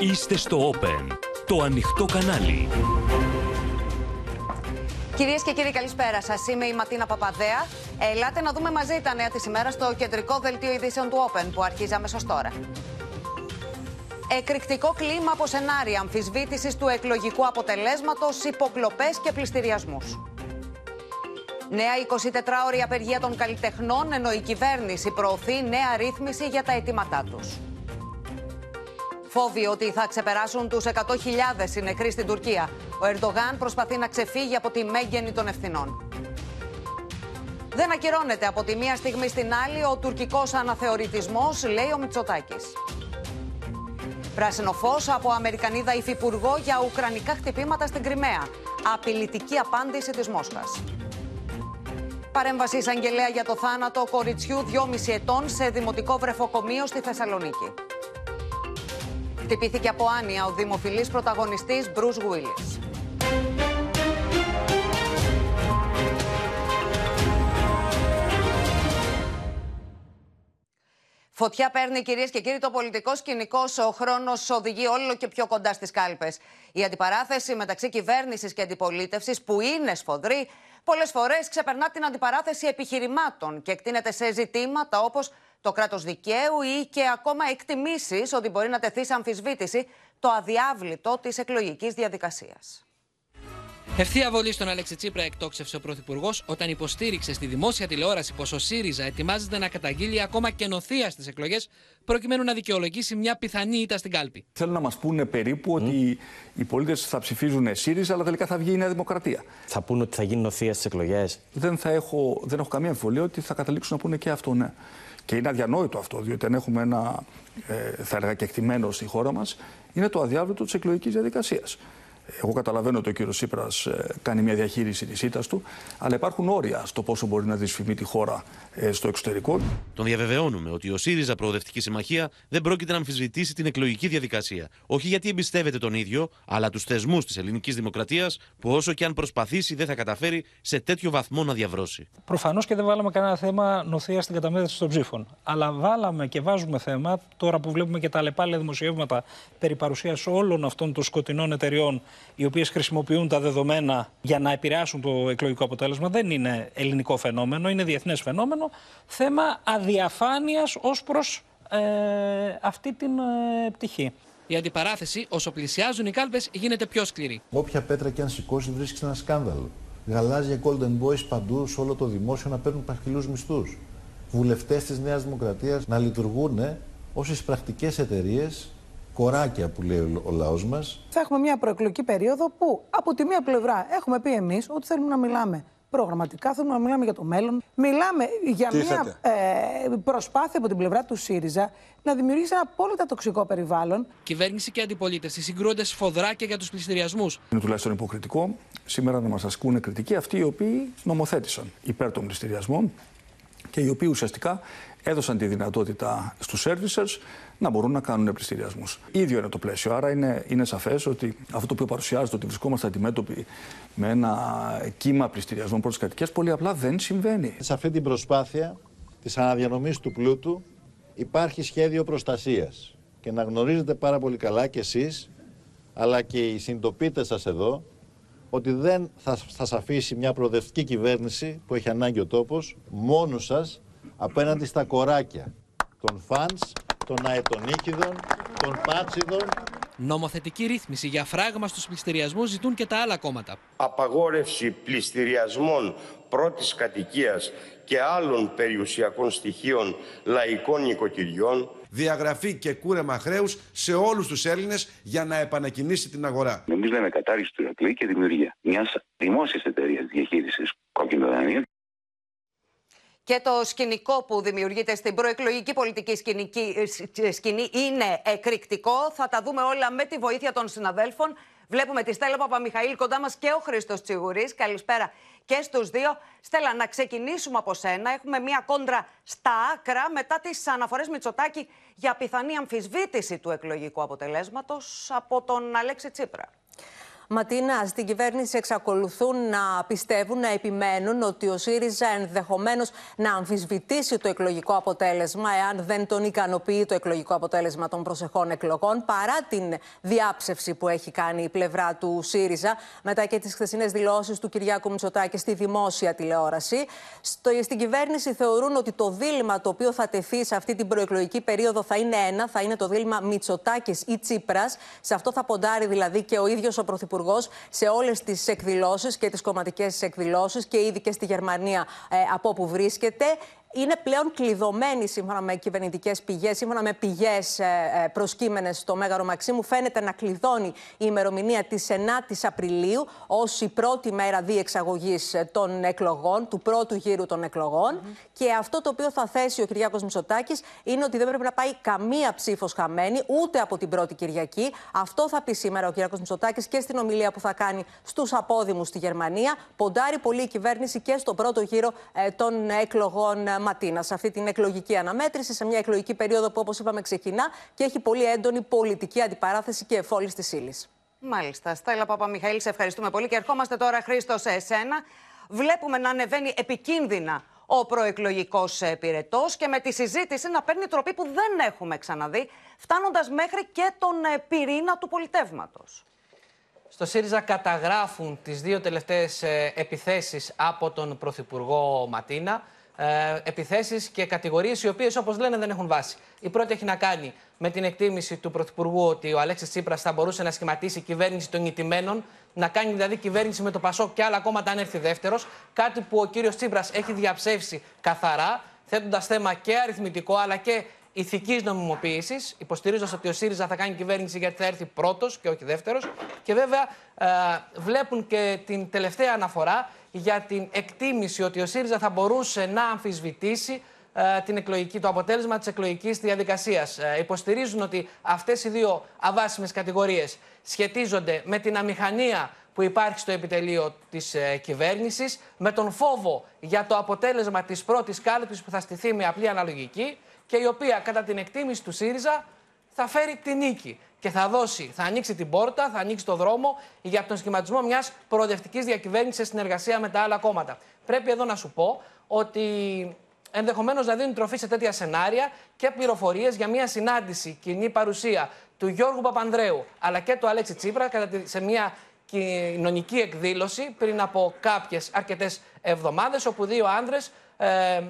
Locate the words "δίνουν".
444.14-444.34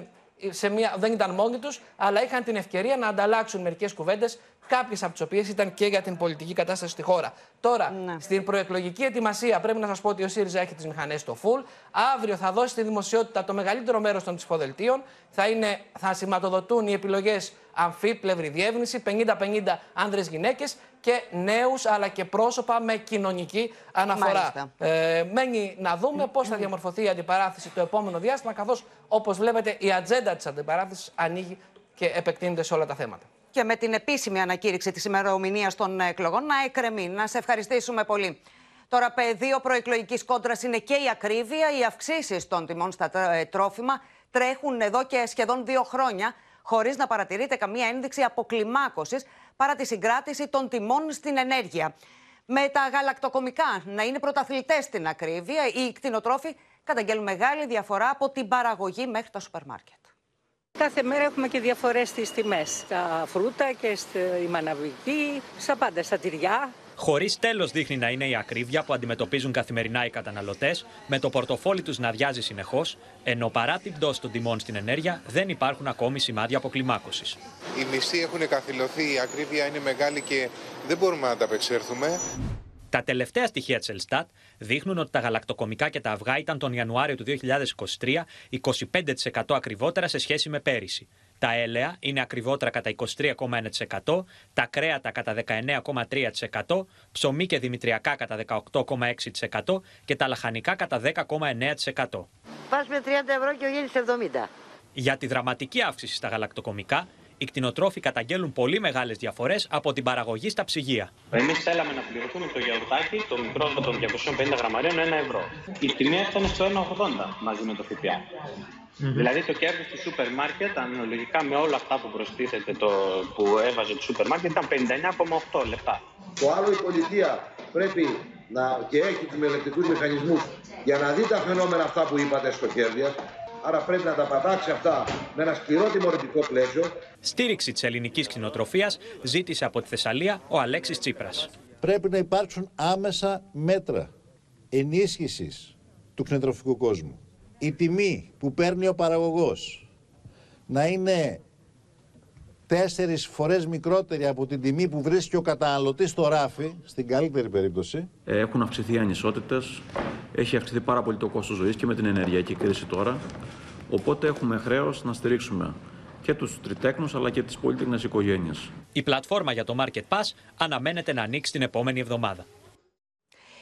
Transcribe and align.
σε 0.49 0.69
μια, 0.69 0.95
δεν 0.97 1.11
ήταν 1.11 1.31
μόνοι 1.31 1.57
τους, 1.57 1.81
αλλά 1.95 2.23
είχαν 2.23 2.43
την 2.43 2.55
ευκαιρία 2.55 2.97
να 2.97 3.07
ανταλλάξουν 3.07 3.61
μερικές 3.61 3.93
κουβέντες 3.93 4.39
κάποιες 4.67 5.03
από 5.03 5.11
τις 5.11 5.21
οποίες 5.21 5.49
ήταν 5.49 5.73
και 5.73 5.85
για 5.85 6.01
την 6.01 6.17
πολιτική 6.17 6.53
κατάσταση 6.53 6.91
στη 6.91 7.01
χώρα. 7.01 7.33
Τώρα, 7.59 7.89
ναι. 7.89 8.15
στην 8.19 8.43
προεκλογική 8.43 9.03
ετοιμασία, 9.03 9.59
πρέπει 9.59 9.79
να 9.79 9.87
σας 9.87 10.01
πω 10.01 10.09
ότι 10.09 10.23
ο 10.23 10.27
ΣΥΡΙΖΑ 10.27 10.59
έχει 10.59 10.75
τις 10.75 10.87
μηχανές 10.87 11.21
στο 11.21 11.37
full. 11.41 11.63
Αύριο 12.15 12.35
θα 12.35 12.51
δώσει 12.51 12.67
στη 12.67 12.83
δημοσιότητα 12.83 13.43
το 13.43 13.53
μεγαλύτερο 13.53 13.99
μέρος 13.99 14.23
των 14.23 14.35
ψηφοδελτίων. 14.35 15.03
Θα, 15.29 15.43
θα 15.97 16.13
σηματοδοτούν 16.13 16.87
οι 16.87 16.93
επιλογές 16.93 17.53
αμφίπλευρη 17.73 18.49
διεύνηση, 18.49 19.03
50-50 19.05 19.23
άνδρε-γυναίκε 19.93 20.65
και 20.99 21.21
νέους 21.31 21.85
αλλά 21.85 22.07
και 22.07 22.25
πρόσωπα 22.25 22.81
με 22.81 22.95
κοινωνική 22.95 23.73
αναφορά. 23.93 24.71
Ε, 24.77 25.23
μένει 25.33 25.75
να 25.79 25.97
δούμε 25.97 26.27
πώς 26.27 26.47
θα 26.47 26.55
διαμορφωθεί 26.55 27.03
η 27.03 27.09
αντιπαράθεση 27.09 27.69
το 27.69 27.81
επόμενο 27.81 28.19
διάστημα, 28.19 28.53
καθώς 28.53 28.83
όπως 29.07 29.37
βλέπετε 29.37 29.75
η 29.79 29.91
ατζέντα 29.91 30.35
της 30.35 30.45
αντιπαράθεσης 30.45 31.11
ανοίγει 31.15 31.57
και 31.95 32.05
επεκτείνεται 32.05 32.63
σε 32.63 32.73
όλα 32.73 32.85
τα 32.85 32.95
θέματα 32.95 33.25
και 33.57 33.63
με 33.63 33.75
την 33.75 33.93
επίσημη 33.93 34.41
ανακήρυξη 34.41 34.91
της 34.91 35.05
ημερομηνίας 35.05 35.75
των 35.75 35.99
εκλογών 35.99 36.45
να 36.45 36.63
εκκρεμεί. 36.65 37.09
Να 37.09 37.27
σε 37.27 37.37
ευχαριστήσουμε 37.37 38.03
πολύ. 38.03 38.41
Τώρα, 38.87 39.11
πεδίο 39.11 39.59
προεκλογικής 39.59 40.25
κόντρας 40.25 40.63
είναι 40.63 40.77
και 40.77 40.93
η 40.93 41.09
ακρίβεια. 41.11 41.77
Οι 41.79 41.83
αυξήσεις 41.83 42.47
των 42.47 42.65
τιμών 42.65 42.91
στα 42.91 43.31
ε, 43.31 43.45
τρόφιμα 43.45 44.01
τρέχουν 44.31 44.81
εδώ 44.81 45.05
και 45.05 45.23
σχεδόν 45.25 45.65
δύο 45.65 45.83
χρόνια, 45.83 46.33
χωρίς 46.61 46.97
να 46.97 47.07
παρατηρείται 47.07 47.55
καμία 47.55 47.87
ένδειξη 47.87 48.21
αποκλιμάκωσης 48.21 49.25
παρά 49.55 49.75
τη 49.75 49.85
συγκράτηση 49.85 50.47
των 50.47 50.69
τιμών 50.69 51.11
στην 51.11 51.37
ενέργεια. 51.37 51.95
Με 52.45 52.69
τα 52.69 52.89
γαλακτοκομικά 52.91 53.81
να 53.85 54.03
είναι 54.03 54.19
πρωταθλητές 54.19 54.83
στην 54.83 55.07
ακρίβεια, 55.07 55.67
οι 55.67 55.91
κτηνοτρόφοι 55.91 56.55
καταγγέλνουν 56.83 57.23
μεγάλη 57.23 57.65
διαφορά 57.67 58.09
από 58.09 58.29
την 58.29 58.47
παραγωγή 58.47 59.07
μέχρι 59.07 59.29
τα 59.29 59.39
σούπερ 59.39 59.65
μάρκετ. 59.65 60.06
Κάθε 60.77 61.03
μέρα 61.03 61.23
έχουμε 61.23 61.47
και 61.47 61.59
διαφορές 61.59 62.09
στις 62.09 62.31
τιμές. 62.31 62.69
Στα 62.69 63.23
φρούτα 63.27 63.71
και 63.81 63.95
στη 63.95 64.19
μαναβική, 64.49 65.41
στα 65.59 65.75
πάντα, 65.75 66.03
στα 66.03 66.17
τυριά. 66.17 66.71
Χωρίς 66.95 67.39
τέλος 67.39 67.71
δείχνει 67.71 67.97
να 67.97 68.09
είναι 68.09 68.27
η 68.27 68.35
ακρίβεια 68.35 68.83
που 68.83 68.93
αντιμετωπίζουν 68.93 69.51
καθημερινά 69.51 70.05
οι 70.05 70.09
καταναλωτές, 70.09 70.85
με 71.07 71.19
το 71.19 71.29
πορτοφόλι 71.29 71.81
τους 71.81 71.99
να 71.99 72.07
αδειάζει 72.07 72.41
συνεχώς, 72.41 72.97
ενώ 73.23 73.49
παρά 73.49 73.79
την 73.83 73.93
πτώση 73.93 74.21
των 74.21 74.31
τιμών 74.31 74.59
στην 74.59 74.75
ενέργεια 74.75 75.21
δεν 75.27 75.49
υπάρχουν 75.49 75.87
ακόμη 75.87 76.19
σημάδια 76.19 76.57
αποκλιμάκωσης. 76.57 77.37
Οι 77.79 77.85
μισθοί 77.91 78.21
έχουν 78.21 78.47
καθυλωθεί, 78.47 79.13
η 79.13 79.19
ακρίβεια 79.19 79.65
είναι 79.65 79.79
μεγάλη 79.79 80.21
και 80.21 80.49
δεν 80.87 80.97
μπορούμε 80.97 81.21
να 81.21 81.33
ανταπεξέλθουμε. 81.33 82.19
Τα 82.89 83.03
τελευταία 83.03 83.47
στοιχεία 83.47 83.79
της 83.79 83.89
Ελστάτ 83.89 84.29
δείχνουν 84.57 84.97
ότι 84.97 85.11
τα 85.11 85.19
γαλακτοκομικά 85.19 85.89
και 85.89 85.99
τα 85.99 86.11
αυγά 86.11 86.37
ήταν 86.37 86.59
τον 86.59 86.73
Ιανουάριο 86.73 87.15
του 87.15 87.23
2023 87.99 88.23
25% 89.31 89.41
ακριβότερα 89.47 90.07
σε 90.07 90.17
σχέση 90.17 90.49
με 90.49 90.59
πέρυσι. 90.59 91.07
Τα 91.39 91.53
έλαια 91.53 91.95
είναι 91.99 92.21
ακριβότερα 92.21 92.71
κατά 92.71 92.95
23,1%, 94.05 94.23
τα 94.53 94.65
κρέατα 94.69 95.11
κατά 95.11 95.35
19,3%, 95.47 96.85
ψωμί 97.11 97.45
και 97.45 97.59
δημητριακά 97.59 98.15
κατά 98.15 98.37
18,6% 98.71 99.81
και 100.05 100.15
τα 100.15 100.27
λαχανικά 100.27 100.75
κατά 100.75 101.01
10,9%. 101.03 102.25
Πας 102.69 102.87
με 102.87 103.01
30 103.05 103.07
ευρώ 103.37 103.55
και 103.57 103.65
ο 103.65 103.69
70. 104.45 104.49
Για 104.93 105.17
τη 105.17 105.27
δραματική 105.27 105.81
αύξηση 105.81 106.15
στα 106.15 106.27
γαλακτοκομικά, 106.27 107.07
οι 107.37 107.45
κτηνοτρόφοι 107.45 107.99
καταγγέλουν 107.99 108.53
πολύ 108.53 108.79
μεγάλες 108.79 109.17
διαφορές 109.17 109.67
από 109.69 109.93
την 109.93 110.03
παραγωγή 110.03 110.49
στα 110.49 110.63
ψυγεία. 110.63 111.09
Εμείς 111.31 111.59
θέλαμε 111.59 111.93
να 111.93 112.01
πληρωθούμε 112.01 112.45
το 112.53 112.59
γιαουρτάκι, 112.59 113.17
το 113.29 113.37
μικρό 113.37 113.65
των 113.75 113.99
250 113.99 114.57
γραμμαρίων, 114.57 114.95
1 114.99 115.13
ευρώ. 115.25 115.41
Η 115.79 115.87
τιμή 115.93 116.17
έφτανε 116.17 116.47
στο 116.47 116.65
1,80 116.65 116.69
μαζί 117.41 117.63
με 117.63 117.73
το 117.73 117.83
ΦΠΑ. 117.83 118.15
Δηλαδή 119.19 119.43
το 119.43 119.53
κέρδος 119.53 119.87
του 119.91 119.99
σούπερ 119.99 120.31
μάρκετ, 120.31 120.77
αναλογικά 120.77 121.43
με 121.43 121.55
όλα 121.55 121.75
αυτά 121.75 121.99
που 121.99 122.09
προστίθεται 122.15 122.71
το, 122.71 122.89
που 123.35 123.43
έβαζε 123.69 123.93
το 123.93 124.01
σούπερ 124.01 124.27
μάρκετ, 124.27 124.51
ήταν 124.51 124.67
59,8 125.51 125.65
λεπτά. 125.69 126.01
Το 126.39 126.51
άλλο 126.51 126.71
η 126.71 126.79
πολιτεία 126.85 127.53
πρέπει 127.73 128.03
να, 128.47 128.87
και 128.89 128.97
έχει 128.97 129.25
τους 129.25 129.37
μελετικούς 129.37 129.87
μηχανισμούς 129.87 130.41
για 130.83 130.97
να 130.97 131.11
δει 131.11 131.27
τα 131.27 131.37
φαινόμενα 131.37 131.83
αυτά 131.83 132.01
που 132.07 132.19
είπατε 132.19 132.51
στο 132.51 132.67
Κέρδια. 132.67 133.15
Άρα 133.67 133.79
πρέπει 133.79 134.03
να 134.03 134.13
τα 134.13 134.23
πατάξει 134.23 134.71
αυτά 134.71 135.03
με 135.35 135.43
ένα 135.43 135.53
σκληρό 135.53 135.89
τιμωρητικό 135.89 136.39
πλαίσιο. 136.47 136.83
Στήριξη 137.19 137.71
της 137.71 137.83
ελληνικής 137.83 138.27
κτηνοτροφίας 138.27 138.97
ζήτησε 139.23 139.65
από 139.65 139.81
τη 139.81 139.87
Θεσσαλία 139.87 140.41
ο 140.47 140.59
Αλέξης 140.59 140.99
Τσίπρας. 140.99 141.49
Πρέπει 141.79 142.09
να 142.09 142.17
υπάρξουν 142.17 142.69
άμεσα 142.75 143.43
μέτρα 143.51 144.09
ενίσχυσης 144.69 145.77
του 146.13 146.23
κτηνοτροφικού 146.23 146.77
κόσμου. 146.77 147.19
Η 147.57 147.71
τιμή 147.71 148.33
που 148.37 148.53
παίρνει 148.53 148.87
ο 148.87 148.95
παραγωγός 148.95 149.89
να 150.65 150.87
είναι 150.87 151.41
τέσσερις 152.65 153.25
φορές 153.25 153.65
μικρότερη 153.65 154.27
από 154.27 154.45
την 154.45 154.61
τιμή 154.61 154.89
που 154.89 155.01
βρίσκει 155.01 155.35
ο 155.35 155.41
καταναλωτής 155.41 156.09
στο 156.09 156.27
ράφι, 156.27 156.73
στην 156.83 157.07
καλύτερη 157.07 157.49
περίπτωση. 157.49 158.09
Έχουν 158.25 158.61
αυξηθεί 158.61 158.93
οι 158.93 158.97
ανισότητες, 158.97 159.81
έχει 160.33 160.55
αυξηθεί 160.57 160.79
πάρα 160.79 161.03
πολύ 161.03 161.17
το 161.17 161.27
κόστος 161.27 161.57
ζωής 161.57 161.75
και 161.75 161.85
με 161.85 161.95
την 161.95 162.05
ενεργειακή 162.05 162.55
κρίση 162.55 162.85
τώρα. 162.85 163.17
Οπότε 163.89 164.27
έχουμε 164.27 164.57
χρέος 164.57 165.03
να 165.03 165.13
στηρίξουμε 165.13 165.73
και 166.21 166.33
τους 166.33 166.59
τριτέκνους 166.61 167.15
αλλά 167.15 167.29
και 167.29 167.43
τις 167.43 167.57
πολύτεκνες 167.57 168.03
οικογένειες. 168.03 168.69
Η 168.91 169.03
πλατφόρμα 169.03 169.51
για 169.51 169.63
το 169.63 169.75
Market 169.79 170.01
Pass 170.09 170.31
αναμένεται 170.57 171.13
να 171.13 171.21
ανοίξει 171.21 171.51
την 171.51 171.61
επόμενη 171.61 171.99
εβδομάδα. 171.99 172.45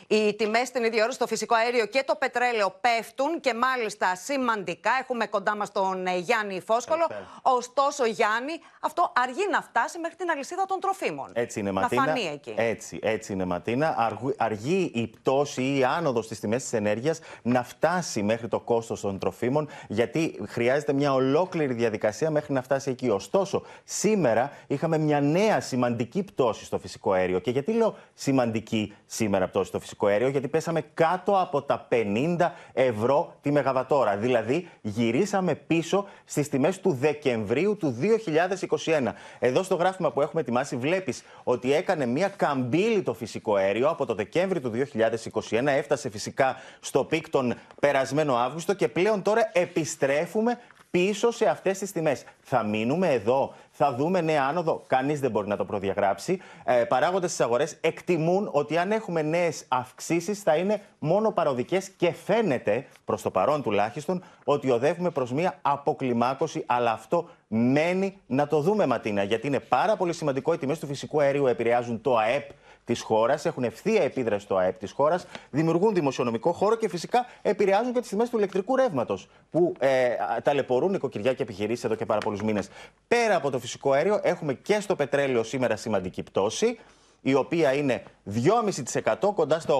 Οι 0.07 0.33
τιμές 0.35 0.67
στην 0.67 0.83
ίδια 0.83 1.03
ώρα 1.03 1.11
στο 1.11 1.27
φυσικό 1.27 1.55
αέριο 1.55 1.85
και 1.85 2.03
το 2.05 2.15
πετρέλαιο 2.15 2.75
πέφτουν 2.81 3.39
και 3.39 3.53
μάλιστα 3.53 4.15
σημαντικά. 4.15 4.91
Έχουμε 5.01 5.25
κοντά 5.25 5.55
μας 5.55 5.71
τον 5.71 6.07
ε, 6.07 6.17
Γιάννη 6.17 6.61
Φόσκολο. 6.61 7.07
Ωστόσο, 7.41 8.05
Γιάννη, 8.05 8.53
αυτό 8.79 9.11
αργεί 9.15 9.47
να 9.51 9.61
φτάσει 9.61 9.99
μέχρι 9.99 10.15
την 10.15 10.29
αλυσίδα 10.29 10.65
των 10.65 10.79
τροφίμων. 10.79 11.29
Έτσι 11.33 11.59
είναι, 11.59 11.71
να 11.71 11.81
Ματίνα. 11.81 12.03
φανεί 12.03 12.29
εκεί. 12.33 12.53
Έτσι, 12.57 12.99
έτσι 13.01 13.33
είναι, 13.33 13.45
Ματίνα. 13.45 13.95
Αργού, 13.97 14.33
αργεί 14.37 14.91
η 14.93 15.07
πτώση 15.07 15.61
ή 15.61 15.77
η 15.77 15.83
άνοδος 15.83 16.25
στις 16.25 16.39
τιμές 16.39 16.61
της 16.61 16.73
ενέργειας 16.73 17.19
να 17.41 17.63
φτάσει 17.63 18.23
μέχρι 18.23 18.47
το 18.47 18.59
κόστος 18.59 19.01
των 19.01 19.19
τροφίμων, 19.19 19.69
γιατί 19.87 20.41
χρειάζεται 20.47 20.93
μια 20.93 21.13
ολόκληρη 21.13 21.73
διαδικασία 21.73 22.29
μέχρι 22.29 22.53
να 22.53 22.61
φτάσει 22.61 22.89
εκεί. 22.89 23.09
Ωστόσο, 23.09 23.63
σήμερα 23.83 24.51
είχαμε 24.67 24.97
μια 24.97 25.21
νέα 25.21 25.61
σημαντική 25.61 26.23
πτώση 26.23 26.65
στο 26.65 26.77
φυσικό 26.79 27.11
αέριο. 27.11 27.39
Και 27.39 27.51
γιατί 27.51 27.71
λέω 27.71 27.95
σημαντική 28.13 28.93
σήμερα 29.05 29.47
πτώση 29.47 29.67
στο 29.67 29.79
φυσικό 29.79 29.94
αέριο, 30.01 30.27
γιατί 30.27 30.47
πέσαμε 30.47 30.81
κάτω 30.93 31.39
από 31.39 31.61
τα 31.61 31.87
50 31.89 32.51
ευρώ 32.73 33.35
τη 33.41 33.51
μεγαβατόρα. 33.51 34.17
Δηλαδή, 34.17 34.69
γυρίσαμε 34.81 35.55
πίσω 35.55 36.05
στις 36.25 36.49
τιμές 36.49 36.79
του 36.79 36.91
Δεκεμβρίου 36.91 37.77
του 37.77 37.95
2021. 38.85 39.13
Εδώ 39.39 39.63
στο 39.63 39.75
γράφημα 39.75 40.11
που 40.11 40.21
έχουμε 40.21 40.41
ετοιμάσει, 40.41 40.75
βλέπεις 40.75 41.23
ότι 41.43 41.73
έκανε 41.73 42.05
μια 42.05 42.27
καμπύλη 42.27 43.01
το 43.01 43.13
φυσικό 43.13 43.55
αέριο 43.55 43.89
από 43.89 44.05
το 44.05 44.15
Δεκέμβριο 44.15 44.61
του 44.61 44.71
2021. 45.49 45.65
Έφτασε 45.65 46.09
φυσικά 46.09 46.55
στο 46.79 47.03
peak 47.03 47.29
τον 47.29 47.55
περασμένο 47.79 48.35
Αύγουστο 48.35 48.73
και 48.73 48.87
πλέον 48.87 49.21
τώρα 49.21 49.49
επιστρέφουμε 49.53 50.59
πίσω 50.95 51.31
σε 51.31 51.45
αυτές 51.45 51.77
τις 51.77 51.91
τιμές. 51.91 52.23
Θα 52.41 52.63
μείνουμε 52.63 53.13
εδώ, 53.13 53.53
θα 53.71 53.93
δούμε 53.93 54.21
νέα 54.21 54.43
άνοδο. 54.43 54.83
Κανείς 54.87 55.19
δεν 55.19 55.31
μπορεί 55.31 55.47
να 55.47 55.57
το 55.57 55.65
προδιαγράψει. 55.65 56.41
Ε, 56.63 56.83
Παράγοντες 56.83 57.31
στις 57.31 57.45
αγορές 57.45 57.77
εκτιμούν 57.81 58.49
ότι 58.51 58.77
αν 58.77 58.91
έχουμε 58.91 59.21
νέες 59.21 59.65
αυξήσεις 59.67 60.41
θα 60.41 60.55
είναι 60.55 60.81
μόνο 60.99 61.31
παροδικές 61.31 61.89
και 61.89 62.11
φαίνεται, 62.11 62.85
προς 63.05 63.21
το 63.21 63.29
παρόν 63.31 63.61
τουλάχιστον, 63.61 64.23
ότι 64.43 64.69
οδεύουμε 64.71 65.09
προς 65.09 65.31
μία 65.31 65.59
αποκλιμάκωση. 65.61 66.63
Αλλά 66.65 66.91
αυτό 66.91 67.29
μένει 67.47 68.17
να 68.27 68.47
το 68.47 68.59
δούμε, 68.59 68.85
Ματίνα, 68.85 69.23
γιατί 69.23 69.47
είναι 69.47 69.59
πάρα 69.59 69.95
πολύ 69.95 70.13
σημαντικό. 70.13 70.53
Οι 70.53 70.57
τιμές 70.57 70.79
του 70.79 70.87
φυσικού 70.87 71.21
αερίου 71.21 71.47
επηρεάζουν 71.47 72.01
το 72.01 72.17
ΑΕΠ 72.17 72.49
της 72.85 73.01
χώρας, 73.01 73.45
έχουν 73.45 73.63
ευθεία 73.63 74.03
επίδραση 74.03 74.45
στο 74.45 74.55
ΑΕΠ 74.55 74.79
της 74.79 74.91
χώρας, 74.91 75.25
δημιουργούν 75.49 75.93
δημοσιονομικό 75.93 76.51
χώρο 76.51 76.75
και 76.75 76.89
φυσικά 76.89 77.25
επηρεάζουν 77.41 77.93
και 77.93 77.99
τις 77.99 78.09
τιμές 78.09 78.29
του 78.29 78.37
ηλεκτρικού 78.37 78.75
ρεύματος, 78.75 79.29
που 79.51 79.73
ε, 79.79 80.09
ταλαιπωρούν 80.43 80.91
νοικοκυριά 80.91 81.33
και 81.33 81.43
επιχειρήσεις 81.43 81.83
εδώ 81.83 81.95
και 81.95 82.05
πάρα 82.05 82.19
πολλούς 82.19 82.41
μήνες. 82.41 82.69
Πέρα 83.07 83.35
από 83.35 83.49
το 83.49 83.59
φυσικό 83.59 83.91
αέριο, 83.91 84.19
έχουμε 84.23 84.53
και 84.53 84.79
στο 84.79 84.95
πετρέλαιο 84.95 85.43
σήμερα 85.43 85.75
σημαντική 85.75 86.23
πτώση 86.23 86.77
η 87.25 87.33
οποία 87.33 87.73
είναι 87.73 88.03
2,5% 88.93 89.33
κοντά 89.35 89.59
στα 89.59 89.73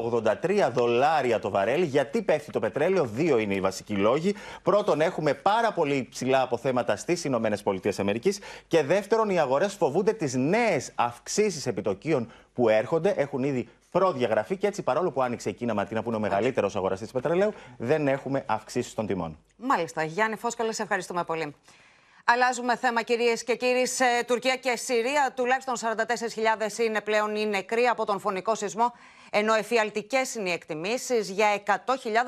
83 0.44 0.70
δολάρια 0.74 1.40
το 1.40 1.50
βαρέλι. 1.50 1.86
Γιατί 1.86 2.22
πέφτει 2.22 2.52
το 2.52 2.60
πετρέλαιο, 2.60 3.06
δύο 3.06 3.38
είναι 3.38 3.54
οι 3.54 3.62
βασικοί 3.62 3.96
λόγοι. 3.96 4.36
Πρώτον, 4.64 5.02
έχουμε 5.02 5.34
πάρα 5.34 5.72
πολύ 5.72 6.08
ψηλά 6.10 6.42
αποθέματα 6.42 6.96
στις 6.96 7.24
Ηνωμένες 7.24 7.64
Πολιτείες 7.64 8.00
Αμερικής. 8.00 8.40
Και 8.68 8.84
δεύτερον, 8.84 9.30
οι 9.30 9.40
αγορές 9.40 9.74
φοβούνται 9.74 10.14
τις 10.14 10.34
νέες 10.34 10.92
αυξήσεις 10.96 11.66
επιτοκίων 11.66 12.32
που 12.54 12.70
έρχονται. 12.70 13.14
Έχουν 13.18 13.44
ήδη 13.44 13.68
προδιαγραφεί 13.92 14.58
και 14.58 14.68
έτσι, 14.68 14.82
παρόλο 14.82 15.12
που 15.12 15.22
άνοιξε 15.22 15.50
η 15.50 15.54
Κίνα 15.54 15.74
Ματίνα, 15.74 16.02
που 16.02 16.08
είναι 16.08 16.18
ο 16.18 16.22
μεγαλύτερος 16.22 16.76
αγοραστής 16.76 17.12
πετρελαίου, 17.12 17.54
δεν 17.78 18.08
έχουμε 18.08 18.44
αυξήσεις 18.46 18.94
των 18.94 19.08
τιμών. 19.08 19.38
Μάλιστα. 19.58 20.04
Γιάννη 20.04 20.36
Φόσκολο, 20.36 20.72
σε 20.72 20.82
ευχαριστούμε 20.82 21.24
πολύ. 21.24 21.56
Αλλάζουμε 22.28 22.76
θέμα, 22.76 23.02
κυρίες 23.02 23.44
και 23.44 23.56
κύριοι. 23.56 23.88
Σε 23.88 24.06
Τουρκία 24.28 24.56
και 24.56 24.76
Συρία, 24.76 25.34
τουλάχιστον 25.36 25.76
44.000 25.78 26.78
είναι 26.78 27.02
πλέον 27.02 27.36
οι 27.36 27.46
νεκροί 27.46 27.88
από 27.88 28.06
τον 28.06 28.20
φωνικό 28.20 28.56
σεισμό, 28.56 28.94
ενώ 29.32 29.54
εφιαλτικές 29.54 30.36
είναι 30.36 30.50
οι 30.50 30.52
εκτιμήσεις 30.52 31.30
για 31.30 31.64
100.000 31.66 31.76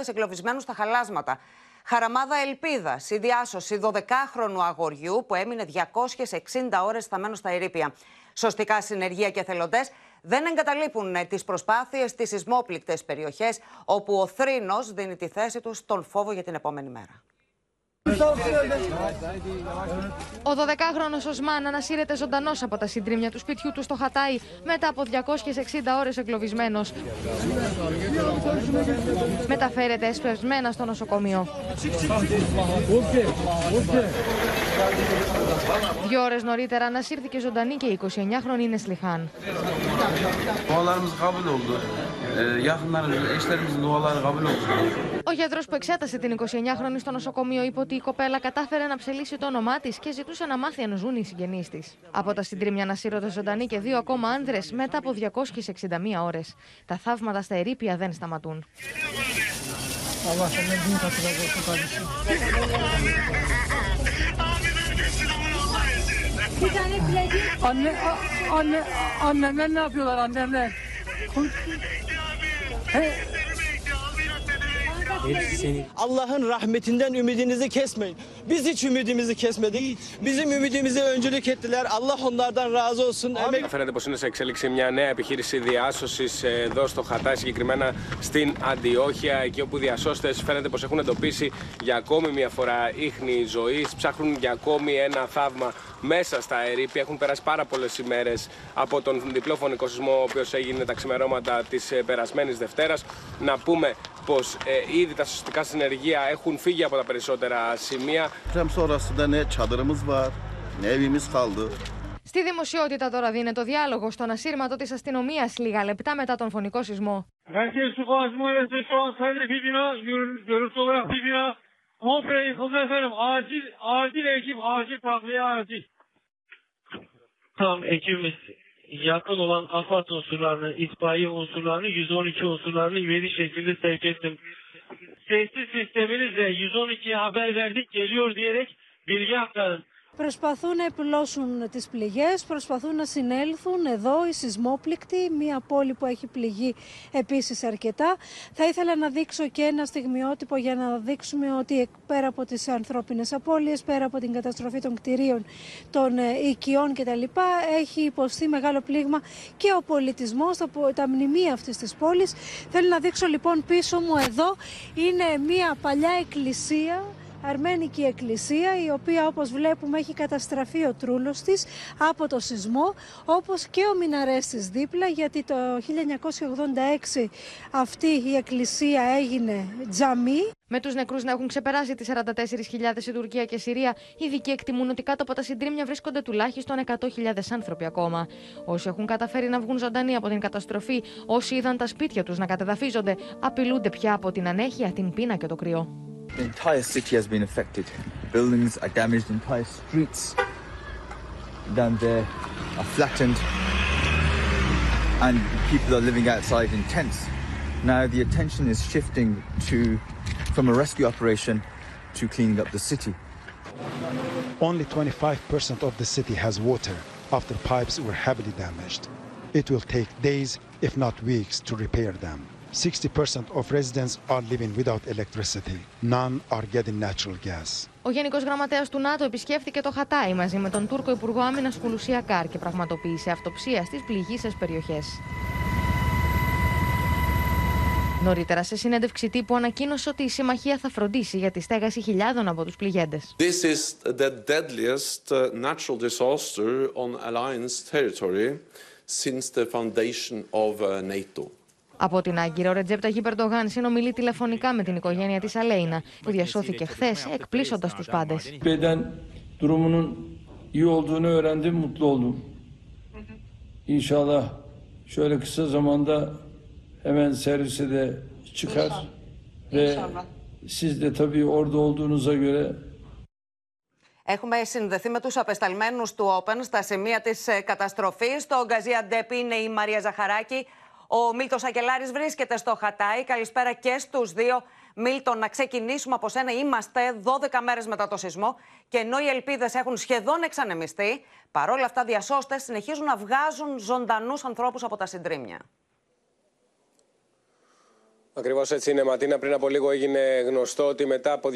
εγκλωβισμένους 0.08 0.64
στα 0.64 0.74
χαλάσματα. 0.74 1.40
Χαραμάδα 1.84 2.36
ελπίδας, 2.36 3.10
η 3.10 3.18
διάσωση 3.18 3.80
12χρονου 3.84 4.60
αγοριού 4.60 5.26
που 5.28 5.36
έμεινε 5.36 5.64
260 5.64 6.84
ώρες 6.84 7.04
σταμένος 7.04 7.38
στα 7.38 7.50
ερήπια. 7.50 7.94
Σωστικά 8.34 8.82
συνεργεία 8.82 9.30
και 9.30 9.44
θελοντέ 9.44 9.82
δεν 10.22 10.46
εγκαταλείπουν 10.46 11.28
τις 11.28 11.44
προσπάθειες 11.44 12.12
στι 12.12 12.28
σεισμόπληκτες 12.28 13.06
περιοχές, 13.06 13.60
όπου 13.86 14.20
ο 14.20 14.28
θρήνος 14.28 14.94
δίνει 14.94 15.16
τη 15.16 15.28
θέση 15.28 15.62
του 15.62 15.74
στον 15.74 16.04
φόβο 16.04 16.32
για 16.32 16.44
την 16.44 16.56
επόμενη 16.56 16.90
μέρα. 16.90 17.24
Ο 20.44 20.52
12χρονο 20.58 21.30
Οσμάν 21.30 21.66
ανασύρεται 21.68 22.16
ζωντανός 22.16 22.64
από 22.64 22.78
τα 22.78 22.88
συντρίμια 22.88 23.32
του 23.32 23.40
σπιτιού 23.40 23.72
του 23.72 23.84
στο 23.84 23.96
Χατάι 23.96 24.38
μετά 24.64 24.88
από 24.88 25.04
260 25.12 26.00
ώρες 26.00 26.18
εγκλωβισμένος. 26.18 26.94
Μεταφέρεται 29.48 30.08
εσπευσμένα 30.08 30.72
στο 30.72 30.86
νοσοκομείο. 30.86 31.48
Δύο 36.08 36.24
ώρες 36.24 36.44
νωρίτερα 36.44 36.86
ανασύρθηκε 36.86 37.40
ζωντανή 37.40 37.76
και 37.76 37.86
η 37.86 38.00
29χρονη 38.02 38.70
Νεσλιχάν. 38.70 39.30
Ο 45.28 45.32
γιατρό 45.32 45.60
που 45.70 45.76
εξέτασε 45.76 46.18
την 46.18 46.36
29χρονη 46.40 47.00
στο 47.00 47.12
νοσοκομείο 47.12 47.64
είπε 47.64 47.80
ότι 47.80 47.96
η 47.96 48.00
κοπέλα 48.00 48.40
κατάφερε 48.40 48.88
να 48.88 48.98
ψελίσει 48.98 49.38
το 49.38 49.46
όνομά 49.46 49.80
τη 49.80 49.90
και 49.90 50.12
ζητούσε 50.12 50.46
να 50.46 50.58
μάθει 50.58 50.84
αν 50.84 50.98
ζουν 50.98 51.16
οι 51.16 51.24
συγγενεί 51.24 51.68
τη. 51.72 51.80
Από 52.12 52.34
τα 52.34 52.44
συντρίμια 52.44 52.84
ανασύρωται 52.84 53.30
ζωντανή 53.30 53.66
και 53.66 53.80
δύο 53.80 53.98
ακόμα 53.98 54.30
άνδρε 54.30 54.60
μετά 54.72 54.98
από 54.98 55.16
261 55.20 56.24
ώρε. 56.24 56.40
Τα 56.86 56.98
θαύματα 56.98 57.42
στα 57.42 57.56
ερήπια 57.56 57.98
δεν 57.98 58.14
σταματούν. 58.14 58.66
Anne, 67.70 67.92
anne, 68.60 68.80
annemler 69.30 69.70
ne 69.76 69.80
yapıyorlar 69.86 70.18
annemler? 70.28 70.70
Allah'ın 75.98 76.50
rahmetinden 76.50 77.14
ümidinizi 77.14 77.70
kesmeyin. 77.70 78.18
Biz 78.50 78.66
hiç 78.66 78.84
ümidimizi 78.84 79.36
kesmedik. 79.36 79.98
Bizim 80.22 80.52
ümidimize 80.52 81.02
öncülük 81.02 81.48
ettiler. 81.48 81.86
Allah 81.90 82.18
onlardan 82.24 82.74
razı 82.74 83.08
olsun. 83.08 83.36
Emek... 83.36 83.68
Φαίνεται 83.70 83.92
πως 83.92 84.06
είναι 84.06 84.16
σε 84.16 84.26
εξέλιξη 84.26 84.70
μια 84.70 84.92
νέα 84.92 85.10
επιχείρηση 85.10 85.60
διάσωσης 85.60 86.44
εδώ 86.44 86.88
στο 86.88 87.02
Χατάι, 87.02 87.36
συγκεκριμένα 87.36 87.96
στην 88.20 88.56
Αντιόχεια, 88.62 89.38
εκεί 89.38 89.62
όπου 89.62 89.78
διασώστες 89.78 90.42
φαίνεται 90.42 90.70
πως 90.70 90.84
έχουν 90.84 91.00
εντοπίσει 91.00 91.52
για 91.84 91.96
ακόμη 91.96 92.32
μια 92.32 92.50
φορά 92.50 92.92
ίχνη 92.96 93.46
ζωής. 93.46 93.96
Ψάχνουν 93.96 94.36
για 94.40 94.52
ακόμη 94.52 94.94
ένα 94.94 95.26
θαύμα 95.26 95.74
μέσα 96.02 96.42
στα 96.42 96.62
ερήπια. 96.62 97.02
Έχουν 97.02 97.18
περάσει 97.18 97.44
πάρα 97.44 97.66
πολλέ 97.66 97.86
ημέρε 98.04 98.34
από 98.74 99.02
τον 99.02 99.22
διπλό 99.34 99.56
φωνικό 99.56 99.88
σεισμό, 99.88 100.12
ο 100.20 100.22
οποίο 100.22 100.44
έγινε 100.52 100.86
τα 100.86 100.94
ξημερώματα 100.94 101.64
τη 101.70 101.78
περασμένη 102.06 102.52
Δευτέρα. 102.52 102.94
Να 103.40 103.58
πούμε 103.58 103.96
πω 104.26 104.36
ε, 104.66 105.00
ήδη 105.00 105.14
τα 105.14 105.26
σωστικά 105.26 105.64
συνεργεία 105.64 106.22
έχουν 106.30 106.58
φύγει 106.58 106.84
από 106.84 106.96
τα 106.96 107.04
περισσότερα 107.04 107.76
σημεία. 107.76 108.30
Στη 112.24 112.44
δημοσιότητα 112.44 113.10
τώρα 113.10 113.32
δίνεται 113.32 113.52
το 113.52 113.64
διάλογο 113.64 114.12
στον 114.12 114.30
ασύρματο 114.30 114.76
τη 114.76 114.94
αστυνομία 114.94 115.50
λίγα 115.58 115.84
λεπτά 115.84 116.16
μετά 116.16 116.36
τον 116.36 116.50
φωνικό 116.50 116.84
σεισμό. 116.84 117.28
Muhabire 122.02 122.48
yıkıldı 122.48 122.78
efendim. 122.78 123.12
Acil, 123.16 123.64
acil 123.80 124.26
ekip, 124.26 124.58
acil 124.62 125.00
takviye 125.00 125.42
acil. 125.42 125.84
Tam 127.58 127.84
ekibimiz 127.84 128.34
yakın 128.90 129.38
olan 129.38 129.68
afat 129.72 130.12
unsurlarını, 130.12 130.74
itfaiye 130.74 131.30
unsurlarını, 131.30 131.88
112 131.88 132.46
unsurlarını 132.46 133.00
üyeli 133.00 133.30
şekilde 133.30 133.76
sevk 133.76 134.06
ettim. 134.06 134.38
Sessiz 135.28 135.70
sisteminizle 135.70 136.50
112'ye 136.52 137.16
haber 137.16 137.56
verdik 137.56 137.92
geliyor 137.92 138.36
diyerek 138.36 138.76
bilgi 139.08 139.40
aktarın. 139.40 139.84
Προσπαθούν 140.18 140.76
να 140.76 140.86
επιλώσουν 140.86 141.70
τις 141.72 141.88
πληγές, 141.88 142.44
προσπαθούν 142.48 142.96
να 142.96 143.06
συνέλθουν 143.06 143.86
εδώ 143.86 144.28
οι 144.28 144.34
σεισμόπληκτοι, 144.34 145.16
μια 145.38 145.60
πόλη 145.68 145.94
που 145.94 146.06
έχει 146.06 146.28
πληγεί 146.28 146.76
επίσης 147.12 147.64
αρκετά. 147.64 148.16
Θα 148.54 148.66
ήθελα 148.66 148.96
να 148.96 149.10
δείξω 149.10 149.48
και 149.48 149.62
ένα 149.62 149.86
στιγμιότυπο 149.86 150.56
για 150.56 150.76
να 150.76 150.98
δείξουμε 150.98 151.54
ότι 151.56 151.90
πέρα 152.08 152.28
από 152.28 152.46
τις 152.46 152.68
ανθρώπινες 152.68 153.34
απώλειες, 153.34 153.84
πέρα 153.84 154.06
από 154.06 154.20
την 154.20 154.34
καταστροφή 154.34 154.80
των 154.80 154.96
κτηρίων, 154.96 155.46
των 155.90 156.18
ε, 156.18 156.32
οικειών 156.50 156.94
κτλ. 156.94 157.24
έχει 157.80 158.02
υποστεί 158.02 158.48
μεγάλο 158.48 158.82
πλήγμα 158.82 159.22
και 159.58 159.74
ο 159.78 159.82
πολιτισμός, 159.82 160.58
τα, 160.58 160.68
τα 160.94 161.08
μνημεία 161.10 161.54
αυτής 161.54 161.78
της 161.78 161.96
πόλης. 161.96 162.34
Θέλω 162.72 162.88
να 162.88 163.00
δείξω 163.00 163.26
λοιπόν 163.28 163.64
πίσω 163.68 164.00
μου 164.00 164.16
εδώ, 164.28 164.56
είναι 164.96 165.38
μια 165.46 165.76
παλιά 165.82 166.12
εκκλησία 166.20 167.04
αρμένικη 167.42 168.02
εκκλησία 168.02 168.84
η 168.86 168.90
οποία 168.90 169.28
όπως 169.28 169.52
βλέπουμε 169.52 169.98
έχει 169.98 170.14
καταστραφεί 170.14 170.86
ο 170.86 170.94
τρούλος 170.94 171.42
της 171.42 171.66
από 172.10 172.28
το 172.28 172.40
σεισμό 172.40 172.94
όπως 173.26 173.68
και 173.68 173.82
ο 173.94 173.98
μιναρές 173.98 174.48
της 174.48 174.70
δίπλα 174.70 175.08
γιατί 175.08 175.44
το 175.44 175.56
1986 177.16 177.30
αυτή 177.72 178.08
η 178.08 178.36
εκκλησία 178.36 179.02
έγινε 179.20 179.68
τζαμί. 179.90 180.52
Με 180.70 180.80
τους 180.80 180.94
νεκρούς 180.94 181.24
να 181.24 181.32
έχουν 181.32 181.48
ξεπεράσει 181.48 181.96
τις 181.96 182.10
44.000 182.10 183.08
η 183.08 183.12
Τουρκία 183.12 183.46
και 183.46 183.58
Συρία, 183.58 183.96
οι 184.18 184.26
ειδικοί 184.26 184.52
εκτιμούν 184.52 184.90
ότι 184.90 185.04
κάτω 185.04 185.24
από 185.24 185.34
τα 185.34 185.42
συντρίμια 185.42 185.86
βρίσκονται 185.86 186.22
τουλάχιστον 186.22 186.78
100.000 186.86 186.98
άνθρωποι 187.52 187.86
ακόμα. 187.86 188.28
Όσοι 188.66 188.88
έχουν 188.88 189.06
καταφέρει 189.06 189.50
να 189.50 189.60
βγουν 189.60 189.78
ζωντανοί 189.78 190.16
από 190.16 190.28
την 190.28 190.40
καταστροφή, 190.40 191.04
όσοι 191.26 191.56
είδαν 191.56 191.78
τα 191.78 191.88
σπίτια 191.88 192.24
τους 192.24 192.38
να 192.38 192.46
κατεδαφίζονται, 192.46 193.16
απειλούνται 193.40 193.90
πια 193.90 194.14
από 194.14 194.32
την 194.32 194.48
ανέχεια, 194.48 194.92
την 194.92 195.14
πείνα 195.14 195.36
και 195.36 195.48
το 195.48 195.56
κρυό. 195.56 196.08
The 196.38 196.44
entire 196.44 196.84
city 196.84 197.16
has 197.16 197.28
been 197.28 197.42
affected. 197.42 197.88
Buildings 198.32 198.78
are 198.78 198.90
damaged, 198.90 199.32
entire 199.32 199.64
streets 199.64 200.36
down 201.74 201.98
there 201.98 202.28
are 202.78 202.84
flattened, 202.84 203.36
and 205.20 205.42
people 205.72 205.96
are 205.96 206.02
living 206.02 206.28
outside 206.28 206.72
in 206.74 206.84
tents. 206.84 207.26
Now 207.84 208.06
the 208.06 208.22
attention 208.22 208.68
is 208.68 208.86
shifting 208.86 209.44
to 209.62 210.00
from 210.54 210.70
a 210.70 210.74
rescue 210.74 211.08
operation 211.08 211.64
to 212.14 212.28
cleaning 212.28 212.60
up 212.60 212.70
the 212.70 212.78
city. 212.78 213.16
Only 214.62 214.86
25% 214.86 215.82
of 215.82 215.98
the 215.98 216.06
city 216.06 216.36
has 216.36 216.62
water 216.62 216.96
after 217.32 217.56
pipes 217.56 218.00
were 218.00 218.14
heavily 218.14 218.52
damaged. 218.52 219.08
It 219.54 219.72
will 219.72 219.82
take 219.82 220.22
days, 220.22 220.60
if 220.82 220.98
not 220.98 221.20
weeks, 221.24 221.60
to 221.62 221.76
repair 221.76 222.12
them. 222.12 222.48
60% 222.74 223.52
of 223.54 223.72
residents 223.72 224.18
are 224.28 224.42
living 224.52 224.72
without 224.76 225.02
electricity. 225.08 225.80
None 226.02 226.42
are 226.50 226.66
getting 226.74 227.00
natural 227.00 227.38
gas. 227.46 227.88
Ο 228.02 228.12
Γενικός 228.12 228.44
Γραμματέας 228.44 228.90
του 228.90 229.00
ΝΑΤΟ 229.00 229.24
επισκέφθηκε 229.24 229.82
το 229.82 229.92
Χατάι 229.92 230.34
μαζί 230.34 230.58
με 230.58 230.70
τον 230.70 230.88
Τούρκο 230.88 231.12
Υπουργό 231.12 231.40
Άμυνας 231.40 231.78
Κουλουσία 231.78 232.22
Κάρ 232.22 232.48
και 232.48 232.58
πραγματοποίησε 232.58 233.32
αυτοψία 233.32 233.86
στις 233.86 234.04
πληγήσεις 234.08 234.56
περιοχές. 234.56 235.06
Νωρίτερα, 238.24 238.64
σε 238.64 238.76
συνέντευξη 238.76 239.30
τύπου, 239.30 239.56
ανακοίνωσε 239.56 240.10
ότι 240.10 240.24
η 240.24 240.30
συμμαχία 240.30 240.78
θα 240.78 240.90
φροντίσει 240.90 241.38
για 241.38 241.52
τη 241.52 241.60
στέγαση 241.60 242.02
χιλιάδων 242.02 242.48
από 242.48 242.66
τους 242.66 242.76
πληγέντες. 242.76 243.36
This 243.38 243.66
is 243.66 244.12
the 244.18 244.32
deadliest 244.48 245.32
uh, 245.32 245.52
natural 245.54 245.98
disaster 245.98 246.90
on 246.94 247.16
alliance 247.30 247.82
territory 247.92 248.60
since 249.06 249.50
the 249.50 249.66
foundation 249.66 250.44
of 250.52 250.82
uh, 250.82 251.02
NATO. 251.02 251.52
Από 251.98 252.22
την 252.22 252.40
Άγκυρα, 252.40 252.70
ο 252.70 252.74
Ρετζέπ 252.74 253.02
Ταγί 253.02 253.22
Περντογάν 253.22 253.70
συνομιλεί 253.70 254.14
τηλεφωνικά 254.14 254.74
με 254.74 254.84
την 254.84 254.96
οικογένεια 254.96 255.40
της 255.40 255.56
Αλέινα, 255.56 256.04
που 256.22 256.32
διασώθηκε 256.32 256.86
χθες, 256.86 257.26
εκπλήσοντας 257.26 257.94
τους 257.94 258.08
πάντες. 258.08 258.58
durumunun 259.60 260.08
iyi 260.74 260.88
olduğunu 260.88 261.28
öğrendim, 261.28 261.76
mutlu 261.76 262.06
oldum. 262.06 262.46
İnşallah 263.88 264.50
şöyle 265.06 265.40
kısa 265.40 265.66
zamanda 265.66 266.32
hemen 267.04 267.32
servise 267.32 267.90
de 267.90 268.18
çıkar 268.56 268.92
ve 269.74 270.00
siz 270.68 271.02
de 271.02 271.14
tabii 271.14 271.46
orada 271.46 271.78
olduğunuza 271.78 272.34
göre 272.34 272.76
Έχουμε 274.30 274.64
συνδεθεί 274.64 275.10
με 275.10 275.20
τους 275.20 275.38
απεσταλμένους 275.38 276.14
του 276.14 276.26
Open 276.26 276.60
στα 276.64 276.82
σημεία 276.82 277.22
της 277.22 277.48
καταστροφής. 277.66 278.44
Στο 278.44 278.64
Γκαζία 278.66 279.06
Ντέπ 279.08 279.32
είναι 279.32 279.56
η 279.56 279.70
Μαρία 279.70 280.00
Ζαχαράκη. 280.00 280.68
Ο 281.08 281.34
Μίλτος 281.36 281.64
Ακελάρη 281.64 282.06
βρίσκεται 282.06 282.58
στο 282.58 282.76
Χατάι. 282.76 283.24
Καλησπέρα 283.24 283.74
και 283.74 283.98
στους 284.00 284.32
δύο. 284.34 284.64
Μίλτο, 284.96 285.36
να 285.36 285.48
ξεκινήσουμε 285.48 286.16
από 286.16 286.30
σένα. 286.30 286.52
Είμαστε 286.52 287.20
12 287.24 287.62
μέρες 287.64 287.88
μετά 287.88 288.08
το 288.08 288.18
σεισμό 288.18 288.56
και 288.88 288.98
ενώ 288.98 289.20
οι 289.20 289.28
ελπίδες 289.28 289.74
έχουν 289.74 289.98
σχεδόν 289.98 290.44
εξανεμιστεί, 290.44 291.26
παρόλα 291.52 291.86
αυτά 291.86 292.04
διασώστες 292.04 292.64
συνεχίζουν 292.64 293.06
να 293.06 293.18
βγάζουν 293.18 293.80
ζωντανούς 293.80 294.46
ανθρώπους 294.46 294.84
από 294.84 294.98
τα 294.98 295.06
συντρίμια. 295.06 295.60
Ακριβώς 298.38 298.72
έτσι 298.72 298.92
είναι, 298.92 299.04
Ματίνα. 299.04 299.40
Πριν 299.40 299.54
από 299.54 299.70
λίγο 299.70 299.92
έγινε 299.92 300.20
γνωστό 300.48 300.88
ότι 300.88 301.06
μετά 301.06 301.32
από 301.32 301.50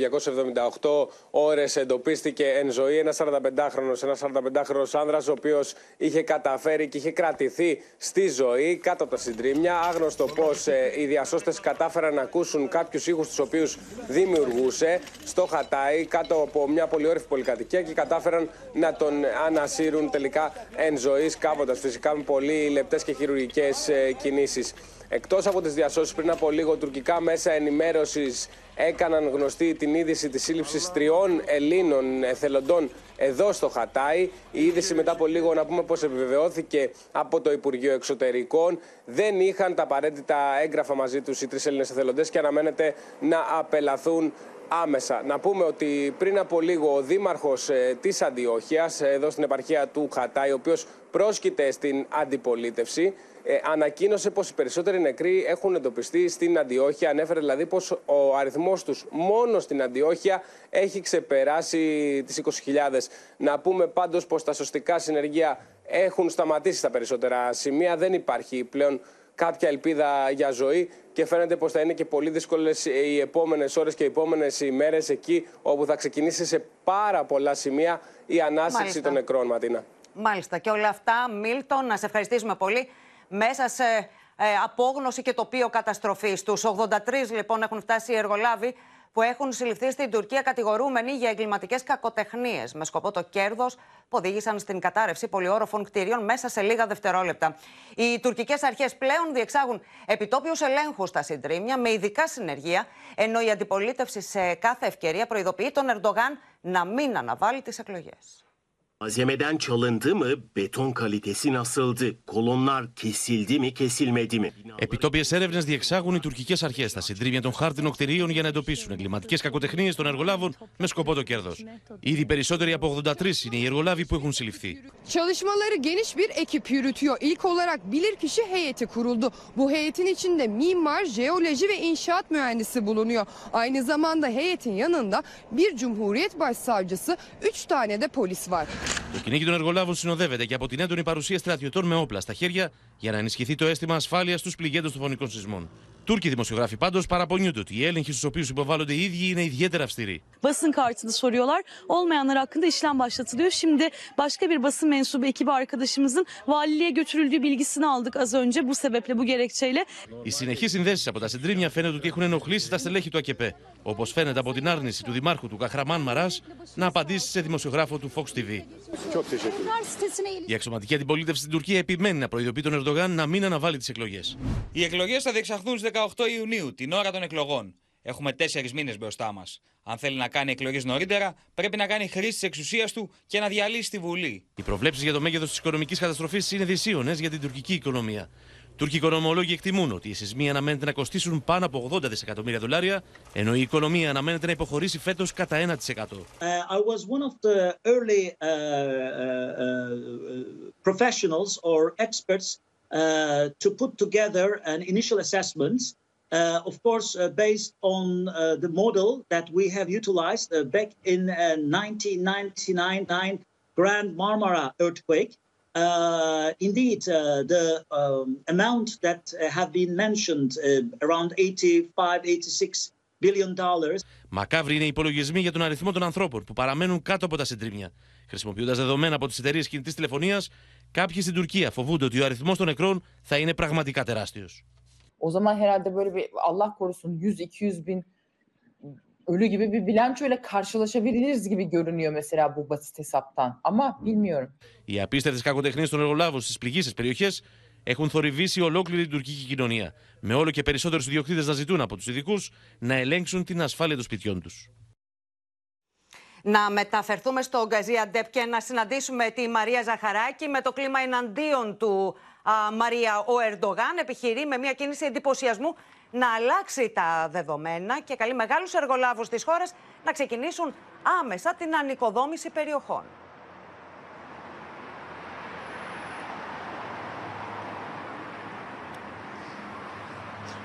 278 0.81 1.07
ώρες 1.31 1.75
εντοπίστηκε 1.75 2.45
εν 2.45 2.71
ζωή 2.71 2.97
ένας 2.97 3.17
45χρονο, 3.21 4.03
ένας 4.03 4.21
45χρονο 4.21 4.85
άνδρας, 4.91 5.27
ο 5.27 5.31
οποίος 5.31 5.73
είχε 5.97 6.21
καταφέρει 6.21 6.87
και 6.87 6.97
είχε 6.97 7.11
κρατηθεί 7.11 7.81
στη 7.97 8.29
ζωή 8.29 8.77
κάτω 8.77 9.03
από 9.03 9.15
τα 9.15 9.21
συντρίμια. 9.21 9.79
Άγνωστο 9.79 10.25
πώ 10.25 10.49
ε, 10.65 11.01
οι 11.01 11.05
διασώστες 11.05 11.59
κατάφεραν 11.59 12.13
να 12.13 12.21
ακούσουν 12.21 12.67
κάποιους 12.67 13.07
ήχους 13.07 13.27
τους 13.27 13.39
οποίους 13.39 13.77
δημιουργούσε 14.07 14.99
στο 15.25 15.45
Χατάι 15.45 16.05
κάτω 16.05 16.35
από 16.35 16.69
μια 16.69 16.87
πολυόρυφη 16.87 17.27
πολυκατοικία 17.27 17.81
και 17.81 17.93
κατάφεραν 17.93 18.49
να 18.73 18.93
τον 18.93 19.13
ανασύρουν 19.45 20.09
τελικά 20.09 20.53
εν 20.75 20.97
ζωής, 20.97 21.37
κάποντα 21.37 21.75
φυσικά 21.75 22.15
με 22.15 22.23
πολύ 22.23 22.69
λεπτές 22.69 23.03
και 23.03 23.13
χειρουργικές 23.13 23.89
ε, 23.89 24.11
κινήσεις. 24.11 24.73
Εκτός 25.13 25.47
από 25.47 25.61
τις 25.61 25.73
διασώσεις, 25.73 26.13
πριν 26.13 26.31
από 26.31 26.51
λίγο, 26.51 26.75
τουρκικά 26.75 27.21
μέσα 27.21 27.51
ενημέρωσης 27.51 28.49
έκαναν 28.75 29.29
γνωστή 29.29 29.73
την 29.73 29.95
είδηση 29.95 30.29
της 30.29 30.43
σύλληψης 30.43 30.91
τριών 30.91 31.41
Ελλήνων 31.45 32.23
εθελοντών 32.23 32.89
εδώ 33.17 33.51
στο 33.51 33.69
Χατάι. 33.69 34.29
Η 34.51 34.65
είδηση 34.65 34.93
μετά 34.93 35.11
από 35.11 35.27
λίγο 35.27 35.53
να 35.53 35.65
πούμε 35.65 35.83
πως 35.83 36.03
επιβεβαιώθηκε 36.03 36.91
από 37.11 37.41
το 37.41 37.51
Υπουργείο 37.51 37.93
Εξωτερικών. 37.93 38.79
Δεν 39.05 39.39
είχαν 39.39 39.75
τα 39.75 39.83
απαραίτητα 39.83 40.37
έγγραφα 40.61 40.95
μαζί 40.95 41.21
τους 41.21 41.41
οι 41.41 41.47
τρεις 41.47 41.65
Έλληνες 41.65 41.89
εθελοντές 41.89 42.29
και 42.29 42.39
αναμένεται 42.39 42.93
να 43.19 43.45
απελαθούν 43.59 44.33
άμεσα. 44.67 45.21
Να 45.25 45.39
πούμε 45.39 45.63
ότι 45.63 46.15
πριν 46.17 46.37
από 46.39 46.61
λίγο 46.61 46.95
ο 46.95 47.01
δήμαρχος 47.01 47.69
ε, 47.69 47.97
της 48.01 48.21
Αντιόχειας, 48.21 49.01
εδώ 49.01 49.29
στην 49.29 49.43
επαρχία 49.43 49.87
του 49.87 50.09
Χατάι, 50.13 50.51
ο 50.51 50.55
οποίος 50.55 50.85
πρόσκειται 51.11 51.71
στην 51.71 52.05
αντιπολίτευση, 52.09 53.13
ε, 53.43 53.59
ανακοίνωσε 53.63 54.29
πως 54.29 54.49
οι 54.49 54.53
περισσότεροι 54.53 54.99
νεκροί 54.99 55.45
έχουν 55.47 55.75
εντοπιστεί 55.75 56.27
στην 56.27 56.59
Αντιόχεια. 56.59 57.09
Ανέφερε 57.09 57.39
δηλαδή 57.39 57.65
πως 57.65 57.91
ο 58.05 58.35
αριθμός 58.35 58.83
τους 58.83 59.05
μόνο 59.09 59.59
στην 59.59 59.81
Αντιόχεια 59.81 60.43
έχει 60.69 61.01
ξεπεράσει 61.01 62.23
τις 62.25 62.41
20.000. 62.43 63.07
Να 63.37 63.59
πούμε 63.59 63.87
πάντως 63.87 64.25
πως 64.25 64.43
τα 64.43 64.53
σωστικά 64.53 64.99
συνεργεία 64.99 65.59
έχουν 65.85 66.29
σταματήσει 66.29 66.77
στα 66.77 66.89
περισσότερα 66.89 67.53
σημεία. 67.53 67.97
Δεν 67.97 68.13
υπάρχει 68.13 68.63
πλέον 68.63 69.01
κάποια 69.35 69.69
ελπίδα 69.69 70.29
για 70.31 70.51
ζωή 70.51 70.89
και 71.13 71.25
φαίνεται 71.25 71.55
πως 71.55 71.71
θα 71.71 71.79
είναι 71.79 71.93
και 71.93 72.05
πολύ 72.05 72.29
δύσκολες 72.29 72.85
οι 72.85 73.19
επόμενες 73.19 73.77
ώρες 73.77 73.95
και 73.95 74.03
οι 74.03 74.07
επόμενες 74.07 74.59
ημέρες 74.59 75.09
εκεί 75.09 75.47
όπου 75.61 75.85
θα 75.85 75.95
ξεκινήσει 75.95 76.45
σε 76.45 76.65
πάρα 76.83 77.23
πολλά 77.23 77.53
σημεία 77.53 78.01
η 78.25 78.41
ανάσυρση 78.41 79.01
των 79.01 79.13
νεκρών, 79.13 79.47
Ματίνα. 79.47 79.83
Μάλιστα. 80.13 80.57
Και 80.57 80.69
όλα 80.69 80.87
αυτά, 80.87 81.29
Μίλτον, 81.31 81.85
να 81.85 81.97
σε 81.97 82.05
ευχαριστήσουμε 82.05 82.55
πολύ 82.55 82.89
μέσα 83.31 83.67
σε 83.67 83.83
ε, 84.35 84.45
απόγνωση 84.63 85.21
και 85.21 85.33
τοπίο 85.33 85.69
καταστροφής. 85.69 86.43
Τους 86.43 86.63
83 86.65 86.97
λοιπόν 87.31 87.61
έχουν 87.61 87.81
φτάσει 87.81 88.11
οι 88.11 88.15
εργολάβοι 88.15 88.75
που 89.13 89.21
έχουν 89.21 89.51
συλληφθεί 89.51 89.91
στην 89.91 90.11
Τουρκία 90.11 90.41
κατηγορούμενοι 90.41 91.11
για 91.11 91.29
εγκληματικές 91.29 91.83
κακοτεχνίες 91.83 92.73
με 92.73 92.85
σκοπό 92.85 93.11
το 93.11 93.21
κέρδος 93.23 93.75
που 93.75 94.17
οδήγησαν 94.17 94.59
στην 94.59 94.79
κατάρρευση 94.79 95.27
πολυόροφων 95.27 95.83
κτηρίων 95.83 96.23
μέσα 96.23 96.49
σε 96.49 96.61
λίγα 96.61 96.87
δευτερόλεπτα. 96.87 97.55
Οι 97.95 98.19
τουρκικές 98.19 98.63
αρχές 98.63 98.95
πλέον 98.95 99.33
διεξάγουν 99.33 99.81
επιτόπιους 100.05 100.61
ελέγχους 100.61 101.09
στα 101.09 101.23
συντρίμια 101.23 101.77
με 101.77 101.91
ειδικά 101.91 102.27
συνεργεία, 102.27 102.87
ενώ 103.15 103.41
η 103.41 103.51
αντιπολίτευση 103.51 104.21
σε 104.21 104.53
κάθε 104.53 104.85
ευκαιρία 104.85 105.27
προειδοποιεί 105.27 105.71
τον 105.71 105.89
Ερντογάν 105.89 106.39
να 106.61 106.85
μην 106.85 107.17
αναβάλει 107.17 107.61
τις 107.61 107.79
εκλογές. 107.79 108.45
Malzemeden 109.00 109.56
çalındı 109.56 110.14
mı? 110.16 110.26
Beton 110.56 110.92
kalitesi 110.92 111.52
nasıldı? 111.52 112.24
Kolonlar 112.26 112.94
kesildi 112.94 113.58
mi, 113.60 113.74
kesilmedi 113.74 114.40
mi? 114.40 114.52
Επιτόπιε 114.78 115.22
έρευνε 115.30 115.60
διεξάγουν 115.60 116.14
οι 116.14 116.20
τουρκικέ 116.20 116.54
αρχέ 116.60 116.88
στα 116.88 117.00
συντρίμια 117.00 117.42
των 117.42 117.52
χάρτινων 117.52 117.92
κτηρίων 117.92 118.30
για 118.30 118.42
να 118.42 118.48
εντοπίσουν 118.48 118.92
εγκληματικέ 118.92 119.36
κακοτεχνίε 119.36 119.94
των 119.94 120.06
εργολάβων 120.06 120.54
με 120.78 120.86
σκοπό 120.86 121.14
το 121.14 121.22
κέρδο. 121.22 121.52
Ήδη 122.00 122.26
περισσότεροι 122.26 122.72
από 122.72 123.02
83 123.06 123.12
είναι 123.44 123.56
οι 123.56 123.64
εργολάβοι 123.64 124.06
που 124.06 124.14
έχουν 124.14 124.32
συλληφθεί. 124.32 124.82
Çalışmaları 125.08 125.76
geniş 125.76 126.16
bir 126.16 126.30
ekip 126.34 126.70
yürütüyor. 126.70 127.16
İlk 127.20 127.44
olarak 127.44 127.92
bilirkişi 127.92 128.42
heyeti 128.50 128.86
kuruldu. 128.86 129.30
Bu 129.56 129.70
heyetin 129.70 130.06
içinde 130.06 130.46
mimar, 130.46 131.04
jeoloji 131.04 131.68
ve 131.68 131.76
inşaat 131.78 132.30
mühendisi 132.30 132.86
bulunuyor. 132.86 133.26
Aynı 133.52 133.82
zamanda 133.82 134.26
heyetin 134.26 134.72
yanında 134.72 135.22
bir 135.52 135.76
Cumhuriyet 135.76 136.40
Başsavcısı, 136.40 137.16
üç 137.42 137.64
tane 137.64 138.00
de 138.00 138.08
polis 138.08 138.50
var. 138.50 138.66
Το 139.13 139.19
κυνήγι 139.23 139.45
των 139.45 139.53
εργολάβων 139.53 139.95
συνοδεύεται 139.95 140.45
και 140.45 140.53
από 140.53 140.67
την 140.67 140.79
έντονη 140.79 141.03
παρουσία 141.03 141.37
στρατιωτών 141.37 141.85
με 141.85 141.95
όπλα 141.95 142.21
στα 142.21 142.33
χέρια 142.33 142.71
για 142.97 143.11
να 143.11 143.17
ενισχυθεί 143.17 143.55
το 143.55 143.65
αίσθημα 143.65 143.95
ασφάλειας 143.95 144.39
στους 144.39 144.55
πληγέντες 144.55 144.91
των 144.91 145.01
φωνικών 145.01 145.29
σεισμών. 145.29 145.69
Τούρκοι 146.03 146.29
δημοσιογράφοι 146.29 146.77
πάντως 146.77 147.05
παραπονιούνται 147.05 147.59
ότι 147.59 147.75
οι 147.77 147.85
έλεγχοι 147.85 148.11
στους 148.11 148.23
οποίους 148.23 148.49
υποβάλλονται 148.49 148.93
οι 148.93 149.03
ίδιοι 149.03 149.29
είναι 149.29 149.43
iδιαίτερα 149.43 149.83
αυστηροί. 149.83 150.21
Basın 150.43 150.71
kartını 150.71 151.11
soruyorlar. 151.11 151.61
Olmayanlar 151.87 152.37
hakkında 152.37 152.65
işlem 152.65 152.99
başlatılıyor. 152.99 153.51
Şimdi 153.51 153.89
başka 154.17 154.49
bir 154.49 154.63
basın 154.63 154.89
mensubu 154.89 155.25
ekibi 155.25 155.51
arkadaşımızın 155.51 156.25
valiliğe 156.47 156.89
götürüldüğü 156.89 157.41
bilgisini 157.41 157.87
aldık 157.87 158.15
az 158.15 158.33
önce. 158.33 158.67
Bu 158.67 158.75
sebeple 158.75 159.17
bu 159.17 159.25
gerekçeyle. 159.25 159.85
Οι 160.23 160.31
συνεχείς 160.31 160.71
συνδέσεις 160.71 161.07
από 161.07 161.19
τα 161.19 161.27
συντρίμια 161.27 161.69
φαίνεται 161.69 161.95
ότι 161.95 162.07
έχουν 162.07 162.21
ενοχλήσει 162.21 162.69
τα 162.69 162.77
στελέχη 162.77 163.09
του 163.09 163.17
ΑΚΕΠΕ. 163.17 163.55
Όπως 163.83 164.11
φαίνεται 164.11 164.39
από 164.39 164.53
την 164.53 164.67
άρνηση 164.67 165.03
του 165.03 165.11
δημάρχου 165.11 165.47
του 165.47 165.57
Καχραμάν 165.57 166.01
Μαράς 166.01 166.41
να 166.75 166.85
απαντήσει 166.85 167.29
σε 167.29 167.41
δημοσιογράφο 167.41 167.97
του 167.97 168.11
Fox 168.15 168.23
TV. 168.37 168.61
Η 170.45 170.53
αξιωματική 170.53 170.95
αντιπολίτευση 170.95 171.39
στην 171.39 171.51
Τουρκία 171.51 171.77
επιμένει 171.77 172.19
να 172.19 172.27
προειδοποιεί 172.27 172.63
τον 172.63 172.73
Ερντογάν 172.73 173.11
να 173.11 173.25
μην 173.27 173.45
αναβάλει 173.45 173.77
τις 173.77 173.89
εκλογές. 173.89 174.37
Οι 174.71 174.83
εκλογές 174.83 175.23
θα 175.23 175.31
διεξαχθούν 175.31 175.77
στις 175.77 175.91
18 176.15 176.27
Ιουνίου, 176.37 176.73
την 176.73 176.91
ώρα 176.91 177.11
των 177.11 177.23
εκλογών. 177.23 177.75
Έχουμε 178.01 178.33
τέσσερις 178.33 178.73
μήνες 178.73 178.97
μπροστά 178.97 179.31
μας. 179.31 179.61
Αν 179.83 179.97
θέλει 179.97 180.17
να 180.17 180.27
κάνει 180.27 180.51
εκλογές 180.51 180.85
νωρίτερα, 180.85 181.35
πρέπει 181.53 181.77
να 181.77 181.87
κάνει 181.87 182.07
χρήση 182.07 182.31
της 182.31 182.43
εξουσίας 182.43 182.93
του 182.93 183.11
και 183.27 183.39
να 183.39 183.47
διαλύσει 183.47 183.89
τη 183.89 183.99
Βουλή. 183.99 184.45
Οι 184.55 184.61
προβλέψεις 184.61 185.03
για 185.03 185.13
το 185.13 185.21
μέγεθος 185.21 185.49
της 185.49 185.57
οικονομικής 185.57 185.99
καταστροφής 185.99 186.51
είναι 186.51 186.65
δυσίωνες 186.65 187.19
για 187.19 187.29
την 187.29 187.39
τουρκική 187.41 187.73
οικονομία. 187.73 188.29
Τούρκοι 188.75 188.95
οικονομολόγοι 188.95 189.53
εκτιμούν 189.53 189.91
ότι 189.91 190.09
οι 190.09 190.13
σεισμοί 190.13 190.49
αναμένεται 190.49 190.85
να 190.85 190.91
κοστίσουν 190.91 191.43
πάνω 191.43 191.65
από 191.65 191.89
80 191.93 192.01
δισεκατομμύρια 192.03 192.59
δολάρια, 192.59 193.03
ενώ 193.33 193.55
η 193.55 193.61
οικονομία 193.61 194.09
αναμένεται 194.09 194.45
να 194.45 194.51
υποχωρήσει 194.51 194.99
φέτο 194.99 195.25
κατά 195.35 195.57
1%. 195.57 195.77
Uh, 195.95 196.05
I 196.69 196.79
was 196.91 197.05
one 197.07 197.23
of 197.29 197.33
the 197.41 197.75
early 197.93 198.23
uh, 198.29 198.45
uh, 198.45 199.27
uh, 199.63 199.91
professionals 200.87 201.59
or 201.71 201.93
experts 201.97 202.59
uh, 202.91 203.49
to 203.63 203.69
put 203.71 203.97
together 203.97 204.47
an 204.65 204.81
initial 204.81 205.19
assessment, 205.19 205.79
uh, 206.31 206.59
of 206.65 206.81
course, 206.83 207.15
uh, 207.15 207.29
based 207.29 207.73
on 207.81 208.27
uh, 208.27 208.55
the 208.63 208.69
model 208.69 209.25
that 209.29 209.49
we 209.57 209.69
have 209.69 209.89
utilized 209.89 210.53
uh, 210.53 210.63
back 210.63 210.89
in 211.03 211.29
uh, 211.29 211.55
1999 211.57 213.45
Grand 213.75 214.17
Marmara 214.17 214.71
earthquake. 214.79 215.37
Uh, 215.73 216.51
indeed, 216.59 217.01
uh, 217.07 217.43
the 217.53 217.85
um, 217.91 218.37
amount 218.47 218.99
that 219.01 219.23
uh, 219.33 219.49
have 219.49 219.71
been 219.71 219.95
mentioned, 219.95 220.57
uh, 220.57 220.81
around 221.05 221.33
85, 221.37 222.21
86 222.25 222.91
billion 223.21 223.55
dollars, 223.55 224.03
Μακάβροι 224.29 224.75
είναι 224.75 224.83
οι 224.83 224.87
υπολογισμοί 224.87 225.39
για 225.39 225.51
τον 225.51 225.61
αριθμό 225.61 225.91
των 225.91 226.03
ανθρώπων 226.03 226.43
που 226.43 226.53
παραμένουν 226.53 227.01
κάτω 227.01 227.25
από 227.25 227.37
τα 227.37 227.45
συντρίμια. 227.45 227.91
Χρησιμοποιώντας 228.27 228.77
δεδομένα 228.77 229.15
από 229.15 229.27
τις 229.27 229.39
εταιρείες 229.39 229.67
κινητής 229.67 229.93
τηλεφωνίας, 229.95 230.49
κάποιοι 230.91 231.21
στην 231.21 231.33
Τουρκία 231.33 231.71
φοβούνται 231.71 232.05
ότι 232.05 232.21
ο 232.21 232.25
αριθμός 232.25 232.57
των 232.57 232.65
νεκρών 232.65 233.03
θα 233.21 233.37
είναι 233.37 233.53
πραγματικά 233.53 234.03
τεράστιος. 234.03 234.63
O 235.23 235.29
zaman 235.29 235.55
herhalde 235.57 235.95
böyle 235.95 236.15
bir 236.15 236.25
Allah 236.49 236.69
korusun 236.77 237.19
100-200 237.19 237.85
bin 237.85 238.03
ölü 239.27 239.45
gibi 239.45 239.71
bir 239.71 239.87
bilançoyla 239.87 240.41
karşılaşabiliriz 240.41 241.49
gibi 241.49 241.63
görünüyor 241.69 242.13
mesela 242.13 242.55
bu 242.55 242.69
basit 242.69 242.97
hesaptan. 242.97 243.59
Ama 243.63 243.99
bilmiyorum. 244.05 244.49
Οι 244.85 245.01
απίστευτες 245.01 245.41
κακοτεχνίες 245.41 245.89
των 245.89 245.99
εργολάβων 245.99 246.41
στις 246.41 246.57
πληγήσεις 246.57 246.93
περιοχές 246.93 247.43
έχουν 247.83 248.09
θορυβήσει 248.09 248.61
ολόκληρη 248.61 249.01
την 249.01 249.11
τουρκική 249.11 249.45
κοινωνία, 249.45 249.93
με 250.21 250.33
όλο 250.33 250.51
και 250.51 250.63
περισσότερους 250.63 251.07
ιδιοκτήτες 251.07 251.47
να 251.47 251.53
ζητούν 251.53 251.81
από 251.81 251.95
τους 251.95 252.07
ειδικούς 252.07 252.51
να 252.79 252.93
ελέγξουν 252.93 253.43
την 253.43 253.61
ασφάλεια 253.61 253.95
των 253.95 254.03
σπιτιών 254.03 254.41
τους. 254.41 254.69
Να 256.43 256.69
μεταφερθούμε 256.69 257.41
στο 257.41 257.65
Γκαζία 257.67 258.11
και 258.29 258.45
να 258.45 258.59
συναντήσουμε 258.59 259.29
τη 259.29 259.47
Μαρία 259.47 259.83
Ζαχαράκη 259.83 260.47
με 260.47 260.61
το 260.61 260.71
κλίμα 260.71 260.99
εναντίον 260.99 261.77
του 261.77 262.15
α, 262.43 262.71
Μαρία. 262.71 263.19
Ο 263.19 263.33
Ερντογάν 263.49 263.97
επιχειρεί 263.99 264.45
με 264.45 264.57
μια 264.57 264.73
κίνηση 264.73 265.05
εντυπωσιασμού 265.05 265.75
να 266.11 266.33
αλλάξει 266.33 266.89
τα 266.89 267.27
δεδομένα 267.31 268.01
και 268.01 268.15
καλεί 268.15 268.33
μεγάλους 268.33 268.73
εργολάβους 268.73 269.29
της 269.29 269.43
χώρας 269.43 269.73
να 270.03 270.11
ξεκινήσουν 270.11 270.73
άμεσα 271.21 271.53
την 271.53 271.75
ανοικοδόμηση 271.75 272.49
περιοχών. 272.49 273.03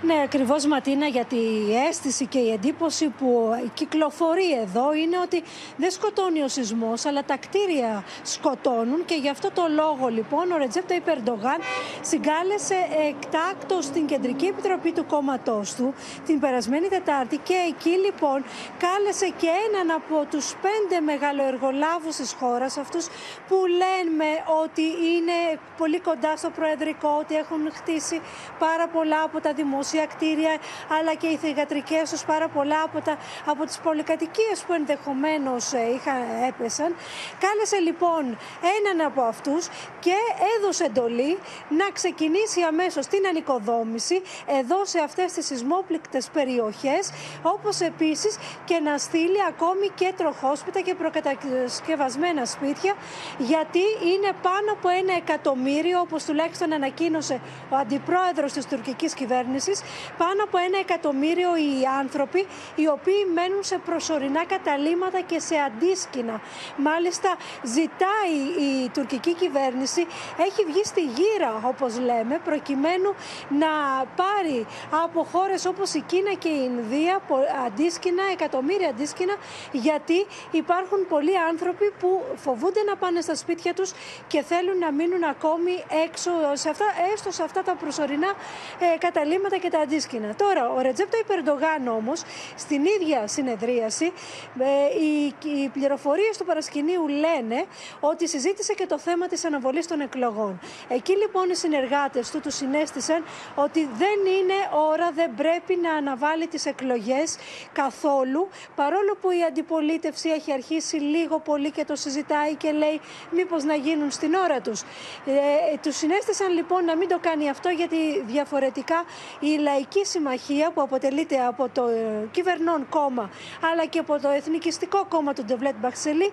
Ναι, 0.02 0.22
ακριβώς 0.24 0.66
Ματίνα, 0.66 1.06
γιατί 1.06 1.36
η 1.36 1.74
αίσθηση 1.88 2.26
και 2.26 2.38
η 2.38 2.52
εντύπωση 2.52 3.08
που 3.08 3.50
κυκλοφορεί 3.74 4.52
εδώ 4.62 4.94
είναι 4.94 5.18
ότι 5.18 5.42
δεν 5.76 5.90
σκοτώνει 5.90 6.42
ο 6.42 6.48
σεισμός, 6.48 7.04
αλλά 7.04 7.24
τα 7.24 7.36
κτίρια 7.36 8.04
σκοτώνουν 8.22 9.04
και 9.04 9.14
γι' 9.14 9.28
αυτό 9.28 9.50
το 9.50 9.62
λόγο 9.74 10.08
λοιπόν 10.08 10.52
ο 10.52 10.56
Ρετζέπ 10.56 10.86
Ταϊπ 10.88 11.08
Ερντογάν 11.08 11.60
συγκάλεσε 12.00 12.76
εκτάκτο 13.08 13.80
στην 13.82 14.06
Κεντρική 14.06 14.46
Επιτροπή 14.46 14.92
του 14.92 15.06
κόμματός 15.06 15.74
του 15.74 15.94
την 16.26 16.40
περασμένη 16.40 16.88
Τετάρτη 16.88 17.36
και 17.36 17.54
εκεί 17.68 17.94
λοιπόν 18.04 18.44
κάλεσε 18.78 19.28
και 19.36 19.48
έναν 19.68 19.90
από 19.90 20.26
τους 20.30 20.54
πέντε 20.62 21.00
μεγαλοεργολάβους 21.00 22.16
της 22.16 22.32
χώρας, 22.40 22.76
αυτούς 22.76 23.06
που 23.48 23.56
λένε 23.66 24.30
ότι 24.62 24.82
είναι 24.82 25.58
πολύ 25.78 26.00
κοντά 26.00 26.36
στο 26.36 26.50
Προεδρικό, 26.50 27.16
ότι 27.20 27.34
έχουν 27.34 27.72
χτίσει 27.72 28.20
πάρα 28.58 28.88
πολλά 28.88 29.22
από 29.22 29.40
τα 29.40 29.52
δημόσια 29.52 29.95
κτίρια, 30.04 30.56
αλλά 30.98 31.14
και 31.14 31.26
οι 31.26 31.36
θηγατρικές 31.36 32.10
τους 32.10 32.24
πάρα 32.24 32.48
πολλά 32.48 32.82
από, 32.82 33.00
τα, 33.00 33.16
από 33.46 33.64
τις 33.64 33.78
πολυκατοικίες 33.78 34.64
που 34.66 34.72
ενδεχομένως 34.72 35.72
ε, 35.72 35.78
είχαν, 35.94 36.20
έπεσαν. 36.48 36.94
Κάλεσε 37.40 37.78
λοιπόν 37.78 38.38
έναν 38.80 39.06
από 39.06 39.22
αυτούς 39.22 39.68
και 40.00 40.14
έδωσε 40.56 40.84
εντολή 40.84 41.38
να 41.68 41.90
ξεκινήσει 41.92 42.60
αμέσως 42.62 43.06
την 43.06 43.26
ανοικοδόμηση 43.26 44.22
εδώ 44.60 44.84
σε 44.84 44.98
αυτές 44.98 45.32
τις 45.32 45.46
σεισμόπληκτες 45.46 46.28
περιοχές, 46.32 47.10
όπως 47.42 47.80
επίσης 47.80 48.38
και 48.64 48.78
να 48.78 48.98
στείλει 48.98 49.40
ακόμη 49.48 49.88
και 49.94 50.12
τροχόσπιτα 50.16 50.80
και 50.80 50.94
προκατασκευασμένα 50.94 52.44
σπίτια, 52.44 52.94
γιατί 53.38 53.78
είναι 54.12 54.30
πάνω 54.42 54.72
από 54.72 54.88
ένα 54.88 55.14
εκατομμύριο, 55.16 56.00
όπως 56.00 56.24
τουλάχιστον 56.24 56.72
ανακοίνωσε 56.72 57.40
ο 57.70 57.76
αντιπρόεδρος 57.76 58.52
της 58.52 58.66
τουρκικής 58.66 59.14
κυβέρνησης, 59.14 59.75
πάνω 60.18 60.42
από 60.42 60.58
ένα 60.58 60.78
εκατομμύριο 60.78 61.56
οι 61.56 61.86
άνθρωποι 62.00 62.46
οι 62.74 62.88
οποίοι 62.88 63.26
μένουν 63.34 63.62
σε 63.62 63.78
προσωρινά 63.78 64.44
καταλήμματα 64.44 65.20
και 65.20 65.38
σε 65.38 65.56
αντίσκηνα. 65.56 66.40
Μάλιστα 66.76 67.36
ζητάει 67.62 68.36
η 68.68 68.88
τουρκική 68.88 69.34
κυβέρνηση, 69.34 70.06
έχει 70.46 70.64
βγει 70.66 70.84
στη 70.84 71.00
γύρα 71.00 71.60
όπως 71.64 71.98
λέμε, 71.98 72.40
προκειμένου 72.44 73.14
να 73.48 73.70
πάρει 74.16 74.66
από 75.04 75.24
χώρες 75.32 75.66
όπως 75.66 75.94
η 75.94 76.00
Κίνα 76.00 76.32
και 76.32 76.48
η 76.48 76.70
Ινδία 76.70 77.20
αντίσκηνα, 77.66 78.22
εκατομμύρια 78.32 78.88
αντίσκηνα, 78.88 79.34
γιατί 79.72 80.26
υπάρχουν 80.50 81.06
πολλοί 81.08 81.38
άνθρωποι 81.38 81.92
που 82.00 82.24
φοβούνται 82.36 82.82
να 82.82 82.96
πάνε 82.96 83.20
στα 83.20 83.34
σπίτια 83.34 83.74
τους 83.74 83.92
και 84.26 84.42
θέλουν 84.42 84.78
να 84.78 84.92
μείνουν 84.92 85.24
ακόμη 85.24 85.84
έξω, 86.04 86.30
σε 86.52 86.68
αυτά, 86.68 86.84
έστω 87.12 87.30
σε 87.30 87.42
αυτά 87.42 87.62
τα 87.62 87.74
προσωρινά 87.74 88.30
ε, 88.78 88.98
καταλήμματα 88.98 89.58
και 89.66 89.76
τα 89.76 89.80
αντίσκηνα. 89.80 90.34
Τώρα, 90.34 90.70
ο 90.70 90.80
Ρετζέπτο 90.80 91.18
Υπερντογάν 91.18 91.88
όμως, 91.88 92.22
στην 92.56 92.84
ίδια 92.84 93.26
συνεδρίαση, 93.26 94.12
ε, 94.58 94.66
οι, 95.02 95.34
οι 95.62 95.68
πληροφορίες 95.68 96.36
του 96.38 96.44
παρασκηνίου 96.44 97.08
λένε 97.08 97.64
ότι 98.00 98.28
συζήτησε 98.28 98.72
και 98.72 98.86
το 98.86 98.98
θέμα 98.98 99.26
της 99.26 99.44
αναβολής 99.44 99.86
των 99.86 100.00
εκλογών. 100.00 100.60
Εκεί 100.88 101.12
λοιπόν 101.16 101.50
οι 101.50 101.54
συνεργάτες 101.54 102.30
του 102.30 102.40
τους 102.40 102.54
συνέστησαν 102.54 103.24
ότι 103.54 103.88
δεν 104.02 104.18
είναι 104.38 104.54
ώρα, 104.90 105.10
δεν 105.10 105.34
πρέπει 105.34 105.78
να 105.82 105.92
αναβάλει 105.92 106.46
τις 106.46 106.66
εκλογές 106.66 107.36
καθόλου, 107.72 108.48
παρόλο 108.74 109.16
που 109.20 109.30
η 109.30 109.42
αντιπολίτευση 109.48 110.28
έχει 110.28 110.52
αρχίσει 110.52 110.96
λίγο 110.96 111.38
πολύ 111.38 111.70
και 111.70 111.84
το 111.84 111.96
συζητάει 111.96 112.54
και 112.54 112.70
λέει 112.70 113.00
μήπως 113.30 113.64
να 113.64 113.74
γίνουν 113.74 114.10
στην 114.10 114.34
ώρα 114.34 114.60
τους. 114.60 114.80
Ε, 115.26 115.76
τους 115.82 115.96
συνέστησαν 115.96 116.52
λοιπόν 116.52 116.84
να 116.84 116.96
μην 116.96 117.08
το 117.08 117.18
κάνει 117.20 117.48
αυτό 117.48 117.68
γιατί 117.68 118.22
διαφορετικά 118.26 119.04
η 119.40 119.55
η 119.56 119.58
Λαϊκή 119.58 120.04
Συμμαχία 120.04 120.70
που 120.70 120.80
αποτελείται 120.80 121.44
από 121.46 121.68
το 121.72 121.86
ε, 121.86 122.28
κυβερνών 122.30 122.88
κόμμα 122.88 123.30
αλλά 123.72 123.84
και 123.86 123.98
από 123.98 124.20
το 124.20 124.28
Εθνικιστικό 124.28 125.06
κόμμα 125.08 125.32
του 125.32 125.44
Ντεβλέτ 125.44 125.74
Μπαξελή 125.80 126.32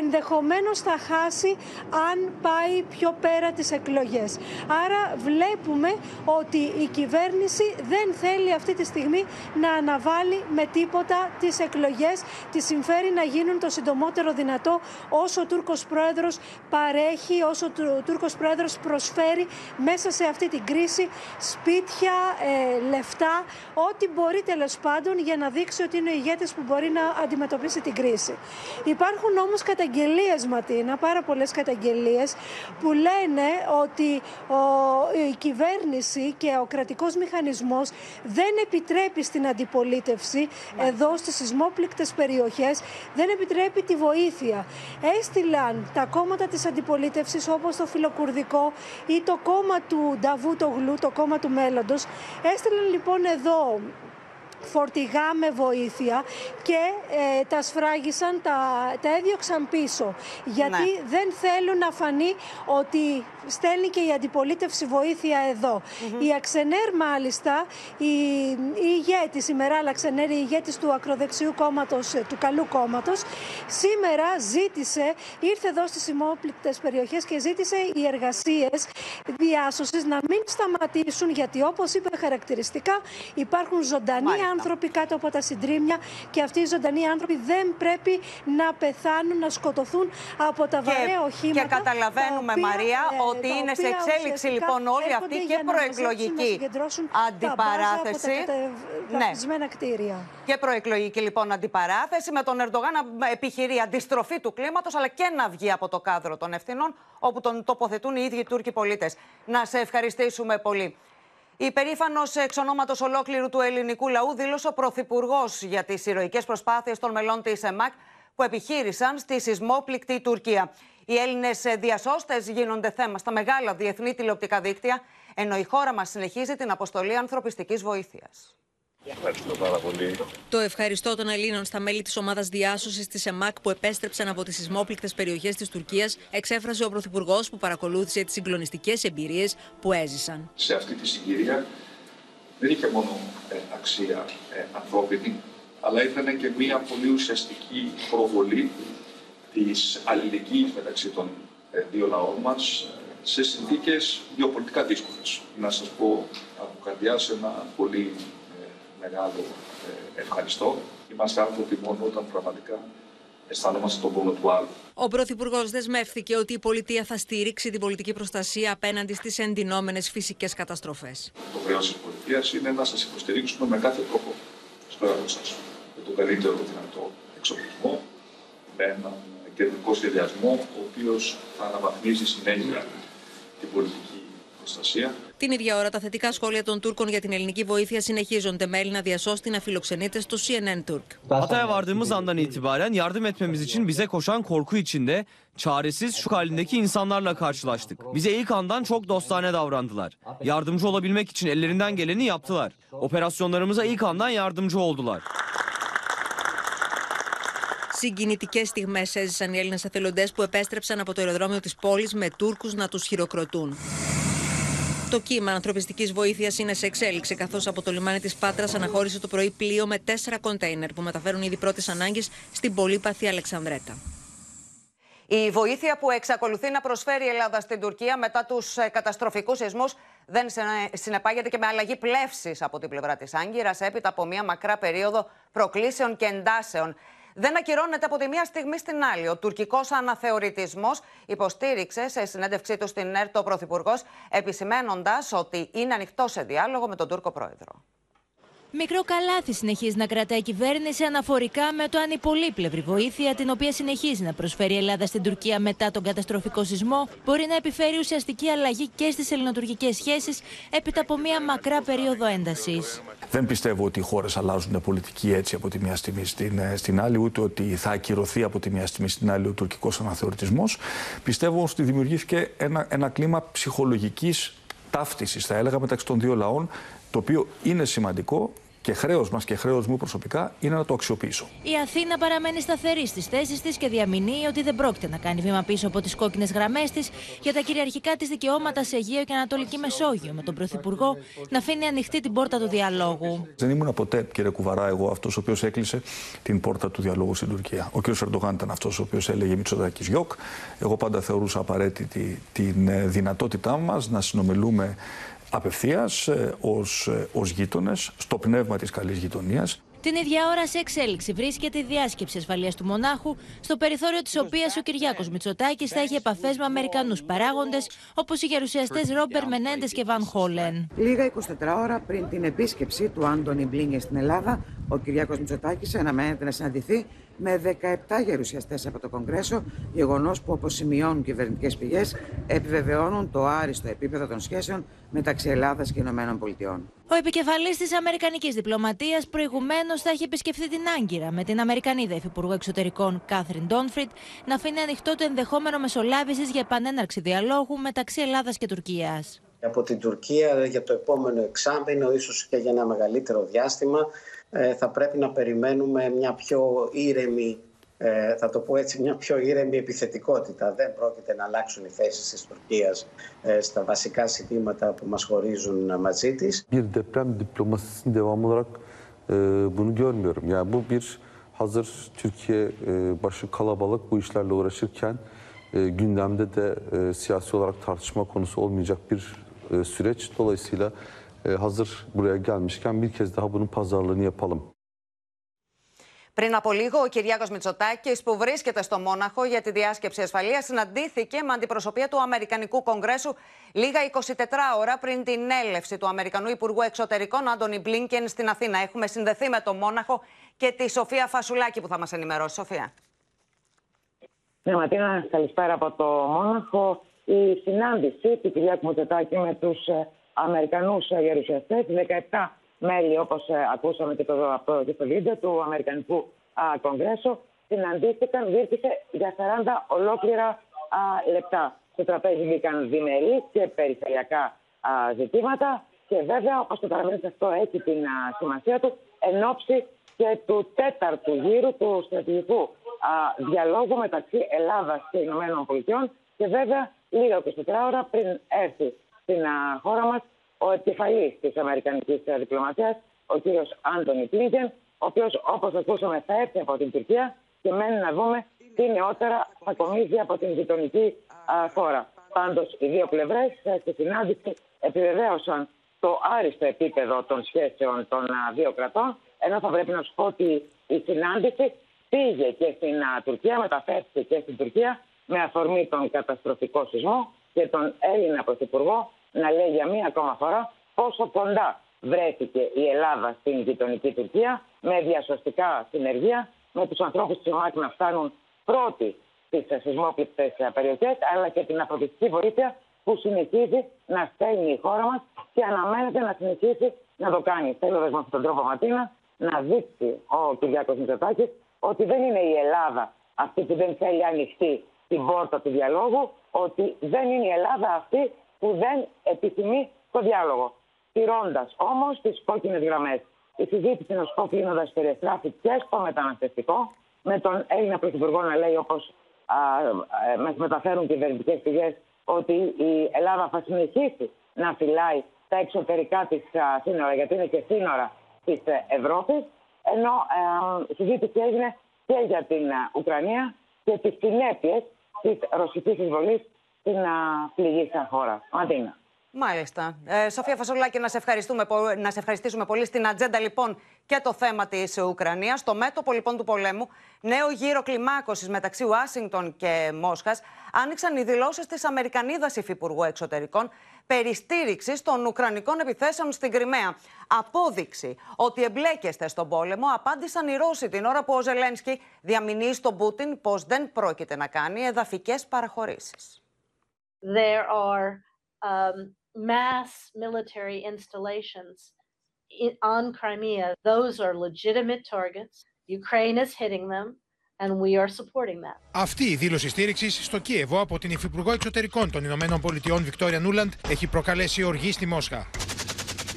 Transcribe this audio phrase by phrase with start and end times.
[0.00, 1.56] ενδεχομένως θα χάσει
[2.10, 4.38] αν πάει πιο πέρα τις εκλογές.
[4.84, 9.24] Άρα βλέπουμε ότι η κυβέρνηση δεν θέλει αυτή τη στιγμή
[9.60, 12.22] να αναβάλει με τίποτα τις εκλογές.
[12.50, 16.38] Τη συμφέρει να γίνουν το συντομότερο δυνατό όσο ο Τούρκος Πρόεδρος
[16.70, 22.12] παρέχει, όσο ο Τούρκος Πρόεδρος προσφέρει μέσα σε αυτή την κρίση σπίτια,
[22.50, 22.59] ε,
[22.90, 23.44] λεφτά,
[23.74, 27.80] ό,τι μπορεί τέλος πάντων για να δείξει ότι είναι ο ηγέτης που μπορεί να αντιμετωπίσει
[27.80, 28.34] την κρίση.
[28.84, 32.34] Υπάρχουν όμως καταγγελίες Ματίνα, πάρα πολλές καταγγελίες
[32.80, 33.48] που λένε
[33.82, 34.22] ότι
[35.30, 37.90] η κυβέρνηση και ο κρατικός μηχανισμός
[38.24, 42.80] δεν επιτρέπει στην αντιπολίτευση εδώ στις σεισμόπληκτες περιοχές,
[43.14, 44.66] δεν επιτρέπει τη βοήθεια.
[45.18, 48.72] Έστειλαν τα κόμματα της αντιπολίτευσης όπως το φιλοκουρδικό
[49.06, 52.04] ή το κόμμα του Νταβού Γλου, το κόμμα του μέλλοντος,
[52.54, 53.80] έστειλαν λοιπόν εδώ
[54.60, 56.24] φορτηγά με βοήθεια
[56.62, 56.78] και
[57.40, 58.58] ε, τα σφράγισαν, τα,
[59.00, 60.14] τα έδιωξαν πίσω.
[60.44, 61.02] Γιατί ναι.
[61.08, 62.34] δεν θέλουν να φανεί
[62.66, 65.82] ότι στέλνει και η αντιπολίτευση βοήθεια εδώ.
[66.18, 67.66] Η Αξενέρ μάλιστα,
[67.98, 73.22] η, η ηγέτης, η Μεράλα Αξενέρ, η ηγέτης του ακροδεξιού κόμματος, ε, του καλού κόμματος,
[73.66, 78.86] σήμερα ζήτησε, ήρθε εδώ στις ημόπληκτες περιοχές και ζήτησε οι εργασίες
[79.38, 83.00] διάσωσης να μην σταματήσουν γιατί όπως είπε χαρακτηριστικά
[83.34, 85.96] υπάρχουν ζωντανοί άνθρωποι κάτω από τα συντρίμια
[86.30, 90.10] και αυτοί οι ζωντανοί άνθρωποι δεν πρέπει να πεθάνουν, να σκοτωθούν
[90.48, 91.60] από τα βαρέα οχήματα.
[91.60, 96.70] Και καταλαβαίνουμε, Μαρία, ε, ότι είναι σε εξέλιξη λοιπόν όλη αυτή και προεκλογική
[97.28, 98.44] αντιπαράθεση.
[99.10, 99.66] ναι.
[99.68, 100.16] κτίρια.
[100.44, 105.48] Και προεκλογική λοιπόν αντιπαράθεση με τον Ερντογάν να επιχειρεί αντιστροφή του κλίματος αλλά και να
[105.48, 109.16] βγει από το κάδρο των ευθυνών όπου τον τοποθετούν οι ίδιοι Τούρκοι πολίτες.
[109.44, 110.96] Να σε ευχαριστήσουμε πολύ.
[111.56, 117.10] Υπερήφανο εξ ονόματος ολόκληρου του ελληνικού λαού δήλωσε ο Πρωθυπουργός για τις ηρωικές προσπάθειες των
[117.10, 117.92] μελών της ΕΜΑΚ
[118.34, 120.72] που επιχείρησαν στη σεισμόπληκτη Τουρκία.
[121.10, 125.02] Οι Έλληνες διασώστες γίνονται θέμα στα μεγάλα διεθνή τηλεοπτικά δίκτυα,
[125.34, 128.54] ενώ η χώρα μας συνεχίζει την αποστολή ανθρωπιστικής βοήθειας.
[129.04, 130.18] Ευχαριστώ πάρα πολύ.
[130.48, 134.56] Το ευχαριστώ των Ελλήνων στα μέλη της ομάδας διάσωσης της ΕΜΑΚ που επέστρεψαν από τις
[134.56, 140.50] σεισμόπληκτες περιοχές της Τουρκίας, εξέφρασε ο Πρωθυπουργός που παρακολούθησε τις συγκλονιστικές εμπειρίες που έζησαν.
[140.54, 141.66] Σε αυτή τη συγκυρία
[142.58, 143.18] δεν είχε μόνο
[143.48, 145.40] ε, αξία ε, ανθρώπινη,
[145.80, 148.70] αλλά ήταν και μια πολύ ουσιαστική προβολή
[149.52, 151.30] της αλληλεγγύης μεταξύ των
[151.72, 152.86] ε, δύο λαών μας
[153.22, 155.40] σε συνθήκες γεωπολιτικά δύσκολες.
[155.60, 158.12] Να σας πω από καρδιά σε ένα πολύ
[159.00, 159.44] μεγάλο
[160.16, 160.78] ε, ευχαριστώ.
[161.12, 162.78] Είμαστε άνθρωποι μόνο όταν πραγματικά
[163.48, 164.68] αισθανόμαστε τον πόνο του άλλου.
[164.94, 170.54] Ο Πρωθυπουργός δεσμεύθηκε ότι η πολιτεία θα στηρίξει την πολιτική προστασία απέναντι στις εντυνόμενε φυσικές
[170.54, 171.32] καταστροφές.
[171.52, 174.32] Το χρέος της πολιτείας είναι να σας υποστηρίξουμε με κάθε τρόπο
[174.90, 175.54] στο έργο σας.
[175.96, 178.00] Με τον καλύτερο δυνατό εξοπλισμό,
[178.76, 179.14] με έναν
[179.60, 181.14] κεντρικό σχεδιασμό, ο οποίο
[181.58, 182.84] θα αναβαθμίζει συνέχεια
[183.60, 184.18] την πολιτική
[184.58, 185.14] προστασία.
[185.36, 189.00] Την ίδια ώρα, τα θετικά σχόλια των Τούρκων για την ελληνική βοήθεια συνεχίζονται με Έλληνα
[189.00, 191.18] διασώστη να φιλοξενείται στο CNN Turk.
[191.28, 195.24] Hatay'a vardığımız andan itibaren yardım etmemiz için bize koşan korku içinde
[195.56, 198.14] çaresiz şu halindeki insanlarla karşılaştık.
[198.14, 200.18] Bize ilk andan çok dostane davrandılar.
[200.42, 202.72] Yardımcı olabilmek için ellerinden geleni yaptılar.
[202.92, 205.22] Operasyonlarımıza ilk andan yardımcı oldular.
[208.02, 212.74] Συγκινητικές στιγμές έζησαν οι Έλληνες εθελοντές που επέστρεψαν από το αεροδρόμιο της πόλης με Τούρκους
[212.74, 213.76] να τους χειροκροτούν.
[215.10, 219.28] Το κύμα ανθρωπιστικής βοήθειας είναι σε εξέλιξη, καθώς από το λιμάνι της Πάτρας αναχώρησε το
[219.28, 223.98] πρωί πλοίο με τέσσερα κοντέινερ που μεταφέρουν ήδη πρώτες ανάγκες στην πολύπαθη Αλεξανδρέτα.
[225.26, 229.94] Η βοήθεια που εξακολουθεί να προσφέρει η Ελλάδα στην Τουρκία μετά τους καταστροφικούς σεισμούς
[230.26, 230.46] δεν
[230.92, 235.30] συνεπάγεται και με αλλαγή πλεύσης από την πλευρά της Άγκυρας έπειτα από μια μακρά περίοδο
[235.52, 236.96] προκλήσεων και εντάσεων
[237.34, 239.28] δεν ακυρώνεται από τη μία στιγμή στην άλλη.
[239.28, 246.28] Ο τουρκικός αναθεωρητισμός υποστήριξε σε συνέντευξή του στην ΕΡΤ ο Πρωθυπουργός, επισημένοντας ότι είναι ανοιχτό
[246.28, 247.84] σε διάλογο με τον Τούρκο Πρόεδρο.
[248.72, 253.50] Μικρό καλάθι συνεχίζει να κρατάει η κυβέρνηση αναφορικά με το αν η πολύπλευρη βοήθεια, την
[253.50, 257.98] οποία συνεχίζει να προσφέρει η Ελλάδα στην Τουρκία μετά τον καταστροφικό σεισμό, μπορεί να επιφέρει
[257.98, 263.02] ουσιαστική αλλαγή και στις ελληνοτουρκικές σχέσεις έπειτα από μία μακρά περίοδο έντασης.
[263.30, 267.00] Δεν πιστεύω ότι οι χώρες αλλάζουν πολιτική έτσι από τη μια στιγμή στην, ε, στην
[267.00, 270.78] άλλη, ούτε ότι θα ακυρωθεί από τη μια στιγμή στην άλλη ο τουρκικός αναθεωρητισμός.
[271.24, 274.54] Πιστεύω ότι δημιουργήθηκε ένα, ένα κλίμα ψυχολογικής
[274.90, 276.68] ταύτισης, θα έλεγα, μεταξύ των δύο λαών,
[277.10, 281.46] το οποίο είναι σημαντικό Και χρέος μας και χρέος μου προσωπικά είναι να το αξιοποιήσω.
[281.62, 285.62] Η Αθήνα παραμένει σταθερή στις θέσεις της και διαμηνύει ότι δεν πρόκειται να κάνει βήμα
[285.62, 287.10] πίσω από τις κόκκινες γραμμές της
[287.42, 291.16] για τα κυριαρχικά της δικαιώματα σε Αιγαίο και Ανατολική Μεσόγειο, με τον Πρωθυπουργό
[291.48, 293.46] να αφήνει ανοιχτή την πόρτα του διαλόγου.
[293.56, 296.02] Δεν ήμουν ποτέ, κύριε Κουβαρά, εγώ αυτός ο οποίος έκλεισε
[296.42, 297.90] την πόρτα του διαλόγου στην Τουρκία.
[297.92, 298.06] Ο κ.
[298.22, 300.32] Ερντογάν ήταν αυτός ο οποίος έλεγε Μητσοτάκης Γιώκ.
[300.78, 304.96] Εγώ πάντα θεωρούσα απαραίτητη την ε, δυνατότητά μας να συνομιλούμε
[305.50, 306.28] απευθείας
[306.60, 309.80] ως ως γείτονες, στο πνεύμα της καλής γειτονίας.
[310.00, 314.76] Την ίδια ώρα σε εξέλιξη βρίσκεται η διάσκεψη ασφαλείας του Μονάχου, στο περιθώριο της οποίας
[314.76, 320.04] ο Κυριάκος Μητσοτάκης θα έχει επαφές με Αμερικανούς παράγοντες, όπως οι γερουσιαστές Ρόμπερ Μενέντες και
[320.04, 320.88] Βαν Χόλεν.
[320.96, 326.44] Λίγα 24 ώρα πριν την επίσκεψη του Άντωνι Μπλίνγκε στην Ελλάδα, ο Κυριάκος Μητσοτάκης αναμένεται
[326.44, 327.06] να συναντηθεί
[327.42, 327.60] με
[328.08, 334.26] 17 γερουσιαστές από το Κογκρέσο, γεγονός που, όπως σημειώνουν κυβερνητικές πηγές, επιβεβαιώνουν το άριστο επίπεδο
[334.26, 336.92] των σχέσεων μεταξύ Ελλάδας και Ηνωμένων Πολιτειών.
[337.10, 342.52] Ο επικεφαλής της Αμερικανικής διπλωματίας προηγουμένως θα έχει επισκεφθεί την Άγκυρα με την Αμερικανίδα Υφυπουργό
[342.52, 344.10] Εξωτερικών Κάθριν Ντόνφριτ
[344.46, 349.42] να αφήνει ανοιχτό το ενδεχόμενο μεσολάβησης για επανέναρξη διαλόγου μεταξύ Ελλάδας και Τουρκίας.
[349.62, 354.39] Από την Τουρκία για το επόμενο εξάμεινο, ίσως και για ένα μεγαλύτερο διάστημα, ε,
[354.78, 357.58] θα πρέπει να περιμένουμε μια πιο ήρεμη
[358.02, 360.74] ε, θα το πω έτσι, μια πιο ήρεμη επιθετικότητα.
[360.74, 363.06] Δεν πρόκειται να αλλάξουν οι θέσεις της Τουρκίας
[363.42, 366.66] ε, στα βασικά ζητήματα που μας χωρίζουν μαζί της.
[366.72, 368.66] Bir deprem diplomasisinin devamı olarak
[369.30, 369.34] e,
[369.76, 370.48] bunu görmüyorum.
[370.48, 371.18] Yani bu bir
[371.52, 375.18] hazır Türkiye e, başı kalabalık bu işlerle uğraşırken
[375.74, 379.36] e, gündemde de e, siyasi olarak tartışma konusu olmayacak bir
[379.70, 380.30] e, süreç.
[380.38, 380.92] Dolayısıyla
[381.44, 384.72] e, hazır buraya gelmişken bir kez daha bunun pazarlığını yapalım.
[386.34, 391.42] Πριν από λίγο, ο Κυριάκος Μητσοτάκης, που βρίσκεται στο Μόναχο για τη διάσκεψη ασφαλείας, συναντήθηκε
[391.42, 393.34] με αντιπροσωπεία του Αμερικανικού Κογκρέσου
[393.74, 394.20] λίγα 24
[394.78, 398.78] ώρα πριν την έλευση του Αμερικανού Υπουργού Εξωτερικών, Άντωνι Μπλίνκεν, στην Αθήνα.
[398.78, 400.20] Έχουμε συνδεθεί με το Μόναχο
[400.56, 402.54] και τη Σοφία Φασουλάκη που θα μας ενημερώσει.
[402.54, 402.92] Σοφία.
[404.62, 407.02] Ναι, Ματίνα, καλησπέρα από το Μόναχο.
[407.24, 409.78] Η συνάντηση του Κυριάκου Μητσοτάκη με τους
[410.44, 411.84] Αμερικανούς γερουσιαστές,
[412.30, 412.48] 17
[412.78, 418.88] μέλη, όπως ακούσαμε και, το, από, και στο βίντεο του Αμερικανικού α, Κογκρέσου, συναντήθηκαν, διήρκησε
[419.10, 421.74] για 40 ολόκληρα α, λεπτά.
[421.92, 427.80] Στο τραπέζι μπήκαν διμερεί και περιφερειακά α, ζητήματα και βέβαια, όπως το παραμένει αυτό, έχει
[427.80, 429.84] την α, σημασία του εν ώψη
[430.16, 433.12] και του τέταρτου γύρου του στρατηγικού α,
[433.50, 437.44] διαλόγου μεταξύ Ελλάδας και Ηνωμένων Πολιτειών και βέβαια λίγα 24
[437.86, 440.20] ώρα πριν έρθει στην α, χώρα μας
[440.62, 442.96] ο επικεφαλής της Αμερικανικής διπλωματίας,
[443.26, 444.66] ο κύριος Άντωνι Πλίγκεν,
[444.98, 449.48] ο οποίος, όπως ακούσαμε, θα έρθει από την Τουρκία και μένει να δούμε τι νεότερα
[449.64, 451.14] θα κομίζει από την γειτονική
[451.74, 452.12] χώρα.
[452.32, 455.68] Πάντως, οι δύο πλευρές στη συνάντηση επιβεβαίωσαν
[456.00, 460.62] το άριστο επίπεδο των σχέσεων των δύο κρατών, ενώ θα πρέπει να σου πω ότι
[460.86, 461.72] η συνάντηση
[462.08, 462.94] πήγε και στην
[463.24, 469.50] Τουρκία, μεταφέρθηκε και στην Τουρκία με αφορμή τον καταστροφικό σεισμό και τον Έλληνα Πρωθυπουργό να
[469.50, 475.86] λέει για μία ακόμα φορά πόσο κοντά βρέθηκε η Ελλάδα στην γειτονική Τουρκία με διασωστικά
[475.90, 478.32] συνεργεία, με τους ανθρώπους της ΟΜΑΚ να φτάνουν
[478.64, 479.16] πρώτοι
[479.46, 485.20] στις σεισμόπληκτες περιοχές, αλλά και την ανθρωπιστική βοήθεια που συνεχίζει να στέλνει η χώρα μας
[485.52, 487.76] και αναμένεται να συνεχίσει να το κάνει.
[487.80, 492.54] Θέλω με αυτόν τον τρόπο, Ματίνα, να δείξει ο Κυριάκος Μητσοτάκης ότι δεν είναι η
[492.54, 497.94] Ελλάδα αυτή που δεν θέλει ανοιχτή την πόρτα του διαλόγου, ότι δεν είναι η Ελλάδα
[497.94, 500.74] αυτή που δεν επιθυμεί το διάλογο.
[501.12, 503.20] Τηρώντας όμως τις κόκκινες γραμμές.
[503.56, 506.92] Η συζήτηση, να σου πω κλείνοντα, περιστράφει και στο μεταναστευτικό,
[507.22, 509.12] με τον Έλληνα Πρωθυπουργό να λέει, όπως
[510.38, 511.94] μας μεταφέρουν κυβερνητικές πηγές,
[512.24, 516.42] ότι η Ελλάδα θα συνεχίσει να φυλάει τα εξωτερικά της
[516.82, 518.12] σύνορα, γιατί είναι και σύνορα
[518.44, 519.42] της Ευρώπης.
[519.94, 520.12] Ενώ
[520.88, 524.82] η συζήτηση έγινε και για την Ουκρανία και τις συνέπειες
[525.22, 526.40] της ρωσικής εισβολής
[526.80, 526.96] στην
[527.54, 528.42] πληγή σαν χώρα.
[528.52, 528.98] Μαντίνα.
[529.32, 529.98] Μάλιστα.
[530.04, 531.66] Ε, Σοφία Φασολάκη, να σε, ευχαριστούμε,
[531.96, 535.60] να σε ευχαριστήσουμε πολύ στην ατζέντα λοιπόν και το θέμα της Ουκρανίας.
[535.60, 536.88] Στο μέτωπο λοιπόν του πολέμου,
[537.20, 543.70] νέο γύρο κλιμάκωσης μεταξύ Ουάσιγκτον και Μόσχας, άνοιξαν οι δηλώσεις της Αμερικανίδας Υφυπουργού Εξωτερικών
[544.06, 546.96] περί στήριξη των Ουκρανικών επιθέσεων στην Κρυμαία.
[547.26, 552.96] Απόδειξη ότι εμπλέκεστε στον πόλεμο, απάντησαν οι Ρώσοι την ώρα που ο Ζελένσκι διαμηνύει στον
[552.96, 556.39] Πούτιν πως δεν πρόκειται να κάνει εδαφικές παραχωρήσεις.
[557.22, 558.22] There are
[558.62, 561.92] um, mass military installations
[562.50, 563.74] in, on Crimea.
[563.84, 565.64] Those are legitimate targets.
[565.86, 567.16] Ukraine is hitting them.
[567.62, 568.80] And we are supporting that.
[568.90, 573.72] Αυτή η δήλωση στήριξης στο Κίεβο από την Υφυπουργό Εξωτερικών των Ηνωμένων Πολιτειών Βικτόρια Νούλαντ
[573.88, 575.50] έχει προκαλέσει οργή στη Μόσχα.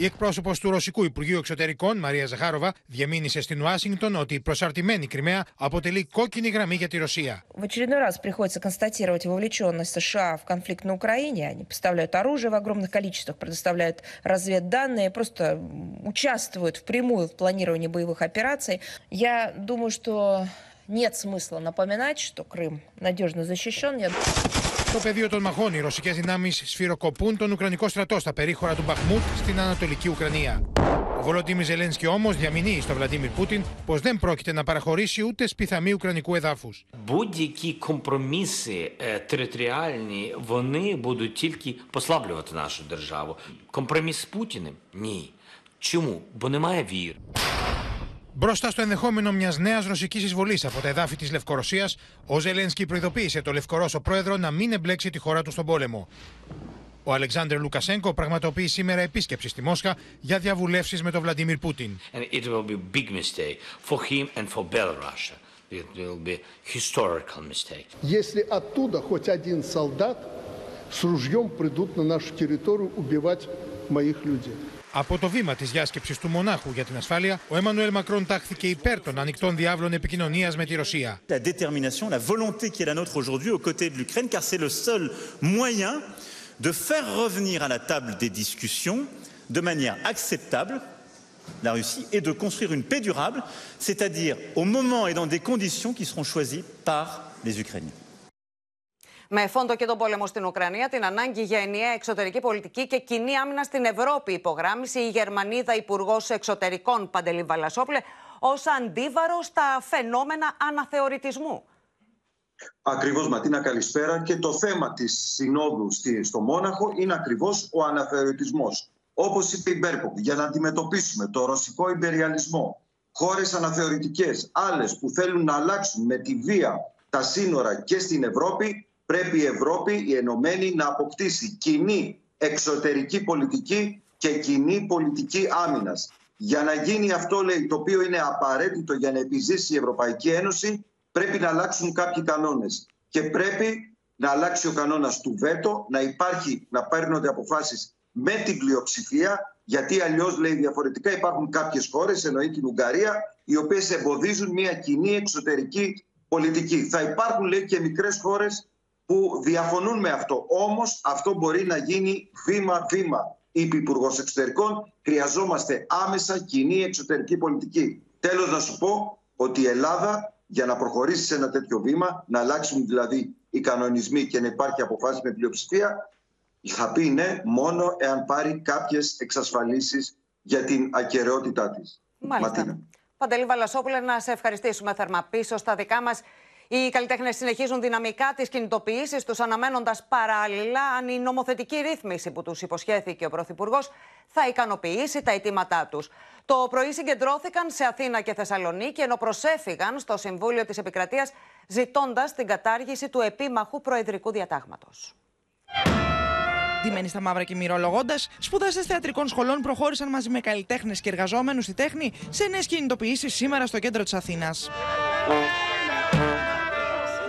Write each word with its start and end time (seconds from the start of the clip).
Η 0.03 0.05
εκπρόσωπο 0.05 0.53
του 0.61 0.71
Ρωσικού 0.71 1.05
Υπουργείου 1.05 1.38
Εξωτερικών, 1.38 1.99
Μαρία 1.99 2.27
Ζαχάροβα, 2.27 2.75
διαμήνυσε 2.87 3.41
στην 3.41 3.62
Ουάσιγκτον 3.62 4.17
ότι 4.17 4.35
η 4.35 4.41
προσαρτημένη 4.41 5.07
Κρυμαία 5.07 5.47
αποτελεί 5.57 6.05
κόκκινη 6.05 6.49
γραμμή 6.49 6.75
για 6.75 6.88
τη 6.88 6.99
Ρωσία. 6.99 7.45
В 7.55 7.62
очередной 7.62 7.99
раз 7.99 8.20
приходится 8.20 8.61
констатировать 8.61 9.26
вовлеченность 9.26 10.01
США 10.01 10.37
в 10.37 10.45
конфликт 10.45 10.85
на 10.85 10.93
Украине. 10.93 11.49
Они 11.49 11.64
поставляют 11.64 12.14
оружие 12.14 12.51
в 12.51 12.55
огромных 12.55 12.91
количествах, 12.91 13.37
предоставляют 13.37 14.03
разведданные, 14.22 15.11
просто 15.11 15.61
участвуют 16.05 16.76
впрямую 16.76 17.29
в 17.29 17.35
планировании 17.37 17.89
боевых 17.89 18.22
операций. 18.22 18.81
Я 19.11 19.53
думаю, 19.57 19.91
что 19.91 20.47
нет 20.89 21.16
смысла 21.16 21.59
напоминать, 21.59 22.18
что 22.18 22.45
Крым 22.45 22.81
надежно 23.01 23.45
защищен. 23.45 23.99
Я... 23.99 24.11
Στο 24.93 24.99
πεδίο 24.99 25.29
των 25.29 25.43
μαχών, 25.43 25.74
οι 25.74 25.81
ρωσικέ 25.81 26.12
δυνάμει 26.12 26.51
σφυροκοπούν 26.51 27.37
τον 27.37 27.53
Ουκρανικό 27.53 27.89
στρατό 27.89 28.20
στα 28.20 28.33
περίχωρα 28.33 28.74
του 28.74 28.83
Μπαχμούτ 28.87 29.20
στην 29.37 29.61
Ανατολική 29.61 30.09
Ουκρανία. 30.09 30.62
Ο 31.18 31.22
Βολοντίμι 31.22 31.64
Ζελένσκι 31.64 32.07
όμω 32.07 32.33
διαμηνύει 32.33 32.81
στο 32.81 32.95
Βλαντίμιρ 32.95 33.31
Πούτιν 33.31 33.62
πω 33.87 33.97
δεν 33.97 34.18
πρόκειται 34.18 34.53
να 34.53 34.64
παραχωρήσει 34.64 35.22
ούτε 35.22 35.47
σπιθαμή 35.47 35.93
Ουκρανικού 35.93 36.35
εδάφου. 36.35 36.70
Будь-які 37.05 37.72
компроміси 37.72 38.93
е, 38.99 39.18
територіальні 39.18 40.35
вони 40.39 40.97
будуть 40.97 41.35
тільки 41.35 41.74
послаблювати 41.91 42.55
нашу 42.55 42.83
державу. 42.89 43.37
Компроміс 43.70 44.18
з 44.18 44.24
Путіним 44.24 44.74
ні. 44.95 45.33
Чому? 45.79 46.22
Бо 46.35 46.49
немає 46.49 46.85
віри. 46.85 47.16
Μπροστά 48.35 48.70
στο 48.70 48.83
ενδεχόμενο 48.83 49.33
μια 49.33 49.55
νέα 49.59 49.83
ρωσική 49.89 50.18
εισβολή 50.18 50.59
από 50.62 50.81
τα 50.81 50.89
εδάφη 50.89 51.16
τη 51.16 51.31
Λευκορωσία, 51.31 51.91
ο 52.26 52.41
Ζελένσκι 52.41 52.87
προειδοποίησε 52.87 53.43
το 53.43 53.53
Λευκορώσο 53.53 54.01
πρόεδρο 54.01 54.37
να 54.37 54.51
μην 54.51 54.72
εμπλέξει 54.72 55.11
τη 55.11 55.18
χώρα 55.18 55.43
του 55.43 55.51
στον 55.51 55.66
πόλεμο. 55.66 56.09
Ο 57.05 57.12
Αλεξάνδρ 57.12 57.59
Λουκασέγκο 57.59 58.14
πραγματοποιεί 58.14 58.66
σήμερα 58.66 59.01
επίσκεψη 59.01 59.49
στη 59.49 59.62
Μόσχα 59.62 59.97
για 60.20 60.39
διαβουλεύσει 60.39 61.03
με 61.03 61.11
τον 61.11 61.22
Βλαντίμιρ 61.22 61.59
Πούτιν. 61.59 61.99
And 62.12 62.22
it 62.33 62.45
will 62.45 62.64
be 62.66 62.72
a 62.72 62.97
big 62.97 63.11
mistake 63.11 63.59
for 63.89 63.99
him 64.11 64.29
and 64.37 64.49
for 64.49 64.64
Belarus. 64.72 65.33
It 65.70 65.87
will 65.97 66.18
be 66.24 66.37
historical 66.74 67.43
mistake. 67.43 67.87
Если 68.03 68.47
оттуда 68.49 69.01
хоть 69.01 69.29
один 69.29 69.62
солдат 69.62 70.18
с 70.91 71.03
ружьем 71.05 71.49
придут 71.49 71.97
на 71.97 72.05
нашу 72.05 72.35
территорию 72.35 72.91
убивать 72.97 73.49
моих 73.89 74.24
людей. 74.24 74.55
Από 74.93 75.18
το 75.18 75.29
βήμα 75.29 75.55
τη 75.55 75.64
διάσκεψη 75.64 76.20
του 76.20 76.29
Μονάχου 76.29 76.70
για 76.74 76.85
την 76.85 76.97
ασφάλεια, 76.97 77.41
ο 77.49 77.57
Εμμανουέλ 77.57 77.91
Μακρόν 77.91 78.26
τάχθηκε 78.26 78.68
υπέρ 78.68 79.01
των 79.01 79.18
ανοιχτών 79.18 79.57
διάβλων 79.57 79.93
επικοινωνία 79.93 80.53
με 80.57 80.64
τη 80.64 80.74
Ρωσία. 80.74 81.20
La 81.29 81.39
détermination, 81.39 82.09
la 82.09 82.18
volonté 82.18 82.70
qui 82.70 82.83
est 82.83 82.87
la 82.87 82.95
nôtre 82.95 83.16
aujourd'hui 83.16 83.51
aux 83.51 83.62
côtés 83.68 83.91
de 83.91 83.97
l'Ukraine, 83.97 84.29
car 84.29 84.43
c'est 84.43 84.61
le 84.66 84.68
seul 84.68 85.12
moyen 85.41 85.93
de 86.59 86.72
faire 86.72 87.07
revenir 87.22 87.62
à 87.62 87.68
la 87.68 87.79
table 87.79 88.16
des 88.18 88.31
discussions 88.31 89.01
de 89.57 89.61
manière 89.61 89.97
acceptable 90.05 90.81
la 91.62 91.72
Russie 91.72 92.07
et 92.12 92.20
de 92.20 92.33
construire 92.33 92.72
une 92.72 92.83
paix 92.83 93.01
durable, 93.01 93.43
c'est-à-dire 93.79 94.37
au 94.55 94.64
moment 94.64 95.07
et 95.07 95.14
dans 95.14 95.26
des 95.26 95.41
conditions 95.41 95.93
qui 95.93 96.05
seront 96.05 96.24
choisies 96.24 96.64
par 96.85 97.33
les 97.45 97.61
Ukrainiens. 97.61 97.93
Με 99.30 99.47
φόντο 99.47 99.76
και 99.76 99.86
τον 99.86 99.97
πόλεμο 99.97 100.28
στην 100.28 100.45
Ουκρανία, 100.45 100.89
την 100.89 101.05
ανάγκη 101.05 101.41
για 101.43 101.59
ενιαία 101.59 101.89
εξωτερική 101.93 102.39
πολιτική 102.39 102.88
και 102.88 102.99
κοινή 102.99 103.38
άμυνα 103.38 103.63
στην 103.63 103.86
Ευρώπη, 103.86 104.34
υπογράμμισε 104.34 104.99
η 104.99 105.09
Γερμανίδα 105.09 105.76
Υπουργός 105.76 106.30
Εξωτερικών 106.30 107.09
Παντελή 107.09 107.43
Βαλασόπλε 107.43 107.99
ως 108.39 108.63
αντίβαρο 108.67 109.41
στα 109.41 109.63
φαινόμενα 109.82 110.57
αναθεωρητισμού. 110.69 111.63
Ακριβώς 112.82 113.28
Ματίνα 113.28 113.61
καλησπέρα 113.61 114.24
και 114.24 114.36
το 114.38 114.53
θέμα 114.53 114.93
της 114.93 115.32
συνόδου 115.34 115.91
στη- 115.91 116.24
στο 116.24 116.39
Μόναχο 116.39 116.93
είναι 116.95 117.13
ακριβώς 117.13 117.69
ο 117.71 117.84
αναθεωρητισμός. 117.84 118.89
Όπως 119.13 119.53
είπε 119.53 119.69
η 119.71 119.78
Μπέρκοβ, 119.80 120.17
για 120.17 120.36
να 120.36 120.43
αντιμετωπίσουμε 120.43 121.28
το 121.28 121.45
ρωσικό 121.45 121.89
υπεριαλισμό, 121.89 122.82
χώρες 123.11 123.53
αναθεωρητικές, 123.53 124.49
άλλες 124.51 124.97
που 124.99 125.09
θέλουν 125.09 125.43
να 125.43 125.55
αλλάξουν 125.55 126.05
με 126.05 126.17
τη 126.17 126.36
βία 126.36 126.78
τα 127.09 127.21
σύνορα 127.21 127.82
και 127.82 127.99
στην 127.99 128.24
Ευρώπη, 128.24 128.88
πρέπει 129.06 129.38
η 129.38 129.45
Ευρώπη, 129.45 130.04
η 130.08 130.16
Ενωμένη, 130.16 130.74
να 130.76 130.88
αποκτήσει 130.88 131.58
κοινή 131.58 132.20
εξωτερική 132.38 133.24
πολιτική 133.24 134.01
και 134.18 134.39
κοινή 134.39 134.86
πολιτική 134.86 135.47
άμυνας. 135.66 136.12
Για 136.36 136.64
να 136.64 136.74
γίνει 136.74 137.12
αυτό, 137.12 137.41
λέει, 137.41 137.68
το 137.68 137.76
οποίο 137.76 138.01
είναι 138.01 138.20
απαραίτητο 138.20 138.93
για 138.93 139.12
να 139.12 139.20
επιζήσει 139.20 139.74
η 139.74 139.78
Ευρωπαϊκή 139.78 140.30
Ένωση, 140.30 140.86
πρέπει 141.12 141.39
να 141.39 141.47
αλλάξουν 141.49 141.93
κάποιοι 141.93 142.24
κανόνες. 142.24 142.86
Και 143.10 143.24
πρέπει 143.24 143.95
να 144.16 144.30
αλλάξει 144.30 144.68
ο 144.68 144.72
κανόνας 144.72 145.22
του 145.22 145.36
βέτο, 145.38 145.86
να 145.89 146.01
υπάρχει, 146.01 146.68
να 146.70 146.84
παίρνονται 146.84 147.28
αποφάσεις 147.28 147.95
με 148.12 148.32
την 148.45 148.58
πλειοψηφία, 148.58 149.58
γιατί 149.64 150.01
αλλιώς, 150.01 150.38
λέει, 150.38 150.54
διαφορετικά 150.54 151.12
υπάρχουν 151.12 151.49
κάποιες 151.49 151.89
χώρες, 151.91 152.26
εννοεί 152.26 152.51
την 152.51 152.66
Ουγγαρία, 152.66 153.22
οι 153.43 153.58
οποίες 153.58 153.91
εμποδίζουν 153.91 154.51
μια 154.51 154.74
κοινή 154.74 155.16
εξωτερική 155.16 156.06
πολιτική. 156.28 156.84
Θα 156.84 157.01
υπάρχουν, 157.01 157.45
λέει, 157.45 157.66
και 157.66 157.80
μικρές 157.80 158.20
χώρες 158.22 158.70
που 159.14 159.41
διαφωνούν 159.43 159.99
με 159.99 160.09
αυτό. 160.09 160.45
Όμως 160.47 161.01
αυτό 161.03 161.34
μπορεί 161.34 161.66
να 161.66 161.78
γίνει 161.78 162.30
βήμα-βήμα. 162.45 163.38
Είπε 163.51 163.76
η 163.76 163.80
Υπουργός 163.80 164.20
Εξωτερικών, 164.20 164.93
χρειαζόμαστε 165.01 165.86
άμεσα 165.89 166.39
κοινή 166.39 166.84
εξωτερική 166.84 167.38
πολιτική. 167.38 168.03
Τέλος 168.20 168.51
να 168.51 168.59
σου 168.59 168.78
πω 168.78 169.20
ότι 169.36 169.61
η 169.61 169.68
Ελλάδα 169.68 170.34
για 170.45 170.66
να 170.66 170.76
προχωρήσει 170.76 171.24
σε 171.24 171.36
ένα 171.36 171.49
τέτοιο 171.49 171.80
βήμα, 171.80 172.24
να 172.28 172.39
αλλάξουν 172.39 172.86
δηλαδή 172.86 173.36
οι 173.49 173.59
κανονισμοί 173.59 174.28
και 174.28 174.39
να 174.39 174.47
υπάρχει 174.47 174.82
αποφάση 174.82 175.22
με 175.24 175.32
πλειοψηφία, 175.32 176.09
θα 176.61 176.91
πει 176.91 177.09
ναι 177.09 177.41
μόνο 177.45 177.95
εάν 177.97 178.26
πάρει 178.26 178.61
κάποιες 178.64 179.20
εξασφαλίσεις 179.20 180.18
για 180.41 180.64
την 180.64 180.89
ακαιρεότητά 180.91 181.70
της. 181.70 182.01
Μάλιστα. 182.18 182.78
Παντελή 183.18 183.45
Βαλασόπουλε, 183.45 183.99
να 183.99 184.20
σε 184.20 184.32
ευχαριστήσουμε 184.32 184.93
θερμά 184.93 185.28
πίσω 185.30 185.57
στα 185.57 185.76
δικά 185.76 186.01
μας. 186.01 186.22
Οι 186.68 186.89
καλλιτέχνες 186.89 187.36
συνεχίζουν 187.36 187.82
δυναμικά 187.82 188.34
τις 188.36 188.49
κινητοποιήσεις 188.49 189.24
τους, 189.24 189.39
αναμένοντας 189.39 190.05
παράλληλα 190.07 190.82
αν 190.97 191.07
η 191.07 191.20
νομοθετική 191.20 191.76
ρύθμιση 191.76 192.32
που 192.32 192.41
τους 192.41 192.61
υποσχέθηκε 192.61 193.26
ο 193.26 193.30
Πρωθυπουργός 193.30 193.91
θα 194.28 194.47
ικανοποιήσει 194.47 195.22
τα 195.22 195.32
αιτήματά 195.32 195.88
τους. 195.91 196.09
Το 196.45 196.68
πρωί 196.70 196.91
συγκεντρώθηκαν 196.91 197.70
σε 197.70 197.84
Αθήνα 197.84 198.22
και 198.22 198.34
Θεσσαλονίκη, 198.34 199.01
ενώ 199.01 199.16
προσέφηγαν 199.18 199.99
στο 199.99 200.18
Συμβούλιο 200.18 200.66
της 200.66 200.78
Επικρατείας 200.78 201.32
ζητώντας 201.68 202.34
την 202.34 202.47
κατάργηση 202.47 203.09
του 203.09 203.20
επίμαχου 203.20 203.82
προεδρικού 203.82 204.32
διατάγματος. 204.32 205.16
Ντυμένοι 206.84 207.07
στα 207.07 207.22
μαύρα 207.22 207.43
και 207.43 207.55
μυρολογώντας, 207.55 208.30
σπουδαστές 208.39 208.86
θεατρικών 208.86 209.28
σχολών 209.28 209.61
προχώρησαν 209.61 210.09
μαζί 210.09 210.30
με 210.30 210.39
καλλιτέχνες 210.39 211.01
και 211.01 211.09
εργαζόμενους 211.09 211.64
στη 211.64 211.74
τέχνη 211.74 212.14
σε 212.30 212.47
νέες 212.47 212.68
κινητοποιήσεις 212.68 213.34
σήμερα 213.34 213.68
στο 213.68 213.80
κέντρο 213.80 214.03
της 214.03 214.14
Αθήνας. 214.14 214.70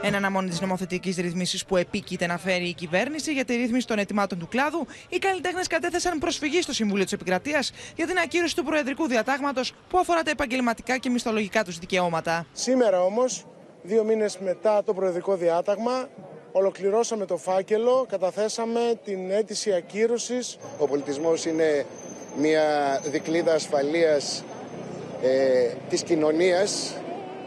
Εν 0.07 0.15
αναμονή 0.15 0.49
της 0.49 0.61
νομοθετικής 0.61 1.17
ρυθμίσης 1.17 1.65
που 1.65 1.77
επίκειται 1.77 2.27
να 2.27 2.39
φέρει 2.39 2.69
η 2.69 2.73
κυβέρνηση 2.75 3.33
για 3.33 3.45
τη 3.45 3.55
ρύθμιση 3.55 3.87
των 3.87 3.99
ετοιμάτων 3.99 4.39
του 4.39 4.49
κλάδου, 4.49 4.87
οι 5.09 5.19
καλλιτέχνες 5.19 5.67
κατέθεσαν 5.67 6.19
προσφυγή 6.19 6.63
στο 6.63 6.73
Συμβούλιο 6.73 7.05
της 7.05 7.13
Επικρατείας 7.13 7.73
για 7.97 8.07
την 8.07 8.19
ακύρωση 8.19 8.57
του 8.57 8.65
Προεδρικού 8.65 9.07
Διατάγματος 9.07 9.73
που 9.89 9.99
αφορά 9.99 10.23
τα 10.23 10.31
επαγγελματικά 10.31 10.99
και 10.99 11.11
μισθολογικά 11.11 11.65
τους 11.65 11.79
δικαιώματα. 11.79 12.47
Σήμερα 12.53 13.03
όμως, 13.03 13.45
δύο 13.83 14.05
μήνες 14.05 14.39
μετά 14.39 14.83
το 14.85 14.95
Προεδρικό 14.95 15.37
Διάταγμα, 15.37 16.09
ολοκληρώσαμε 16.53 17.27
το 17.27 17.37
φάκελο, 17.37 18.07
καταθέσαμε 18.09 18.81
την 19.05 19.31
αίτηση 19.31 19.73
ακύρωσης. 19.73 20.57
Ο 20.79 20.87
πολιτισμός 20.87 21.45
είναι 21.45 21.87
μια 22.39 23.01
δικλίδα 23.05 23.55
ασφαλείας 23.55 24.45
ε, 25.23 25.73
της 25.89 26.03
κοινωνίας 26.03 26.97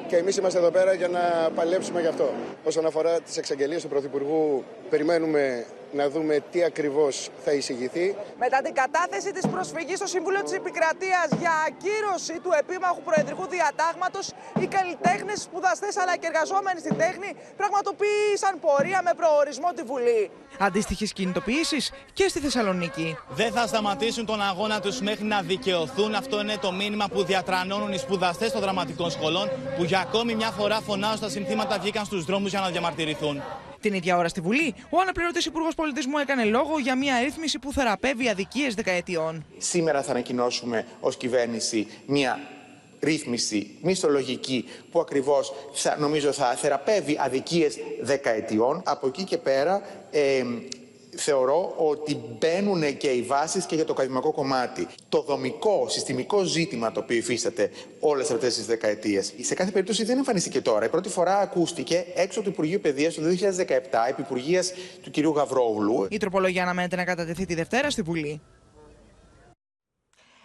και 0.08 0.18
εμείς 0.18 0.38
είμαστε 0.38 0.60
εδώ 0.60 0.70
πέρα 0.70 0.94
για 0.94 1.08
να 1.08 1.50
παλέψουμε 1.56 2.02
γι' 2.02 2.08
αυτό. 2.08 2.30
Όσον 2.64 2.86
αφορά 2.86 3.20
τις 3.20 3.38
εξαγγελίες 3.38 3.82
του 3.82 3.88
Πρωθυπουργού, 3.88 4.64
περιμένουμε 4.90 5.66
να 5.92 6.10
δούμε 6.10 6.44
τι 6.52 6.64
ακριβώς 6.64 7.30
θα 7.46 7.52
εισηγηθεί. 7.52 8.16
Μετά 8.40 8.62
την 8.62 8.74
κατάθεση 8.74 9.32
της 9.32 9.48
προσφυγής 9.48 9.98
στο 9.98 10.08
Συμβούλιο 10.08 10.44
της 10.44 10.54
Επικρατείας 10.54 11.28
για 11.40 11.52
ακύρωση 11.68 12.40
του 12.44 12.52
επίμαχου 12.60 13.02
Προεδρικού 13.02 13.48
Διατάγματος, 13.48 14.32
οι 14.62 14.68
καλλιτέχνες, 14.68 15.42
σπουδαστές 15.42 15.98
αλλά 15.98 16.18
και 16.18 16.28
εργαζόμενοι 16.28 16.80
στην 16.80 16.98
τέχνη 16.98 17.36
πραγματοποίησαν 17.58 18.60
πορεία 18.60 19.02
με 19.04 19.12
προορισμό 19.20 19.70
τη 19.76 19.84
Βουλή. 19.84 20.32
Αντίστοιχες 20.60 21.14
κινητοποιήσεις 21.14 21.92
και 22.14 22.28
στη 22.28 22.40
Θεσσαλονίκη. 22.40 23.18
Δεν 23.30 23.52
θα 23.52 23.68
σταματήσουν 23.68 24.26
τον 24.26 24.42
αγώνα 24.42 24.80
τους 24.80 25.02
μέχρι 25.02 25.26
να 25.26 25.42
δικαιωθούν. 25.42 26.16
Αυτό 26.16 26.40
είναι 26.42 26.58
το 26.62 26.72
μήνυμα 26.72 27.08
που 27.08 27.24
διατρανώνουν 27.24 27.92
οι 27.94 27.98
σπουδαστές 27.98 28.52
των 28.52 28.62
δραματικών 28.62 29.10
σχολών, 29.10 29.50
που 29.78 29.84
για 29.84 30.00
ακόμη 30.00 30.36
μια 30.36 30.52
φορά 30.52 30.82
φωνάζουν 30.82 31.18
στα 31.18 31.30
συνθήματα 31.30 31.80
βγήκαν 31.80 32.06
στους 32.06 32.26
δρόμους 32.26 32.50
για 32.50 32.60
να 32.60 32.70
διαμαρτυρηθούν. 32.70 33.44
Την 33.82 33.94
ίδια 33.94 34.18
ώρα 34.18 34.28
στη 34.28 34.42
Βουλή, 34.42 34.76
ο 34.90 35.00
αναπληρωτής 35.00 35.46
Υπουργός 35.46 35.76
Πολιτισμού 35.76 36.18
έκανε 36.18 36.44
λόγο 36.44 36.80
για 36.80 36.96
μια 36.96 37.20
ρύθμιση 37.20 37.60
που 37.60 37.74
θεραπεύει 37.74 38.30
αδικίες 38.30 38.74
δεκαετιών. 38.74 39.46
Σήμερα 39.58 40.04
θα 40.04 40.12
ανακοινώσουμε 40.12 40.86
ως 41.00 41.18
κυβέρνηση 41.18 41.88
μια 42.06 42.40
ρύθμιση 43.00 43.78
μισθολογική 43.82 44.66
που 44.92 45.00
ακριβώς 45.00 45.54
θα, 45.74 45.98
νομίζω 46.00 46.32
θα 46.32 46.46
θεραπεύει 46.46 47.18
αδικίες 47.20 47.78
δεκαετιών. 48.02 48.82
Από 48.86 49.08
εκεί 49.08 49.24
και 49.24 49.38
πέρα 49.38 49.82
ε, 50.12 50.44
θεωρώ 51.18 51.74
ότι 51.78 52.22
μπαίνουν 52.40 52.98
και 52.98 53.08
οι 53.08 53.22
βάσεις 53.22 53.66
και 53.66 53.76
για 53.76 53.86
το 53.86 53.94
ακαδημαϊκό 53.94 54.32
κομμάτι. 54.32 54.88
Το 55.10 55.22
δομικό, 55.22 55.86
συστημικό 55.90 56.44
ζήτημα 56.44 56.92
το 56.92 57.00
οποίο 57.00 57.18
υφίσταται 57.18 57.70
όλες 58.00 58.32
αυτές 58.32 58.56
τις 58.56 58.66
δεκαετίες. 58.66 59.34
Σε 59.42 59.54
κάθε 59.54 59.72
περίπτωση 59.72 60.04
δεν 60.04 60.18
εμφανίστηκε 60.18 60.62
τώρα. 60.62 60.86
Η 60.86 60.90
πρώτη 60.90 61.10
φορά 61.10 61.38
ακούστηκε 61.38 62.06
έξω 62.16 62.42
του 62.42 62.50
Υπουργείου 62.50 62.80
Παιδείας 62.80 63.14
το 63.14 63.22
2017, 63.22 64.08
επί 64.10 64.24
του 65.04 65.12
κυρίου 65.12 65.32
Γαβρόβλου. 65.32 66.08
Η 66.10 66.18
τροπολογία 66.18 66.64
αναμένεται 66.64 66.96
να 66.96 67.04
κατατεθεί 67.04 67.46
τη 67.46 67.56
Δευτέρα 67.56 67.90
στη 67.90 68.02
Βουλή. 68.02 68.42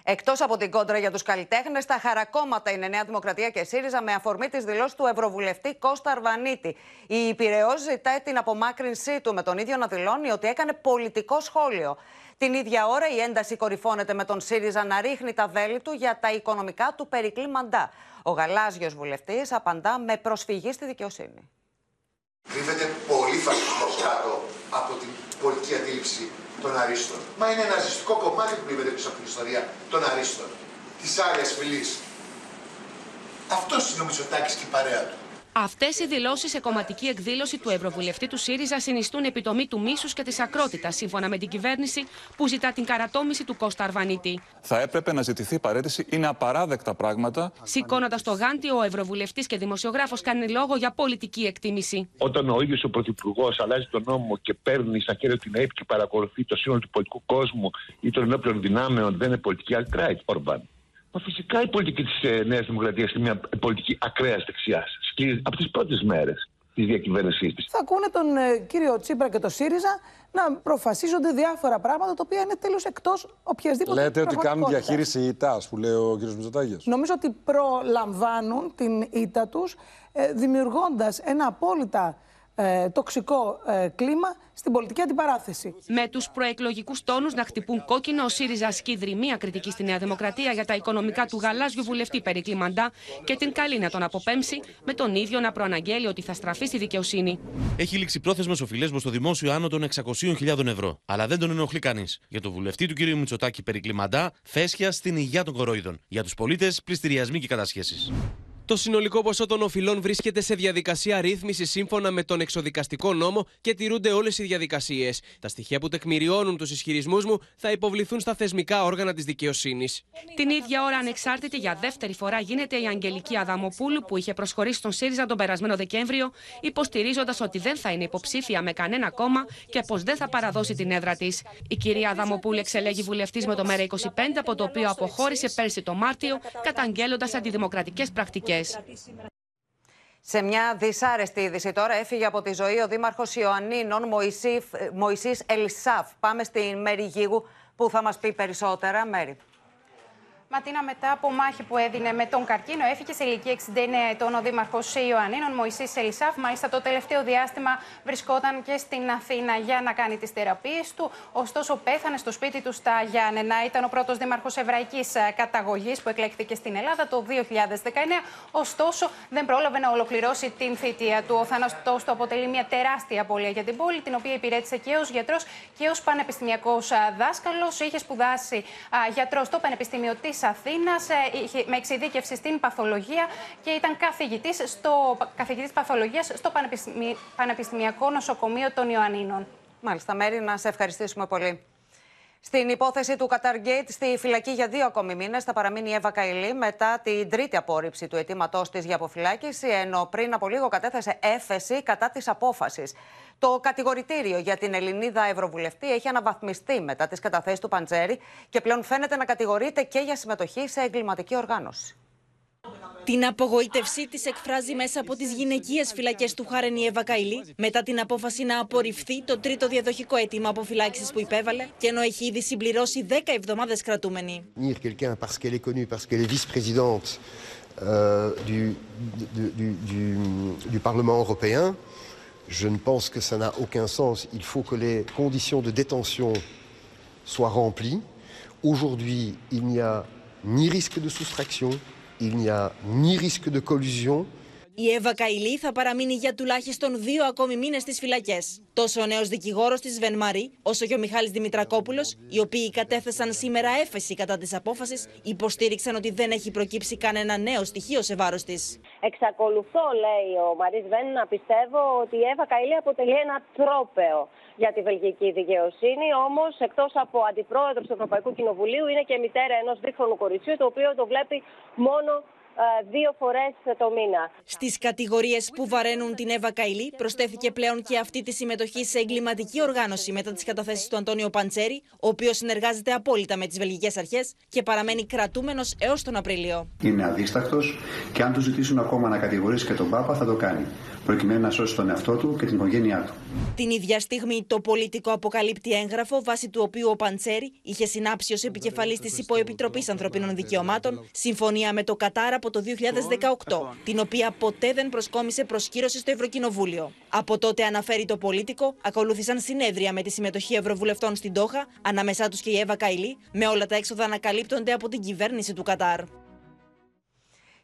Εκτός 0.04 0.40
από 0.40 0.56
την 0.56 0.70
κόντρα 0.70 0.98
για 0.98 1.10
τους 1.10 1.22
καλλιτέχνες, 1.22 1.84
τα 1.84 1.98
χαρακόμματα 1.98 2.70
είναι 2.70 2.88
Νέα 2.88 3.04
Δημοκρατία 3.04 3.50
και 3.50 3.64
ΣΥΡΙΖΑ 3.64 4.02
με 4.02 4.12
αφορμή 4.12 4.48
τη 4.48 4.64
δηλώση 4.64 4.96
του 4.96 5.06
Ευρωβουλευτή 5.06 5.74
Κώστα 5.74 6.10
Αρβανίτη. 6.10 6.76
Η 7.06 7.34
Πυραιός 7.34 7.80
ζητάει 7.80 8.20
την 8.20 8.38
απομάκρυνσή 8.38 9.20
του, 9.20 9.34
με 9.34 9.42
τον 9.42 9.58
ίδιο 9.58 9.76
να 9.76 9.86
δηλώνει 9.86 10.30
ότι 10.30 10.48
έκανε 10.48 10.72
πολιτικό 10.72 11.40
σχόλιο. 11.40 11.96
Την 12.38 12.54
ίδια 12.54 12.86
ώρα 12.86 13.08
η 13.08 13.20
ένταση 13.20 13.56
κορυφώνεται 13.56 14.14
με 14.14 14.24
τον 14.24 14.40
ΣΥΡΙΖΑ 14.40 14.84
να 14.84 15.00
ρίχνει 15.00 15.32
τα 15.32 15.48
βέλη 15.48 15.80
του 15.80 15.92
για 15.92 16.18
τα 16.20 16.32
οικονομικά 16.32 16.94
του 16.96 17.08
περικλήμαντα. 17.08 17.90
Ο 18.22 18.30
γαλάζιος 18.30 18.94
βουλευτής 18.94 19.52
απαντά 19.52 19.98
με 19.98 20.16
προσφυγή 20.16 20.72
στη 20.72 20.86
δικαιοσύνη. 20.86 21.50
Κρύβεται 22.48 22.84
πολύ 23.08 23.36
φασισμό 23.36 23.86
κάτω 24.02 24.40
από 24.70 24.92
την 24.94 25.08
πολιτική 25.44 25.74
αντίληψη 25.80 26.22
των 26.62 26.72
Αρίστων. 26.82 27.20
Μα 27.38 27.44
είναι 27.50 27.62
ένα 27.66 27.74
ναζιστικό 27.74 28.14
κομμάτι 28.24 28.52
που 28.56 28.64
κρύβεται 28.66 28.90
πίσω 28.96 29.08
από 29.08 29.16
την 29.20 29.26
ιστορία 29.32 29.60
των 29.90 30.00
Αρίστων. 30.10 30.48
Της 31.00 31.12
Άρια 31.26 31.44
Φυλής. 31.58 31.90
Αυτός 33.58 33.82
είναι 33.90 34.02
ο 34.04 34.04
Μητσοτάκης 34.04 34.54
και 34.58 34.66
η 34.68 34.70
παρέα 34.76 35.02
του. 35.08 35.16
Αυτές 35.54 35.98
οι 35.98 36.06
δηλώσεις 36.06 36.50
σε 36.50 36.60
κομματική 36.60 37.06
εκδήλωση 37.06 37.58
του 37.58 37.68
Ευρωβουλευτή 37.68 38.26
του 38.26 38.36
ΣΥΡΙΖΑ 38.36 38.80
συνιστούν 38.80 39.24
επιτομή 39.24 39.66
του 39.66 39.80
μίσους 39.80 40.12
και 40.12 40.22
της 40.22 40.40
ακρότητας, 40.40 40.96
σύμφωνα 40.96 41.28
με 41.28 41.38
την 41.38 41.48
κυβέρνηση 41.48 42.06
που 42.36 42.48
ζητά 42.48 42.72
την 42.72 42.84
καρατόμηση 42.84 43.44
του 43.44 43.56
Κώστα 43.56 43.84
Αρβανίτη. 43.84 44.40
Θα 44.60 44.80
έπρεπε 44.80 45.12
να 45.12 45.22
ζητηθεί 45.22 45.58
παρέτηση. 45.58 46.06
Είναι 46.10 46.26
απαράδεκτα 46.26 46.94
πράγματα. 46.94 47.52
Σηκώνοντας 47.62 48.22
το 48.22 48.32
γάντι, 48.32 48.70
ο 48.70 48.82
Ευρωβουλευτής 48.82 49.46
και 49.46 49.58
δημοσιογράφος 49.58 50.20
κάνει 50.20 50.48
λόγο 50.48 50.76
για 50.76 50.92
πολιτική 50.92 51.42
εκτίμηση. 51.42 52.08
Όταν 52.18 52.48
ο 52.48 52.60
ίδιος 52.60 52.84
ο 52.84 52.88
Πρωθυπουργός 52.88 53.60
αλλάζει 53.60 53.88
τον 53.90 54.02
νόμο 54.06 54.36
και 54.36 54.54
παίρνει 54.54 55.00
στα 55.00 55.16
χέρια 55.20 55.38
την 55.38 55.52
ΑΕΠ 55.56 55.72
και 55.72 55.84
παρακολουθεί 55.84 56.44
το 56.44 56.56
σύνολο 56.56 56.80
του 56.80 56.90
πολιτικού 56.90 57.22
κόσμου 57.26 57.70
ή 58.00 58.10
των 58.10 58.22
ενόπλων 58.22 58.60
δυνάμεων, 58.60 59.16
δεν 59.16 59.28
είναι 59.28 59.36
πολιτική 59.36 59.74
alt-right, 59.76 60.18
Ορμπάν. 60.24 60.68
Μα 61.12 61.20
φυσικά 61.20 61.62
η 61.62 61.68
πολιτική 61.68 62.02
της 62.02 62.22
ε, 62.22 62.42
Νέας 62.46 62.66
Δημοκρατίας 62.66 63.12
είναι 63.12 63.22
μια 63.22 63.40
πολιτική 63.60 63.98
ακραίας 64.00 64.44
δεξιάς. 64.44 64.96
Από 65.42 65.56
τις 65.56 65.70
πρώτες 65.70 66.02
μέρες 66.02 66.50
της 66.74 66.86
διακυβέρνησής 66.86 67.54
της. 67.54 67.66
Θα 67.70 67.78
ακούνε 67.78 68.08
τον 68.12 68.36
ε, 68.36 68.58
κύριο 68.58 68.98
Τσίπρα 68.98 69.30
και 69.30 69.38
το 69.38 69.48
ΣΥΡΙΖΑ 69.48 70.00
να 70.32 70.56
προφασίζονται 70.56 71.32
διάφορα 71.32 71.78
πράγματα 71.78 72.14
τα 72.14 72.22
οποία 72.26 72.40
είναι 72.40 72.56
τέλος 72.56 72.84
εκτός 72.84 73.26
οποιασδήποτε. 73.42 74.02
Λέτε 74.02 74.20
ότι 74.20 74.36
κάνουν 74.36 74.68
διαχείριση 74.68 75.20
ήττα, 75.20 75.60
που 75.70 75.76
λέει 75.76 75.92
ο 75.92 76.14
κύριος 76.14 76.34
Μητσοτάκης. 76.34 76.86
Νομίζω 76.86 77.12
ότι 77.16 77.30
προλαμβάνουν 77.30 78.72
την 78.74 79.02
ήττα 79.10 79.48
τους, 79.48 79.74
ε, 80.12 80.32
δημιουργώντας 80.32 81.18
ένα 81.18 81.46
απόλυτα 81.46 82.18
ε, 82.54 82.88
τοξικό 82.88 83.58
ε, 83.66 83.88
κλίμα 83.94 84.28
στην 84.54 84.72
πολιτική 84.72 85.00
αντιπαράθεση. 85.00 85.74
Με 85.88 86.08
τους 86.08 86.30
προεκλογικούς 86.30 87.04
τόνους 87.04 87.34
να 87.34 87.44
χτυπούν 87.44 87.84
κόκκινο, 87.84 88.24
ο 88.24 88.28
ΣΥΡΙΖΑ 88.28 88.66
ασκεί 88.66 88.96
δρυμία 88.96 89.36
κριτική 89.36 89.70
στη 89.70 89.82
Νέα 89.84 89.98
Δημοκρατία 89.98 90.52
για 90.52 90.64
τα 90.64 90.74
οικονομικά 90.74 91.26
του 91.26 91.38
γαλάζιου 91.42 91.84
βουλευτή 91.84 92.20
Περικλή 92.20 92.54
Μαντά 92.54 92.92
και 93.24 93.36
την 93.36 93.52
καλή 93.52 93.78
να 93.78 93.90
τον 93.90 94.02
αποπέμψει, 94.02 94.60
με 94.84 94.92
τον 94.92 95.14
ίδιο 95.14 95.40
να 95.40 95.52
προαναγγέλει 95.52 96.06
ότι 96.06 96.22
θα 96.22 96.34
στραφεί 96.34 96.66
στη 96.66 96.78
δικαιοσύνη. 96.78 97.38
Έχει 97.76 97.96
λήξει 97.96 98.20
πρόθεσμος 98.20 98.60
ο 98.60 98.66
φιλέσμο 98.66 98.98
στο 98.98 99.10
δημόσιο 99.10 99.52
άνω 99.52 99.68
των 99.68 99.84
600.000 99.94 100.66
ευρώ. 100.66 101.00
Αλλά 101.04 101.26
δεν 101.26 101.38
τον 101.38 101.50
ενοχλεί 101.50 101.78
κανείς. 101.78 102.20
Για 102.28 102.40
το 102.40 102.52
βουλευτή 102.52 102.86
του 102.86 102.94
κ. 102.94 103.00
Μητσοτάκη 103.00 103.62
Περικλή 103.62 103.92
Μαντά, 103.92 104.32
φέσια 104.42 104.92
στην 104.92 105.16
υγεία 105.16 105.42
των 105.42 105.54
κοροϊδών. 105.54 106.00
Για 106.08 106.22
τους 106.22 106.34
πολίτες, 106.34 106.82
πληστηριασμοί 106.82 107.40
και 107.40 107.46
κατασχέσεις. 107.46 108.12
Το 108.72 108.78
συνολικό 108.78 109.22
ποσό 109.22 109.46
των 109.46 109.62
οφειλών 109.62 110.00
βρίσκεται 110.00 110.40
σε 110.40 110.54
διαδικασία 110.54 111.20
ρύθμισης 111.20 111.70
σύμφωνα 111.70 112.10
με 112.10 112.22
τον 112.22 112.40
εξοδικαστικό 112.40 113.14
νόμο 113.14 113.46
και 113.60 113.74
τηρούνται 113.74 114.12
όλες 114.12 114.38
οι 114.38 114.42
διαδικασίες. 114.42 115.20
Τα 115.40 115.48
στοιχεία 115.48 115.80
που 115.80 115.88
τεκμηριώνουν 115.88 116.56
τους 116.56 116.70
ισχυρισμούς 116.70 117.24
μου 117.24 117.38
θα 117.56 117.70
υποβληθούν 117.70 118.20
στα 118.20 118.34
θεσμικά 118.34 118.84
όργανα 118.84 119.14
της 119.14 119.24
δικαιοσύνης. 119.24 120.02
Την 120.36 120.50
ίδια 120.50 120.84
ώρα, 120.84 120.96
ανεξάρτητη 120.96 121.56
για 121.56 121.78
δεύτερη 121.80 122.14
φορά, 122.14 122.40
γίνεται 122.40 122.76
η 122.76 122.86
Αγγελική 122.86 123.36
Αδαμοπούλου 123.36 124.04
που 124.06 124.16
είχε 124.16 124.34
προσχωρήσει 124.34 124.78
στον 124.78 124.92
ΣΥΡΙΖΑ 124.92 125.26
τον 125.26 125.36
περασμένο 125.36 125.76
Δεκέμβριο, 125.76 126.32
υποστηρίζοντας 126.60 127.40
ότι 127.40 127.58
δεν 127.58 127.76
θα 127.76 127.92
είναι 127.92 128.04
υποψήφια 128.04 128.62
με 128.62 128.72
κανένα 128.72 129.10
κόμμα 129.10 129.46
και 129.70 129.80
πως 129.86 130.02
δεν 130.02 130.16
θα 130.16 130.28
παραδώσει 130.28 130.74
την 130.74 130.90
έδρα 130.90 131.16
της. 131.16 131.42
Η 131.68 131.76
κυρία 131.76 132.10
Αδαμοπούλου 132.10 132.58
εξελέγει 132.58 133.02
βουλευτής 133.02 133.46
με 133.46 133.54
το 133.54 133.64
ΜΕΡΑ25, 133.68 134.08
από 134.38 134.54
το 134.54 134.64
οποίο 134.64 134.90
αποχώρησε 134.90 135.48
πέρσι 135.54 135.82
το 135.82 135.94
Μάρτιο, 135.94 136.38
καταγγέλλοντας 136.62 137.34
αντιδημοκρατικές 137.34 138.10
πρακτικές. 138.10 138.61
Σε 140.20 140.42
μια 140.42 140.76
δυσάρεστη 140.76 141.40
είδηση 141.40 141.72
τώρα 141.72 141.94
έφυγε 141.94 142.24
από 142.26 142.42
τη 142.42 142.52
ζωή 142.52 142.80
ο 142.80 142.88
Δήμαρχος 142.88 143.36
Ιωαννίνων 143.36 144.02
Μωυσής 144.92 145.42
Ελισάφ. 145.46 146.10
Πάμε 146.20 146.44
στη 146.44 146.76
Μέρη 146.76 147.04
Γίγου 147.04 147.46
που 147.76 147.90
θα 147.90 148.02
μας 148.02 148.18
πει 148.18 148.32
περισσότερα. 148.32 149.06
Μέρη. 149.06 149.36
Ματίνα, 150.54 150.82
μετά 150.82 151.10
από 151.12 151.30
μάχη 151.30 151.62
που 151.62 151.76
έδινε 151.76 152.12
με 152.12 152.26
τον 152.26 152.44
καρκίνο, 152.44 152.84
έφυγε 152.86 153.12
σε 153.12 153.24
ηλικία 153.24 153.52
69 153.52 153.60
ετών 154.10 154.34
ο 154.34 154.40
Δήμαρχος 154.40 154.94
Ιωαννίνων, 154.94 155.52
Μωησή 155.54 155.90
Ελισάφ. 155.94 156.36
Μάλιστα, 156.36 156.68
το 156.68 156.80
τελευταίο 156.82 157.22
διάστημα 157.24 157.70
βρισκόταν 158.04 158.62
και 158.62 158.76
στην 158.76 159.10
Αθήνα 159.10 159.56
για 159.56 159.80
να 159.84 159.92
κάνει 159.92 160.16
τις 160.16 160.30
θεραπείες 160.30 160.94
του. 160.94 161.10
Ωστόσο, 161.32 161.76
πέθανε 161.76 162.16
στο 162.16 162.32
σπίτι 162.32 162.60
του 162.60 162.72
στα 162.72 163.02
Γιάννενα. 163.10 163.64
Ήταν 163.64 163.84
ο 163.84 163.88
πρώτος 163.88 164.18
Δήμαρχος 164.18 164.56
Εβραϊκής 164.56 165.14
ε, 165.14 165.34
Καταγωγής 165.36 166.02
που 166.02 166.08
εκλέχθηκε 166.08 166.54
στην 166.54 166.76
Ελλάδα 166.76 167.06
το 167.08 167.24
2019. 167.28 167.32
Ωστόσο, 168.50 169.10
δεν 169.28 169.44
πρόλαβε 169.44 169.78
να 169.78 169.90
ολοκληρώσει 169.90 170.50
την 170.58 170.76
θητεία 170.76 171.22
του. 171.22 171.36
Ο 171.40 171.44
θάνατό 171.44 171.96
του 172.04 172.12
αποτελεί 172.12 172.46
μια 172.48 172.66
τεράστια 172.68 173.20
απώλεια 173.20 173.50
για 173.50 173.64
την 173.64 173.76
πόλη, 173.76 174.00
την 174.00 174.14
οποία 174.14 174.34
υπηρέτησε 174.34 174.76
και 174.76 174.96
ως 174.96 175.10
γιατρός 175.10 175.44
και 175.78 175.88
ως 175.88 176.02
πανεπιστημιακός 176.02 176.90
ε, 176.90 177.14
δάσκαλος. 177.18 177.80
Είχε 177.80 177.98
σπουδάσει 177.98 178.64
ε, 179.06 179.12
γιατρός 179.12 179.46
στο 179.46 179.58
Πανεπιστήμιο 179.58 180.14
της 180.14 180.41
Αθήνας 180.42 181.08
ε, 181.08 181.14
με 181.66 181.76
εξειδίκευση 181.76 182.36
στην 182.36 182.60
παθολογία 182.60 183.26
και 183.64 183.70
ήταν 183.70 183.96
καθηγητής 183.96 184.62
στο, 184.66 185.16
καθηγητής 185.36 185.72
παθολογίας 185.72 186.26
στο 186.34 186.52
Πανεπιστημιακό 187.36 188.10
Νοσοκομείο 188.10 188.72
των 188.72 188.88
Ιωαννίνων. 188.90 189.46
Μάλιστα, 189.80 190.14
Μέρη, 190.14 190.40
να 190.40 190.56
σε 190.56 190.68
ευχαριστήσουμε 190.68 191.26
πολύ. 191.26 191.60
Στην 192.44 192.68
υπόθεση 192.68 193.16
του 193.16 193.26
Καταργέιτ 193.26 193.90
στη 193.90 194.16
φυλακή 194.18 194.50
για 194.50 194.68
δύο 194.68 194.86
ακόμη 194.86 195.14
μήνες 195.14 195.44
θα 195.44 195.52
παραμείνει 195.52 195.90
η 195.90 195.92
Εύα 195.92 196.10
Καηλή 196.10 196.54
μετά 196.54 197.00
την 197.02 197.30
τρίτη 197.30 197.56
απόρριψη 197.56 198.06
του 198.06 198.16
αιτήματός 198.16 198.70
της 198.70 198.84
για 198.84 198.94
αποφυλάκηση, 198.94 199.68
ενώ 199.68 200.08
πριν 200.10 200.34
από 200.34 200.48
λίγο 200.48 200.68
κατέθεσε 200.68 201.18
έφεση 201.22 201.82
κατά 201.82 202.10
της 202.10 202.28
απόφασης. 202.28 202.94
Το 203.38 203.60
κατηγορητήριο 203.62 204.38
για 204.38 204.56
την 204.56 204.74
Ελληνίδα 204.74 205.24
Ευρωβουλευτή 205.24 205.92
έχει 205.92 206.08
αναβαθμιστεί 206.08 206.80
μετά 206.80 207.08
τις 207.08 207.20
καταθέσεις 207.20 207.58
του 207.58 207.68
Παντζέρη 207.68 208.20
και 208.48 208.60
πλέον 208.60 208.82
φαίνεται 208.82 209.16
να 209.16 209.24
κατηγορείται 209.24 209.82
και 209.82 209.98
για 209.98 210.16
συμμετοχή 210.16 210.68
σε 210.68 210.80
εγκληματική 210.80 211.36
οργάνωση. 211.36 211.96
Την 213.04 213.24
απογοήτευσή 213.26 214.08
τη 214.08 214.22
εκφράζει 214.24 214.74
μέσα 214.74 215.00
από 215.00 215.16
τι 215.16 215.34
γυναικείε 215.34 215.84
φυλακέ 215.84 216.26
του 216.36 216.46
Χάρενη 216.48 216.82
Εύα 216.82 217.04
Καηλή, 217.04 217.44
μετά 217.56 217.82
την 217.82 218.00
απόφαση 218.00 218.44
να 218.44 218.60
απορριφθεί 218.60 219.22
το 219.22 219.38
τρίτο 219.38 219.68
διαδοχικό 219.68 220.16
αίτημα 220.16 220.48
αποφυλάξη 220.48 221.12
που 221.12 221.20
υπέβαλε, 221.20 221.68
και 221.78 221.86
ενώ 221.86 222.00
έχει 222.00 222.24
ήδη 222.24 222.42
συμπληρώσει 222.42 223.06
10 223.08 223.12
εβδομάδε 223.24 223.76
κρατούμενη. 223.84 224.44
quelqu'un 224.82 225.16
parce 225.16 225.36
qu'elle 225.38 225.54
est 225.54 225.64
connue, 225.68 225.86
parce 225.86 226.06
qu'elle 226.06 226.22
est 226.26 226.30
vice-présidente 226.36 227.08
euh, 227.82 228.30
du, 228.46 228.76
du, 229.36 229.46
du, 229.58 229.68
du, 229.90 230.02
du 230.74 230.78
Parlement 230.88 231.18
européen, 231.24 231.74
je 232.48 232.68
ne 232.68 232.76
pense 232.88 233.08
que 233.14 233.20
ça 233.20 233.36
n'a 233.42 233.52
aucun 233.62 233.86
sens. 233.86 234.16
Il 234.32 234.44
faut 234.50 234.62
que 234.70 234.76
les 234.84 235.04
conditions 235.16 235.60
de 235.60 235.70
détention 235.70 236.32
soient 237.24 237.48
remplies. 237.62 238.00
Aujourd'hui, 238.62 239.34
il 239.50 239.64
n'y 239.64 239.80
a 239.80 240.04
ni 240.44 240.68
risque 240.68 240.98
de 241.00 241.08
soustraction, 241.08 241.70
il 242.22 242.36
n'y 242.36 242.48
a 242.48 242.72
ni 242.86 243.18
risque 243.18 243.50
de 243.50 243.58
collusion. 243.58 244.26
Η 244.74 244.90
Εύα 244.92 245.14
Καηλή 245.14 245.56
θα 245.58 245.72
παραμείνει 245.72 246.14
για 246.14 246.34
τουλάχιστον 246.34 246.90
δύο 247.02 247.24
ακόμη 247.24 247.56
μήνες 247.56 247.82
στις 247.82 247.98
φυλακές. 247.98 248.62
Τόσο 248.72 249.00
ο 249.00 249.06
νέος 249.06 249.28
δικηγόρος 249.28 249.80
της 249.80 249.98
Βεν 250.00 250.16
Μαρή, 250.16 250.44
όσο 250.62 250.86
και 250.86 250.94
ο 250.94 250.98
Μιχάλης 250.98 251.30
Δημητρακόπουλος, 251.30 252.16
οι 252.28 252.38
οποίοι 252.40 252.70
κατέθεσαν 252.70 253.32
σήμερα 253.32 253.70
έφεση 253.82 254.14
κατά 254.14 254.36
της 254.38 254.54
απόφασης, 254.54 255.08
υποστήριξαν 255.22 255.94
ότι 255.94 256.10
δεν 256.10 256.30
έχει 256.30 256.50
προκύψει 256.50 256.96
κανένα 256.96 257.38
νέο 257.38 257.64
στοιχείο 257.64 258.02
σε 258.02 258.14
βάρος 258.14 258.42
της. 258.44 258.80
Εξακολουθώ, 259.00 259.84
λέει 260.04 260.30
ο 260.46 260.54
Μαρής 260.60 260.86
Βεν, 260.88 261.06
να 261.12 261.26
πιστεύω 261.26 261.80
ότι 262.02 262.16
η 262.16 262.24
Εύα 262.32 262.46
Καηλή 262.46 262.74
αποτελεί 262.74 263.16
ένα 263.26 263.36
τρόπεο 263.58 264.28
για 264.56 264.72
τη 264.72 264.80
βελγική 264.82 265.28
δικαιοσύνη. 265.32 266.06
Όμως, 266.28 266.52
εκτός 266.58 266.92
από 266.94 267.18
αντιπρόεδρο 267.28 267.82
του 267.82 267.92
Ευρωπαϊκού 267.92 268.34
Κοινοβουλίου, 268.34 268.86
είναι 268.86 269.04
και 269.08 269.18
μητέρα 269.18 269.54
ενός 269.62 269.78
δίχρονου 269.80 270.16
κοριτσιού, 270.16 270.56
το 270.56 270.64
οποίο 270.64 270.94
το 270.94 271.06
βλέπει 271.06 271.42
μόνο 271.74 272.12
δύο 272.90 273.14
φορές 273.18 273.52
το 273.78 273.90
μήνα. 273.90 274.30
Στις 274.44 274.78
κατηγορίες 274.78 275.50
που 275.54 275.68
βαραίνουν 275.68 276.14
την 276.14 276.28
Εύα 276.28 276.52
Καηλή 276.52 276.92
προσθέθηκε 276.96 277.50
πλέον 277.50 277.82
και 277.82 277.98
αυτή 277.98 278.22
τη 278.22 278.32
συμμετοχή 278.32 278.84
σε 278.84 278.98
εγκληματική 278.98 279.62
οργάνωση 279.62 280.12
μετά 280.12 280.32
τις 280.32 280.44
καταθέσεις 280.44 280.88
του 280.88 280.96
Αντώνιο 280.96 281.30
Παντσέρη, 281.30 281.82
ο 281.92 282.08
οποίος 282.08 282.36
συνεργάζεται 282.36 282.92
απόλυτα 282.92 283.36
με 283.36 283.46
τις 283.46 283.58
βελγικές 283.58 283.96
αρχές 283.96 284.34
και 284.48 284.62
παραμένει 284.62 285.06
κρατούμενος 285.06 285.74
έως 285.78 286.02
τον 286.02 286.16
Απρίλιο. 286.16 286.68
Είναι 286.82 287.04
αδίστακτος 287.04 287.78
και 288.12 288.22
αν 288.22 288.32
του 288.32 288.40
ζητήσουν 288.40 288.78
ακόμα 288.78 289.08
να 289.08 289.18
κατηγορήσει 289.18 289.66
και 289.66 289.74
τον 289.74 289.90
Πάπα 289.90 290.14
θα 290.14 290.24
το 290.24 290.34
κάνει 290.34 290.66
προκειμένου 291.04 291.40
να 291.40 291.50
σώσει 291.50 291.74
τον 291.74 291.88
εαυτό 291.88 292.16
του 292.16 292.36
και 292.38 292.46
την 292.46 292.54
οικογένειά 292.54 293.04
του. 293.06 293.12
Την 293.54 293.70
ίδια 293.70 294.00
στιγμή, 294.00 294.44
το 294.46 294.60
πολιτικό 294.60 295.12
αποκαλύπτει 295.12 295.72
έγγραφο 295.72 296.22
βάσει 296.22 296.48
του 296.48 296.60
οποίου 296.64 296.88
ο 296.90 296.96
Παντσέρη 296.96 297.52
είχε 297.62 297.86
συνάψει 297.86 298.32
ως 298.32 298.42
επικεφαλής 298.42 299.00
της 299.00 299.18
Υποεπιτροπής 299.18 299.88
Ανθρωπίνων 299.88 300.34
Δικαιωμάτων 300.34 301.08
συμφωνία 301.12 301.72
με 301.72 301.84
το 301.84 301.96
Κατάρ 301.96 302.34
από 302.34 302.50
το 302.50 302.62
2018, 303.46 303.76
την 303.84 303.98
οποία 303.98 304.30
ποτέ 304.38 304.72
δεν 304.72 304.88
προσκόμισε 304.88 305.44
προσκύρωση 305.44 305.98
στο 305.98 306.10
Ευρωκοινοβούλιο. 306.10 306.92
Από 307.08 307.38
τότε, 307.38 307.64
αναφέρει 307.64 308.04
το 308.04 308.16
πολίτικο, 308.16 308.74
ακολούθησαν 308.82 309.40
συνέδρια 309.40 309.92
με 309.92 310.02
τη 310.02 310.10
συμμετοχή 310.10 310.54
Ευρωβουλευτών 310.54 311.16
στην 311.16 311.32
Τόχα, 311.32 311.66
ανάμεσά 311.82 312.28
τους 312.28 312.40
και 312.40 312.50
η 312.50 312.58
Εύα 312.58 312.76
Καηλή, 312.76 313.16
με 313.32 313.46
όλα 313.46 313.66
τα 313.66 313.76
έξοδα 313.76 314.08
να 314.08 314.18
καλύπτονται 314.18 314.72
από 314.72 314.88
την 314.88 315.00
κυβέρνηση 315.00 315.52
του 315.54 315.62
Κατάρ. 315.62 316.00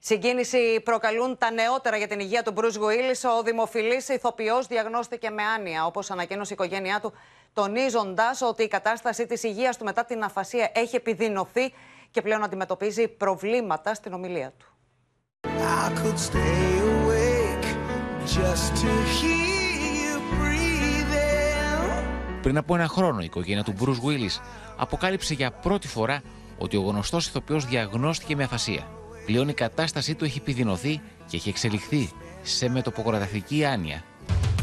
Συγκίνηση 0.00 0.80
προκαλούν 0.84 1.38
τα 1.38 1.50
νεότερα 1.50 1.96
για 1.96 2.08
την 2.08 2.20
υγεία 2.20 2.42
του 2.42 2.52
Μπρουζ 2.52 2.76
Γουίλης. 2.76 3.24
Ο 3.24 3.42
δημοφιλής 3.42 4.08
ηθοποιός 4.08 4.66
διαγνώστηκε 4.66 5.30
με 5.30 5.42
άνοια, 5.42 5.86
όπως 5.86 6.10
ανακοίνωσε 6.10 6.52
η 6.52 6.56
οικογένειά 6.58 7.00
του, 7.00 7.12
τονίζοντας 7.52 8.42
ότι 8.42 8.62
η 8.62 8.68
κατάσταση 8.68 9.26
της 9.26 9.42
υγείας 9.42 9.76
του 9.76 9.84
μετά 9.84 10.04
την 10.04 10.22
αφασία 10.22 10.70
έχει 10.74 10.96
επιδεινωθεί 10.96 11.74
και 12.10 12.22
πλέον 12.22 12.44
αντιμετωπίζει 12.44 13.08
προβλήματα 13.08 13.94
στην 13.94 14.12
ομιλία 14.12 14.52
του. 14.58 14.66
Πριν 22.42 22.56
από 22.56 22.74
ένα 22.74 22.88
χρόνο, 22.88 23.20
η 23.20 23.24
οικογένεια 23.24 23.62
του 23.64 23.72
Μπρουζ 23.72 23.98
Γουίλης 23.98 24.40
αποκάλυψε 24.76 25.34
για 25.34 25.50
πρώτη 25.50 25.88
φορά 25.88 26.22
ότι 26.58 26.76
ο 26.76 26.80
γνωστός 26.80 27.26
ηθοποιός 27.26 27.64
διαγνώστηκε 27.64 28.36
με 28.36 28.44
αφασία. 28.44 28.97
Πλέον 29.28 29.48
η 29.48 29.52
κατάστασή 29.52 30.14
του 30.14 30.24
έχει 30.24 30.38
επιδεινωθεί 30.38 31.00
και 31.26 31.36
έχει 31.36 31.48
εξελιχθεί 31.48 32.10
σε 32.42 32.68
μετοποκραταφική 32.68 33.64
άνοια. 33.64 34.04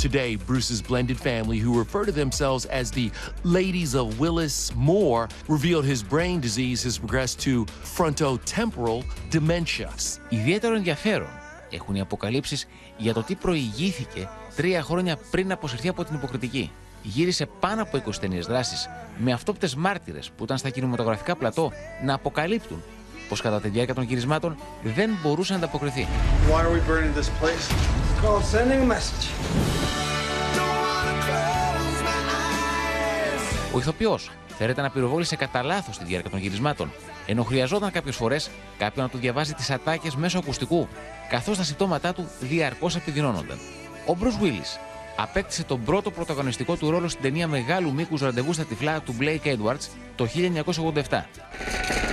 Today, 0.02 0.38
Bruce's 0.50 0.82
blended 0.92 1.18
family, 1.18 1.60
who 1.60 1.72
refer 1.84 2.04
to 2.06 2.12
themselves 2.12 2.66
as 2.66 2.90
the 2.92 3.08
Ladies 3.44 3.94
of 4.02 4.20
Willis 4.20 4.58
Moore, 4.90 5.28
revealed 5.56 5.86
his 5.94 6.02
brain 6.14 6.40
disease 6.48 6.80
has 6.88 6.98
progressed 7.04 7.38
to 7.48 7.66
frontotemporal 7.98 9.04
dementia. 9.32 9.90
Ιδιαίτερο 10.30 10.76
ενδιαφέρον 10.76 11.30
έχουν 11.70 11.96
οι 11.96 12.02
αποκαλύψεις 12.02 12.68
για 12.98 13.14
το 13.14 13.24
τι 13.24 13.36
προηγήθηκε 13.36 14.30
τρία 14.56 14.82
χρόνια 14.82 15.18
πριν 15.32 15.52
αποσυρθεί 15.52 15.88
από 15.88 16.04
την 16.04 16.16
υποκριτική. 16.16 16.72
Γύρισε 17.04 17.46
πάνω 17.60 17.82
από 17.82 18.02
20 18.08 18.16
ταινίες 18.20 18.46
δράσης 18.46 18.90
με 19.18 19.32
αυτόπτες 19.32 19.76
μάρτυρες 19.76 20.32
που 20.38 20.44
ήταν 20.44 20.58
στα 20.58 20.70
κινηματογραφικά 20.70 21.36
πλατό 21.36 21.72
να 22.04 22.14
αποκαλύπτουν 22.14 22.84
πως 23.30 23.42
κατά 23.42 23.62
τη 23.62 23.70
διάρκεια 23.70 23.94
των 23.94 24.04
γυρισμάτων 24.04 24.58
δεν 24.84 25.10
μπορούσε 25.24 25.52
να 25.52 25.58
ανταποκριθεί. 25.58 26.08
Ο 33.74 33.78
ηθοποιός 33.78 34.32
φέρεται 34.58 34.82
να 34.82 34.90
πυροβόλησε 34.90 35.36
κατά 35.36 35.64
λάθος 35.64 35.98
τη 35.98 36.06
διάρκεια 36.06 36.30
των 36.30 36.40
γυρισμάτων, 36.40 36.92
ενώ 37.26 37.44
χρειαζόταν 37.44 37.92
κάποιες 37.92 38.16
φορές 38.16 38.50
κάποιον 38.78 39.06
να 39.06 39.12
του 39.12 39.18
διαβάζει 39.18 39.54
τις 39.54 39.70
ατάκες 39.70 40.16
μέσω 40.16 40.38
ακουστικού, 40.38 40.88
καθώς 41.30 41.58
τα 41.58 41.64
συμπτώματά 41.64 42.14
του 42.14 42.28
διαρκώς 42.40 42.96
επιδεινώνονταν. 42.96 43.58
Ο 44.06 44.16
Μπρου 44.16 44.32
Willis 44.32 44.80
απέκτησε 45.18 45.64
τον 45.64 45.84
πρώτο 45.84 46.12
πρωταγωνιστικό 46.12 46.76
του 46.76 46.90
ρόλο 46.90 47.08
στην 47.08 47.22
ταινία 47.22 47.48
μεγάλου 47.48 47.94
μήκους 47.94 48.22
ραντεβού 48.22 48.54
στα 48.54 48.64
τυφλά 48.64 49.02
του 49.02 49.16
Blake 49.20 49.48
Edwards 49.48 49.88
το 50.16 50.28
1987. 51.10 52.05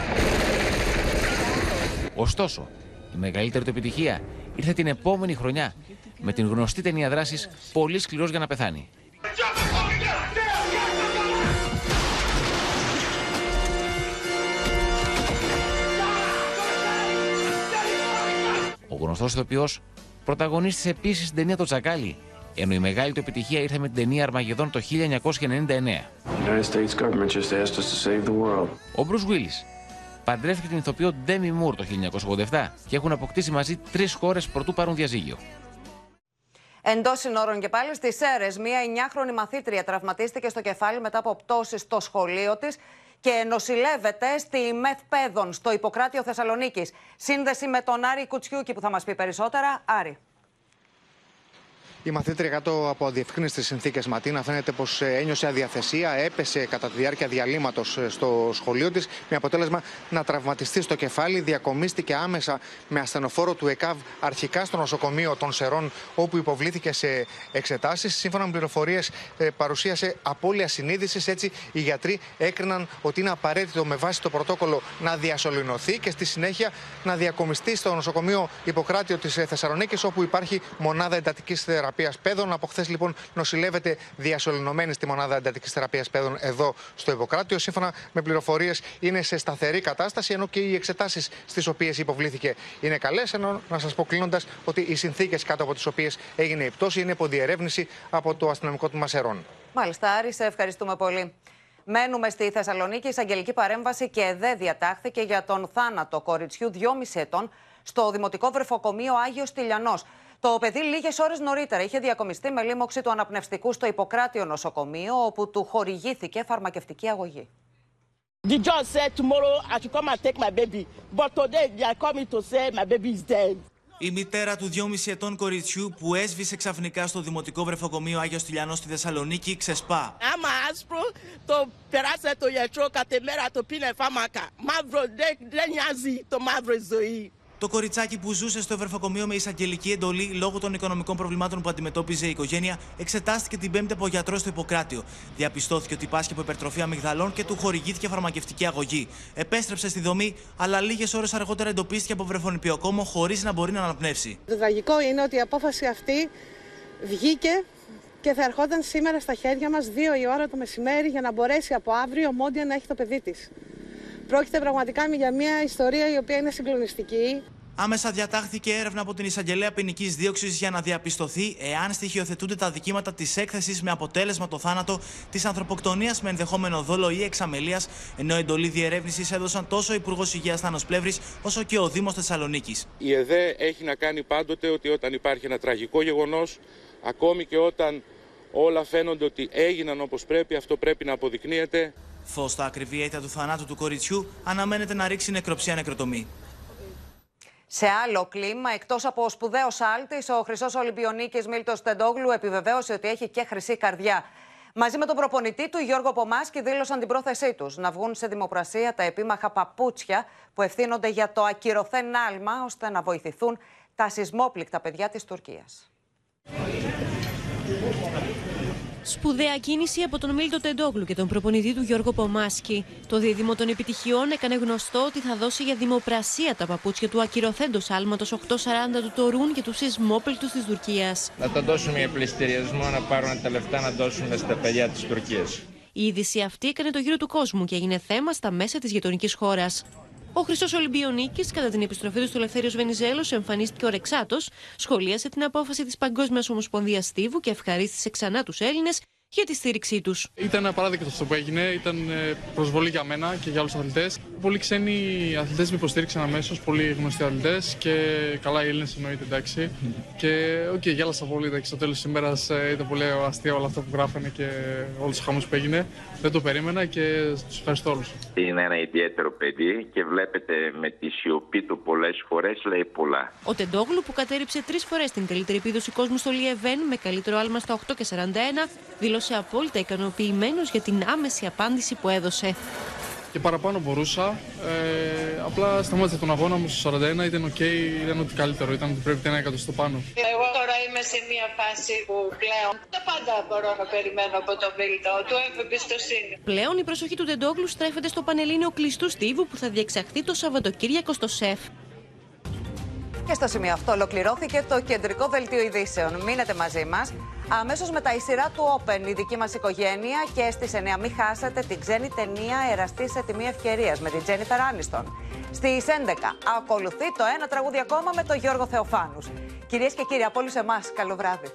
Ωστόσο, 2.15 2.69
η 3.15 3.19
μεγαλύτερη 3.19 3.65
του 3.65 3.71
επιτυχία 3.71 4.21
ήρθε 4.57 4.73
την 4.73 4.87
επόμενη 4.87 5.35
χρονιά 5.35 5.75
με 6.21 6.33
την 6.33 6.47
γνωστή 6.47 6.83
ταινία 6.83 7.11
δράσης 7.11 7.49
Πολύ 7.73 7.99
σκληρός 7.99 8.31
για 8.31 8.39
να 8.39 8.47
πεθάνει. 8.47 8.89
Ο 18.89 18.97
γνωστός 18.97 19.33
ηθοποιός 19.33 19.81
πρωταγωνίστησε 20.25 20.89
επίσης 20.89 21.25
στην 21.25 21.37
ταινία 21.37 21.57
Το 21.57 21.65
Τσακάλι, 21.65 22.17
ενώ 22.55 22.75
η 22.75 22.79
μεγάλη 22.79 23.13
του 23.13 23.21
επιτυχία 23.21 23.61
ήρθε 23.61 23.79
με 23.79 23.87
την 23.87 23.97
ταινία 23.97 24.23
Αρμαγεδόν 24.23 24.71
το 24.71 24.81
1999. 24.81 26.11
Ο 28.95 29.05
Μπρουζ 29.05 29.23
Willis 29.25 29.82
παντρεύτηκε 30.25 30.69
την 30.69 30.77
ηθοποιό 30.77 31.13
Ντέμι 31.13 31.53
Μουρ 31.53 31.75
το 31.75 31.85
1987 32.51 32.69
και 32.89 32.97
έχουν 32.97 33.13
αποκτήσει 33.13 33.51
μαζί 33.51 33.77
τρεις 33.77 34.15
χώρες 34.15 34.49
προτού 34.49 34.75
πάρουν 34.75 34.95
διαζύγιο. 34.95 35.39
Εντός 36.83 37.19
συνόρων 37.21 37.61
και 37.61 37.69
πάλι 37.69 37.95
στις 37.95 38.21
αίρε, 38.21 38.47
μία 38.61 38.81
9χρονη 38.81 39.35
μαθήτρια 39.35 39.85
τραυματίστηκε 39.85 40.49
στο 40.49 40.61
κεφάλι 40.61 41.01
μετά 41.01 41.19
από 41.19 41.37
πτώση 41.37 41.79
στο 41.79 42.01
σχολείο 42.01 42.57
της 42.57 42.77
και 43.21 43.45
νοσηλεύεται 43.49 44.39
στη 44.39 44.73
ΜΕΘ 44.73 44.99
Πέδων, 45.09 45.53
στο 45.53 45.73
Ιπποκράτιο 45.73 46.23
Θεσσαλονίκης. 46.23 46.93
Σύνδεση 47.17 47.67
με 47.67 47.81
τον 47.81 48.05
Άρη 48.05 48.27
Κουτσιούκη 48.27 48.73
που 48.73 48.81
θα 48.81 48.91
μας 48.91 49.05
πει 49.05 49.15
περισσότερα. 49.15 49.83
Άρη. 49.85 50.19
Η 52.05 52.11
μαθήτρια 52.11 52.51
κάτω 52.51 52.89
από 52.89 53.07
αδιευκρίνηστε 53.07 53.63
συνθήκες 53.63 54.07
Ματίνα 54.07 54.43
φαίνεται 54.43 54.73
πως 54.73 55.03
ε, 55.03 55.17
ένιωσε 55.17 55.47
αδιαθεσία, 55.47 56.11
έπεσε 56.11 56.67
κατά 56.67 56.89
τη 56.89 56.97
διάρκεια 56.97 57.29
διαλύματος 57.29 57.97
ε, 57.97 58.09
στο 58.09 58.51
σχολείο 58.53 58.91
της, 58.91 59.09
με 59.31 59.37
αποτέλεσμα 59.37 59.83
να 60.11 60.25
τραυματιστεί 60.25 60.83
στο 60.83 60.95
κεφάλι. 60.95 61.41
Διακομίστηκε 61.41 62.15
άμεσα 62.15 62.61
με 62.89 63.01
ασθενοφόρο 63.01 63.55
του 63.55 63.69
ΕΚΑΒ 63.69 63.97
αρχικά 64.21 64.65
στο 64.65 64.77
νοσοκομείο 64.77 65.37
των 65.37 65.53
Σερών, 65.53 65.93
όπου 66.15 66.37
υποβλήθηκε 66.37 66.93
σε 66.93 67.27
εξετάσεις. 67.53 68.17
Σύμφωνα 68.17 68.45
με 68.45 68.51
πληροφορίες, 68.51 69.11
ε, 69.39 69.49
παρουσίασε 69.57 70.17
απώλεια 70.23 70.69
συνείδησης. 70.69 71.29
Έτσι, 71.29 71.53
οι 71.73 71.81
γιατροί 71.81 72.21
έκριναν 72.39 72.89
ότι 73.03 73.21
είναι 73.21 73.31
απαραίτητο 73.31 73.85
με 73.85 73.97
βάση 73.97 74.23
το 74.23 74.31
πρωτόκολλο 74.31 74.83
να 75.01 75.17
διασωληνωθεί 75.17 75.99
και 75.99 76.11
στη 76.11 76.25
συνέχεια 76.25 76.73
να 77.05 77.17
διακομιστεί 77.17 77.77
στο 77.77 77.95
νοσοκομείο 77.95 78.49
Υποκράτιο 78.65 79.17
της 79.17 79.35
Θεσσαλονίκης, 79.35 80.05
όπου 80.05 80.23
υπάρχει 80.23 80.61
μονάδα 80.79 81.17
εντατικής 81.17 81.63
θεραπείας 81.63 81.91
θεραπείας 81.93 82.19
παιδών. 82.19 82.53
Από 82.53 82.67
χθες 82.67 82.89
λοιπόν 82.89 83.15
νοσηλεύεται 83.35 83.97
διασωληνωμένη 84.17 84.93
στη 84.93 85.07
μονάδα 85.07 85.37
εντατική 85.37 85.69
θεραπείας 85.69 86.11
παιδών 86.11 86.37
εδώ 86.41 86.75
στο 86.95 87.13
Ιπποκράτιο. 87.13 87.59
Σύμφωνα 87.59 87.95
με 88.13 88.23
πληροφορίες 88.23 88.83
είναι 89.01 89.23
σε 89.23 89.37
σταθερή 89.37 89.81
κατάσταση, 89.81 90.33
ενώ 90.33 90.47
και 90.47 90.61
οι 90.61 90.75
εξετάσεις 90.75 91.31
στις 91.47 91.67
οποίες 91.67 91.99
υποβλήθηκε 91.99 92.55
είναι 92.81 92.99
καλές. 92.99 93.35
Ενώ 93.35 93.61
να 93.69 93.79
σας 93.79 93.95
πω 93.95 94.05
κλείνοντας 94.05 94.47
ότι 94.65 94.81
οι 94.81 94.95
συνθήκες 94.95 95.45
κάτω 95.45 95.63
από 95.63 95.75
τις 95.75 95.87
οποίες 95.87 96.19
έγινε 96.37 96.65
η 96.65 96.71
πτώση 96.71 97.01
είναι 97.01 97.13
υπό 97.13 97.27
διερεύνηση 97.27 97.89
από 98.11 98.35
το 98.35 98.49
αστυνομικό 98.51 98.89
του 98.89 98.97
Μασερών. 98.97 99.45
Μάλιστα, 99.75 100.11
Άρη, 100.13 100.33
σε 100.33 100.45
ευχαριστούμε 100.45 100.97
πολύ. 100.97 101.33
Μένουμε 101.85 102.31
στη 102.31 102.51
Θεσσαλονίκη. 102.51 103.07
Η 103.07 103.09
εισαγγελική 103.09 103.53
παρέμβαση 103.53 104.09
και 104.09 104.35
δεν 104.39 104.59
διατάχθηκε 104.59 105.21
για 105.21 105.45
τον 105.45 105.69
θάνατο 105.75 106.21
κοριτσιού 106.21 106.71
2,5 106.75 106.81
ετών 107.21 107.51
στο 107.83 108.11
Δημοτικό 108.11 108.51
Βρεφοκομείο 108.51 109.15
Άγιος 109.27 109.53
Τηλιανός. 109.53 110.05
Το 110.45 110.57
παιδί 110.61 110.79
λίγες 110.83 111.19
ώρες 111.19 111.39
νωρίτερα 111.39 111.83
είχε 111.83 111.99
διακομιστεί 111.99 112.51
με 112.51 112.63
λίμωξη 112.63 113.03
του 113.03 113.11
αναπνευστικού 113.11 113.73
στο 113.73 113.87
Ιπποκράτιο 113.87 114.45
νοσοκομείο, 114.45 115.25
όπου 115.25 115.51
του 115.51 115.65
χορηγήθηκε 115.65 116.45
φαρμακευτική 116.47 117.09
αγωγή. 117.09 117.49
The 118.49 118.59
judge 118.67 118.87
said 118.95 119.11
tomorrow 119.21 119.57
I 119.73 119.77
should 119.81 119.93
come 119.93 120.09
and 120.13 120.21
take 120.27 120.39
my 120.47 120.51
baby, 120.61 120.87
but 121.19 121.31
today 121.41 121.67
they 121.77 121.85
are 121.91 121.99
coming 122.07 122.27
to 122.35 122.39
say 122.51 122.65
my 122.79 122.85
baby 122.85 123.11
is 123.17 123.23
dead. 123.23 123.57
Η 123.99 124.11
μητέρα 124.11 124.57
του 124.57 124.71
2,5 124.75 125.13
ετών 125.13 125.37
κοριτσιού 125.37 125.95
που 125.99 126.15
έσβησε 126.15 126.57
ξαφνικά 126.57 127.07
στο 127.07 127.21
Δημοτικό 127.21 127.65
Βρεφοκομείο 127.65 128.19
Άγιο 128.21 128.43
Τηλιανό 128.43 128.75
στη 128.75 128.89
Θεσσαλονίκη 128.89 129.57
ξεσπά. 129.57 130.17
Άμα 130.35 130.49
άσπρο 130.71 131.03
το 131.47 131.67
περάσε 131.91 132.35
το 132.39 132.49
γιατρό 132.49 132.89
κατεμέρα 132.93 133.47
το 133.53 133.63
πίνε 133.63 133.91
φάρμακα. 133.97 134.49
Μαύρο 134.57 135.01
δεν 135.51 135.71
νοιάζει 135.71 136.25
το 136.29 136.39
μαύρο 136.41 136.75
ζωή. 136.91 137.33
Το 137.63 137.69
κοριτσάκι 137.69 138.19
που 138.19 138.33
ζούσε 138.33 138.63
στο 138.63 138.75
Ευρεφοκομείο 138.75 139.27
με 139.27 139.35
εισαγγελική 139.35 139.93
εντολή 139.93 140.23
λόγω 140.23 140.59
των 140.59 140.75
οικονομικών 140.75 141.17
προβλημάτων 141.17 141.63
που 141.63 141.69
αντιμετώπιζε 141.69 142.27
η 142.27 142.31
οικογένεια 142.31 142.79
εξετάστηκε 142.99 143.57
την 143.57 143.71
Πέμπτη 143.71 143.93
από 143.93 144.07
γιατρό 144.07 144.39
στο 144.39 144.49
Ιπποκράτιο. 144.49 145.05
Διαπιστώθηκε 145.37 145.95
ότι 145.95 146.07
πάσχει 146.07 146.33
από 146.33 146.41
υπερτροφή 146.41 146.81
αμυγδαλών 146.81 147.33
και 147.33 147.45
του 147.45 147.57
χορηγήθηκε 147.57 148.09
φαρμακευτική 148.09 148.67
αγωγή. 148.67 149.09
Επέστρεψε 149.35 149.89
στη 149.89 150.01
δομή, 150.01 150.37
αλλά 150.57 150.81
λίγες 150.81 151.15
ώρες 151.15 151.35
αργότερα 151.35 151.69
εντοπίστηκε 151.69 152.13
από 152.13 152.25
βρεφονιπιοκόμο 152.25 153.05
χωρίς 153.05 153.43
να 153.43 153.53
μπορεί 153.53 153.73
να 153.73 153.83
αναπνεύσει. 153.83 154.39
Το 154.47 154.57
τραγικό 154.57 155.01
είναι 155.01 155.23
ότι 155.23 155.37
η 155.37 155.41
απόφαση 155.41 155.87
αυτή 155.87 156.29
βγήκε 157.05 157.65
και 158.21 158.33
θα 158.33 158.45
ερχόταν 158.45 158.83
σήμερα 158.83 159.21
στα 159.21 159.35
χέρια 159.35 159.71
μας 159.71 159.87
2 159.87 160.21
η 160.21 160.27
ώρα 160.35 160.49
το 160.49 160.57
μεσημέρι 160.57 161.09
για 161.09 161.21
να 161.21 161.33
μπορέσει 161.33 161.75
από 161.75 161.93
αύριο 161.93 162.33
μόντια 162.33 162.65
να 162.65 162.75
έχει 162.75 162.87
το 162.87 162.95
παιδί 162.95 163.21
της. 163.21 163.51
Πρόκειται 164.33 164.59
πραγματικά 164.59 165.07
για 165.17 165.33
μια 165.33 165.63
ιστορία 165.63 166.13
η 166.13 166.17
οποία 166.17 166.37
είναι 166.37 166.51
συγκλονιστική. 166.51 167.43
Άμεσα 167.75 168.11
διατάχθηκε 168.11 168.73
έρευνα 168.73 169.01
από 169.01 169.15
την 169.15 169.25
εισαγγελέα 169.25 169.73
ποινικής 169.73 170.17
δίωξης 170.17 170.57
για 170.59 170.71
να 170.71 170.81
διαπιστωθεί 170.81 171.57
εάν 171.61 171.93
στοιχειοθετούνται 171.93 172.55
τα 172.55 172.71
δικήματα 172.71 173.15
της 173.15 173.37
έκθεσης 173.37 173.83
με 173.83 173.91
αποτέλεσμα 173.91 174.49
το 174.49 174.59
θάνατο 174.59 175.01
της 175.31 175.45
ανθρωποκτονίας 175.45 176.23
με 176.23 176.31
ενδεχόμενο 176.31 176.83
δόλο 176.83 177.11
ή 177.11 177.23
εξαμελίας, 177.23 177.89
ενώ 178.17 178.35
εντολή 178.35 178.69
διερεύνησης 178.69 179.33
έδωσαν 179.33 179.67
τόσο 179.69 179.93
ο 179.93 179.97
Υπουργός 179.97 180.35
Υγείας 180.35 180.61
Θάνος 180.61 180.87
Πλεύρης 180.87 181.19
όσο 181.43 181.63
και 181.63 181.79
ο 181.79 181.89
Δήμος 181.89 182.15
Θεσσαλονίκης. 182.15 182.87
Η 182.99 183.13
ΕΔΕ 183.13 183.55
έχει 183.59 183.85
να 183.85 183.95
κάνει 183.95 184.23
πάντοτε 184.23 184.69
ότι 184.69 184.89
όταν 184.89 185.13
υπάρχει 185.13 185.47
ένα 185.47 185.59
τραγικό 185.59 186.03
γεγονός, 186.03 186.59
ακόμη 187.03 187.45
και 187.45 187.57
όταν 187.57 188.03
όλα 188.53 188.85
φαίνονται 188.85 189.25
ότι 189.25 189.49
έγιναν 189.53 190.01
όπως 190.01 190.25
πρέπει, 190.25 190.55
αυτό 190.55 190.77
πρέπει 190.77 191.05
να 191.05 191.13
αποδεικνύεται. 191.13 191.93
Φως 192.25 192.53
στα 192.53 192.65
ακριβή 192.65 193.03
αίτια 193.03 193.21
του 193.21 193.29
θανάτου 193.29 193.65
του 193.65 193.77
κοριτσιού 193.77 194.27
αναμένεται 194.45 194.95
να 194.95 195.09
ρίξει 195.09 195.31
νεκροψία 195.31 195.75
νεκροτομή. 195.75 196.27
Σε 197.67 197.87
άλλο 197.87 198.27
κλίμα, 198.27 198.71
εκτός 198.71 199.05
από 199.05 199.29
σπουδαίος 199.29 199.81
άλτης, 199.81 200.29
ο 200.29 200.43
χρυσός 200.43 200.75
Ολυμπιονίκης 200.75 201.47
Μίλτος 201.47 201.83
Τεντόγλου 201.83 202.31
επιβεβαίωσε 202.31 202.93
ότι 202.93 203.09
έχει 203.09 203.29
και 203.29 203.45
χρυσή 203.45 203.77
καρδιά. 203.77 204.25
Μαζί 204.75 204.99
με 204.99 205.07
τον 205.07 205.17
προπονητή 205.17 205.69
του 205.69 205.79
Γιώργο 205.79 206.13
Πομάσκι 206.13 206.63
δήλωσαν 206.63 206.99
την 206.99 207.09
πρόθεσή 207.09 207.55
τους 207.55 207.77
να 207.77 207.91
βγουν 207.91 208.15
σε 208.15 208.27
δημοπρασία 208.27 208.95
τα 208.95 209.03
επίμαχα 209.03 209.51
παπούτσια 209.51 210.27
που 210.55 210.63
ευθύνονται 210.63 211.09
για 211.09 211.33
το 211.33 211.43
ακυρωθέν 211.43 212.17
άλμα 212.17 212.65
ώστε 212.65 212.91
να 212.91 213.03
βοηθηθούν 213.03 213.59
τα 213.95 214.09
σεισμόπληκτα 214.09 214.81
παιδιά 214.81 215.09
της 215.09 215.25
Τουρκίας. 215.25 215.93
Σπουδαία 219.05 219.59
κίνηση 219.59 220.03
από 220.03 220.19
τον 220.19 220.35
Μίλτο 220.35 220.61
Τεντόγλου 220.61 221.05
και 221.05 221.15
τον 221.15 221.29
προπονητή 221.29 221.75
του 221.75 221.83
Γιώργο 221.83 222.13
Πομάσκι. 222.13 222.85
Το 223.09 223.19
δίδυμο 223.19 223.55
των 223.55 223.69
επιτυχιών 223.69 224.31
έκανε 224.31 224.55
γνωστό 224.55 225.05
ότι 225.07 225.19
θα 225.19 225.37
δώσει 225.37 225.63
για 225.63 225.75
δημοπρασία 225.75 226.55
τα 226.55 226.67
παπούτσια 226.67 227.09
του 227.09 227.23
ακυρωθέντος 227.23 227.91
άλματος 227.91 228.33
840 228.33 228.39
του 229.03 229.13
Τωρούν 229.17 229.53
και 229.53 229.63
του 229.63 229.73
σεισμόπληκτου 229.73 230.47
της 230.51 230.65
Τουρκίας. 230.65 231.31
Να 231.39 231.51
το 231.51 231.63
δώσουμε 231.63 231.99
για 231.99 232.09
πληστηριασμό, 232.09 232.91
να 232.91 233.01
πάρουν 233.01 233.43
τα 233.43 233.51
λεφτά 233.51 233.81
να 233.81 233.91
δώσουμε 233.91 234.37
στα 234.37 234.55
παιδιά 234.55 234.89
της 234.89 235.03
Τουρκίας. 235.03 235.61
Η 235.93 236.07
είδηση 236.07 236.41
αυτή 236.41 236.69
έκανε 236.69 236.91
το 236.91 236.99
γύρο 236.99 237.17
του 237.17 237.27
κόσμου 237.27 237.65
και 237.65 237.75
έγινε 237.75 237.99
θέμα 238.07 238.33
στα 238.33 238.51
μέσα 238.51 238.79
της 238.79 238.91
γειτονικής 238.91 239.35
χώρας. 239.35 239.85
Ο 240.35 240.43
Χρυσό 240.43 240.77
Ολυμπιονίκης, 240.77 241.51
κατά 241.51 241.69
την 241.69 241.83
επιστροφή 241.83 242.21
του 242.21 242.27
στο 242.27 242.39
Ελευθέριο 242.39 242.71
Βενιζέλος, 242.71 243.33
εμφανίστηκε 243.33 243.87
ορεξάτο, 243.87 244.37
σχολίασε 244.77 245.29
την 245.29 245.43
απόφαση 245.43 245.85
της 245.85 245.97
Παγκόσμιας 245.97 246.51
Ομοσπονδίας 246.51 247.07
Στίβου 247.07 247.41
και 247.41 247.51
ευχαρίστησε 247.51 248.11
ξανά 248.11 248.43
τους 248.43 248.61
Έλληνες 248.61 249.01
για 249.35 249.45
τη 249.45 249.55
στήριξή 249.55 250.01
τους. 250.01 250.29
Ήταν 250.35 250.67
απαράδεκτο 250.67 251.07
αυτό 251.07 251.25
που 251.25 251.35
έγινε, 251.35 251.61
ήταν 251.61 252.11
ε, 252.11 252.37
προσβολή 252.55 252.91
για 252.91 253.05
μένα 253.05 253.37
και 253.37 253.51
για 253.51 253.61
όλου 253.61 253.71
του 253.73 253.79
αθλητές. 253.79 254.19
Πολλοί 254.41 254.59
ξένοι 254.59 254.97
αθλητές 255.39 255.71
με 255.71 255.77
υποστήριξαν 255.77 256.23
αμέσως, 256.23 256.61
πολύ 256.61 256.97
γνωστοί 256.99 257.25
αθλητές 257.25 257.77
και 257.79 257.95
καλά 258.43 258.65
οι 258.65 258.69
Έλληνες 258.69 258.97
εννοείται 258.97 259.25
εντάξει. 259.25 259.71
Και 260.17 260.59
OK, 260.73 260.83
okay, 260.83 260.95
γέλασα 260.95 261.25
πολύ. 261.25 261.47
Εντάξει, 261.47 261.67
στο 261.67 261.77
τέλος 261.77 261.95
της 261.95 262.05
ημέρας 262.05 262.51
ε, 262.51 262.71
ήταν 262.73 262.89
πολύ 262.89 263.05
αστείο 263.27 263.57
όλο 263.57 263.65
αυτό 263.65 263.81
που 263.81 263.89
γράφανε 263.93 264.29
και 264.29 264.49
όλου 264.99 265.13
του 265.13 265.23
χαμού 265.23 265.41
που 265.41 265.55
έγινε. 265.55 265.87
Δεν 266.23 266.31
το 266.31 266.41
περίμενα 266.41 266.85
και 266.85 267.33
τους 267.49 267.59
ευχαριστώ 267.59 267.91
όλους. 267.91 268.11
Είναι 268.35 268.63
ένα 268.63 268.79
ιδιαίτερο 268.81 269.33
παιδί 269.33 269.87
και 269.93 270.05
βλέπετε 270.05 270.55
με 270.81 270.91
τη 270.91 271.09
σιωπή 271.09 271.63
του 271.63 271.79
πολλές 271.85 272.25
φορές 272.29 272.63
λέει 272.65 272.85
πολλά. 272.85 273.33
Ο 273.45 273.55
Τεντόγλου 273.55 274.03
που 274.07 274.13
κατέρριψε 274.13 274.63
τρεις 274.67 274.85
φορές 274.85 275.11
την 275.11 275.27
καλύτερη 275.27 275.59
επίδοση 275.59 275.91
κόσμου 275.91 276.17
στο 276.17 276.31
Λιεβέν 276.31 276.79
με 276.89 276.97
καλύτερο 276.97 277.37
άλμα 277.37 277.59
στα 277.59 277.81
8 277.89 277.93
και 277.97 278.07
41 278.11 278.15
δήλωσε 278.99 279.22
απόλυτα 279.31 279.79
ικανοποιημένος 279.79 280.71
για 280.71 280.81
την 280.81 281.05
άμεση 281.09 281.47
απάντηση 281.47 281.95
που 281.95 282.09
έδωσε. 282.09 282.55
Και 283.33 283.39
παραπάνω 283.39 283.79
μπορούσα. 283.79 284.41
Ε, 284.67 285.41
απλά 285.45 285.83
σταμάτησα 285.83 286.19
τον 286.19 286.31
αγώνα 286.31 286.57
μου 286.57 286.69
στο 286.69 286.91
41, 286.91 287.25
ήταν 287.25 287.45
οκ, 287.45 287.61
ήταν 288.05 288.21
ό,τι 288.21 288.35
καλύτερο, 288.35 288.73
ήταν 288.73 288.91
ό,τι 288.91 289.01
πρέπει 289.01 289.29
ένα 289.29 289.37
εκατοστό 289.37 289.73
πάνω. 289.73 290.03
Εγώ 290.33 290.47
τώρα 290.57 290.75
είμαι 290.89 291.03
σε 291.03 291.19
μια 291.31 291.47
φάση 291.59 291.93
που 292.07 292.15
πλέον 292.43 292.75
τα 292.91 293.01
πάντα 293.09 293.35
μπορώ 293.49 293.71
να 293.79 293.87
περιμένω 293.95 294.37
από 294.43 294.53
τον 294.63 294.73
Μίλτο, 294.77 295.11
του 295.29 295.35
έχω 295.47 295.61
εμπιστοσύνη. 295.67 296.33
Πλέον 296.45 296.79
η 296.79 296.85
προσοχή 296.85 297.17
του 297.17 297.25
Τεντόγλου 297.25 297.67
στρέφεται 297.67 298.09
στο 298.09 298.23
Πανελλήνιο 298.23 298.71
κλειστού 298.71 299.11
στίβου 299.11 299.47
που 299.47 299.57
θα 299.57 299.69
διεξαχθεί 299.69 300.23
το 300.23 300.35
Σαββατοκύριακο 300.35 301.13
στο 301.13 301.29
ΣΕΦ. 301.29 301.61
Και 303.27 303.35
στο 303.35 303.47
σημείο 303.47 303.73
αυτό 303.73 303.93
ολοκληρώθηκε 303.93 304.65
το 304.69 304.81
κεντρικό 304.81 305.29
δελτίο 305.29 305.61
ειδήσεων. 305.61 306.23
Μείνετε 306.23 306.55
μαζί 306.55 306.85
μας. 306.85 307.13
Αμέσως 307.61 307.91
μετά 307.91 308.15
η 308.15 308.19
σειρά 308.19 308.51
του 308.55 308.63
Open, 308.77 309.07
η 309.07 309.13
δική 309.13 309.37
μας 309.37 309.55
οικογένεια 309.55 310.27
και 310.35 310.51
στις 310.51 310.73
9 310.75 310.99
μην 311.01 311.13
χάσετε 311.17 311.61
την 311.69 311.81
ξένη 311.81 312.09
ταινία 312.09 312.57
«Εραστή 312.73 313.09
σε 313.09 313.23
τιμή 313.23 313.45
ευκαιρίας» 313.45 314.01
με 314.01 314.11
την 314.11 314.23
Τζένιφερ 314.23 314.61
Άνιστον. 314.61 315.17
Στις 315.51 315.85
11 315.87 316.37
ακολουθεί 316.59 317.13
το 317.19 317.25
ένα 317.37 317.47
τραγούδι 317.47 317.79
ακόμα 317.79 318.11
με 318.15 318.23
τον 318.23 318.37
Γιώργο 318.37 318.67
Θεοφάνους. 318.67 319.27
Κυρίες 319.67 319.95
και 319.95 320.05
κύριοι, 320.09 320.23
από 320.23 320.41
όλους 320.41 320.55
εμάς, 320.55 320.93
καλό 320.95 321.17
βράδυ. 321.17 321.49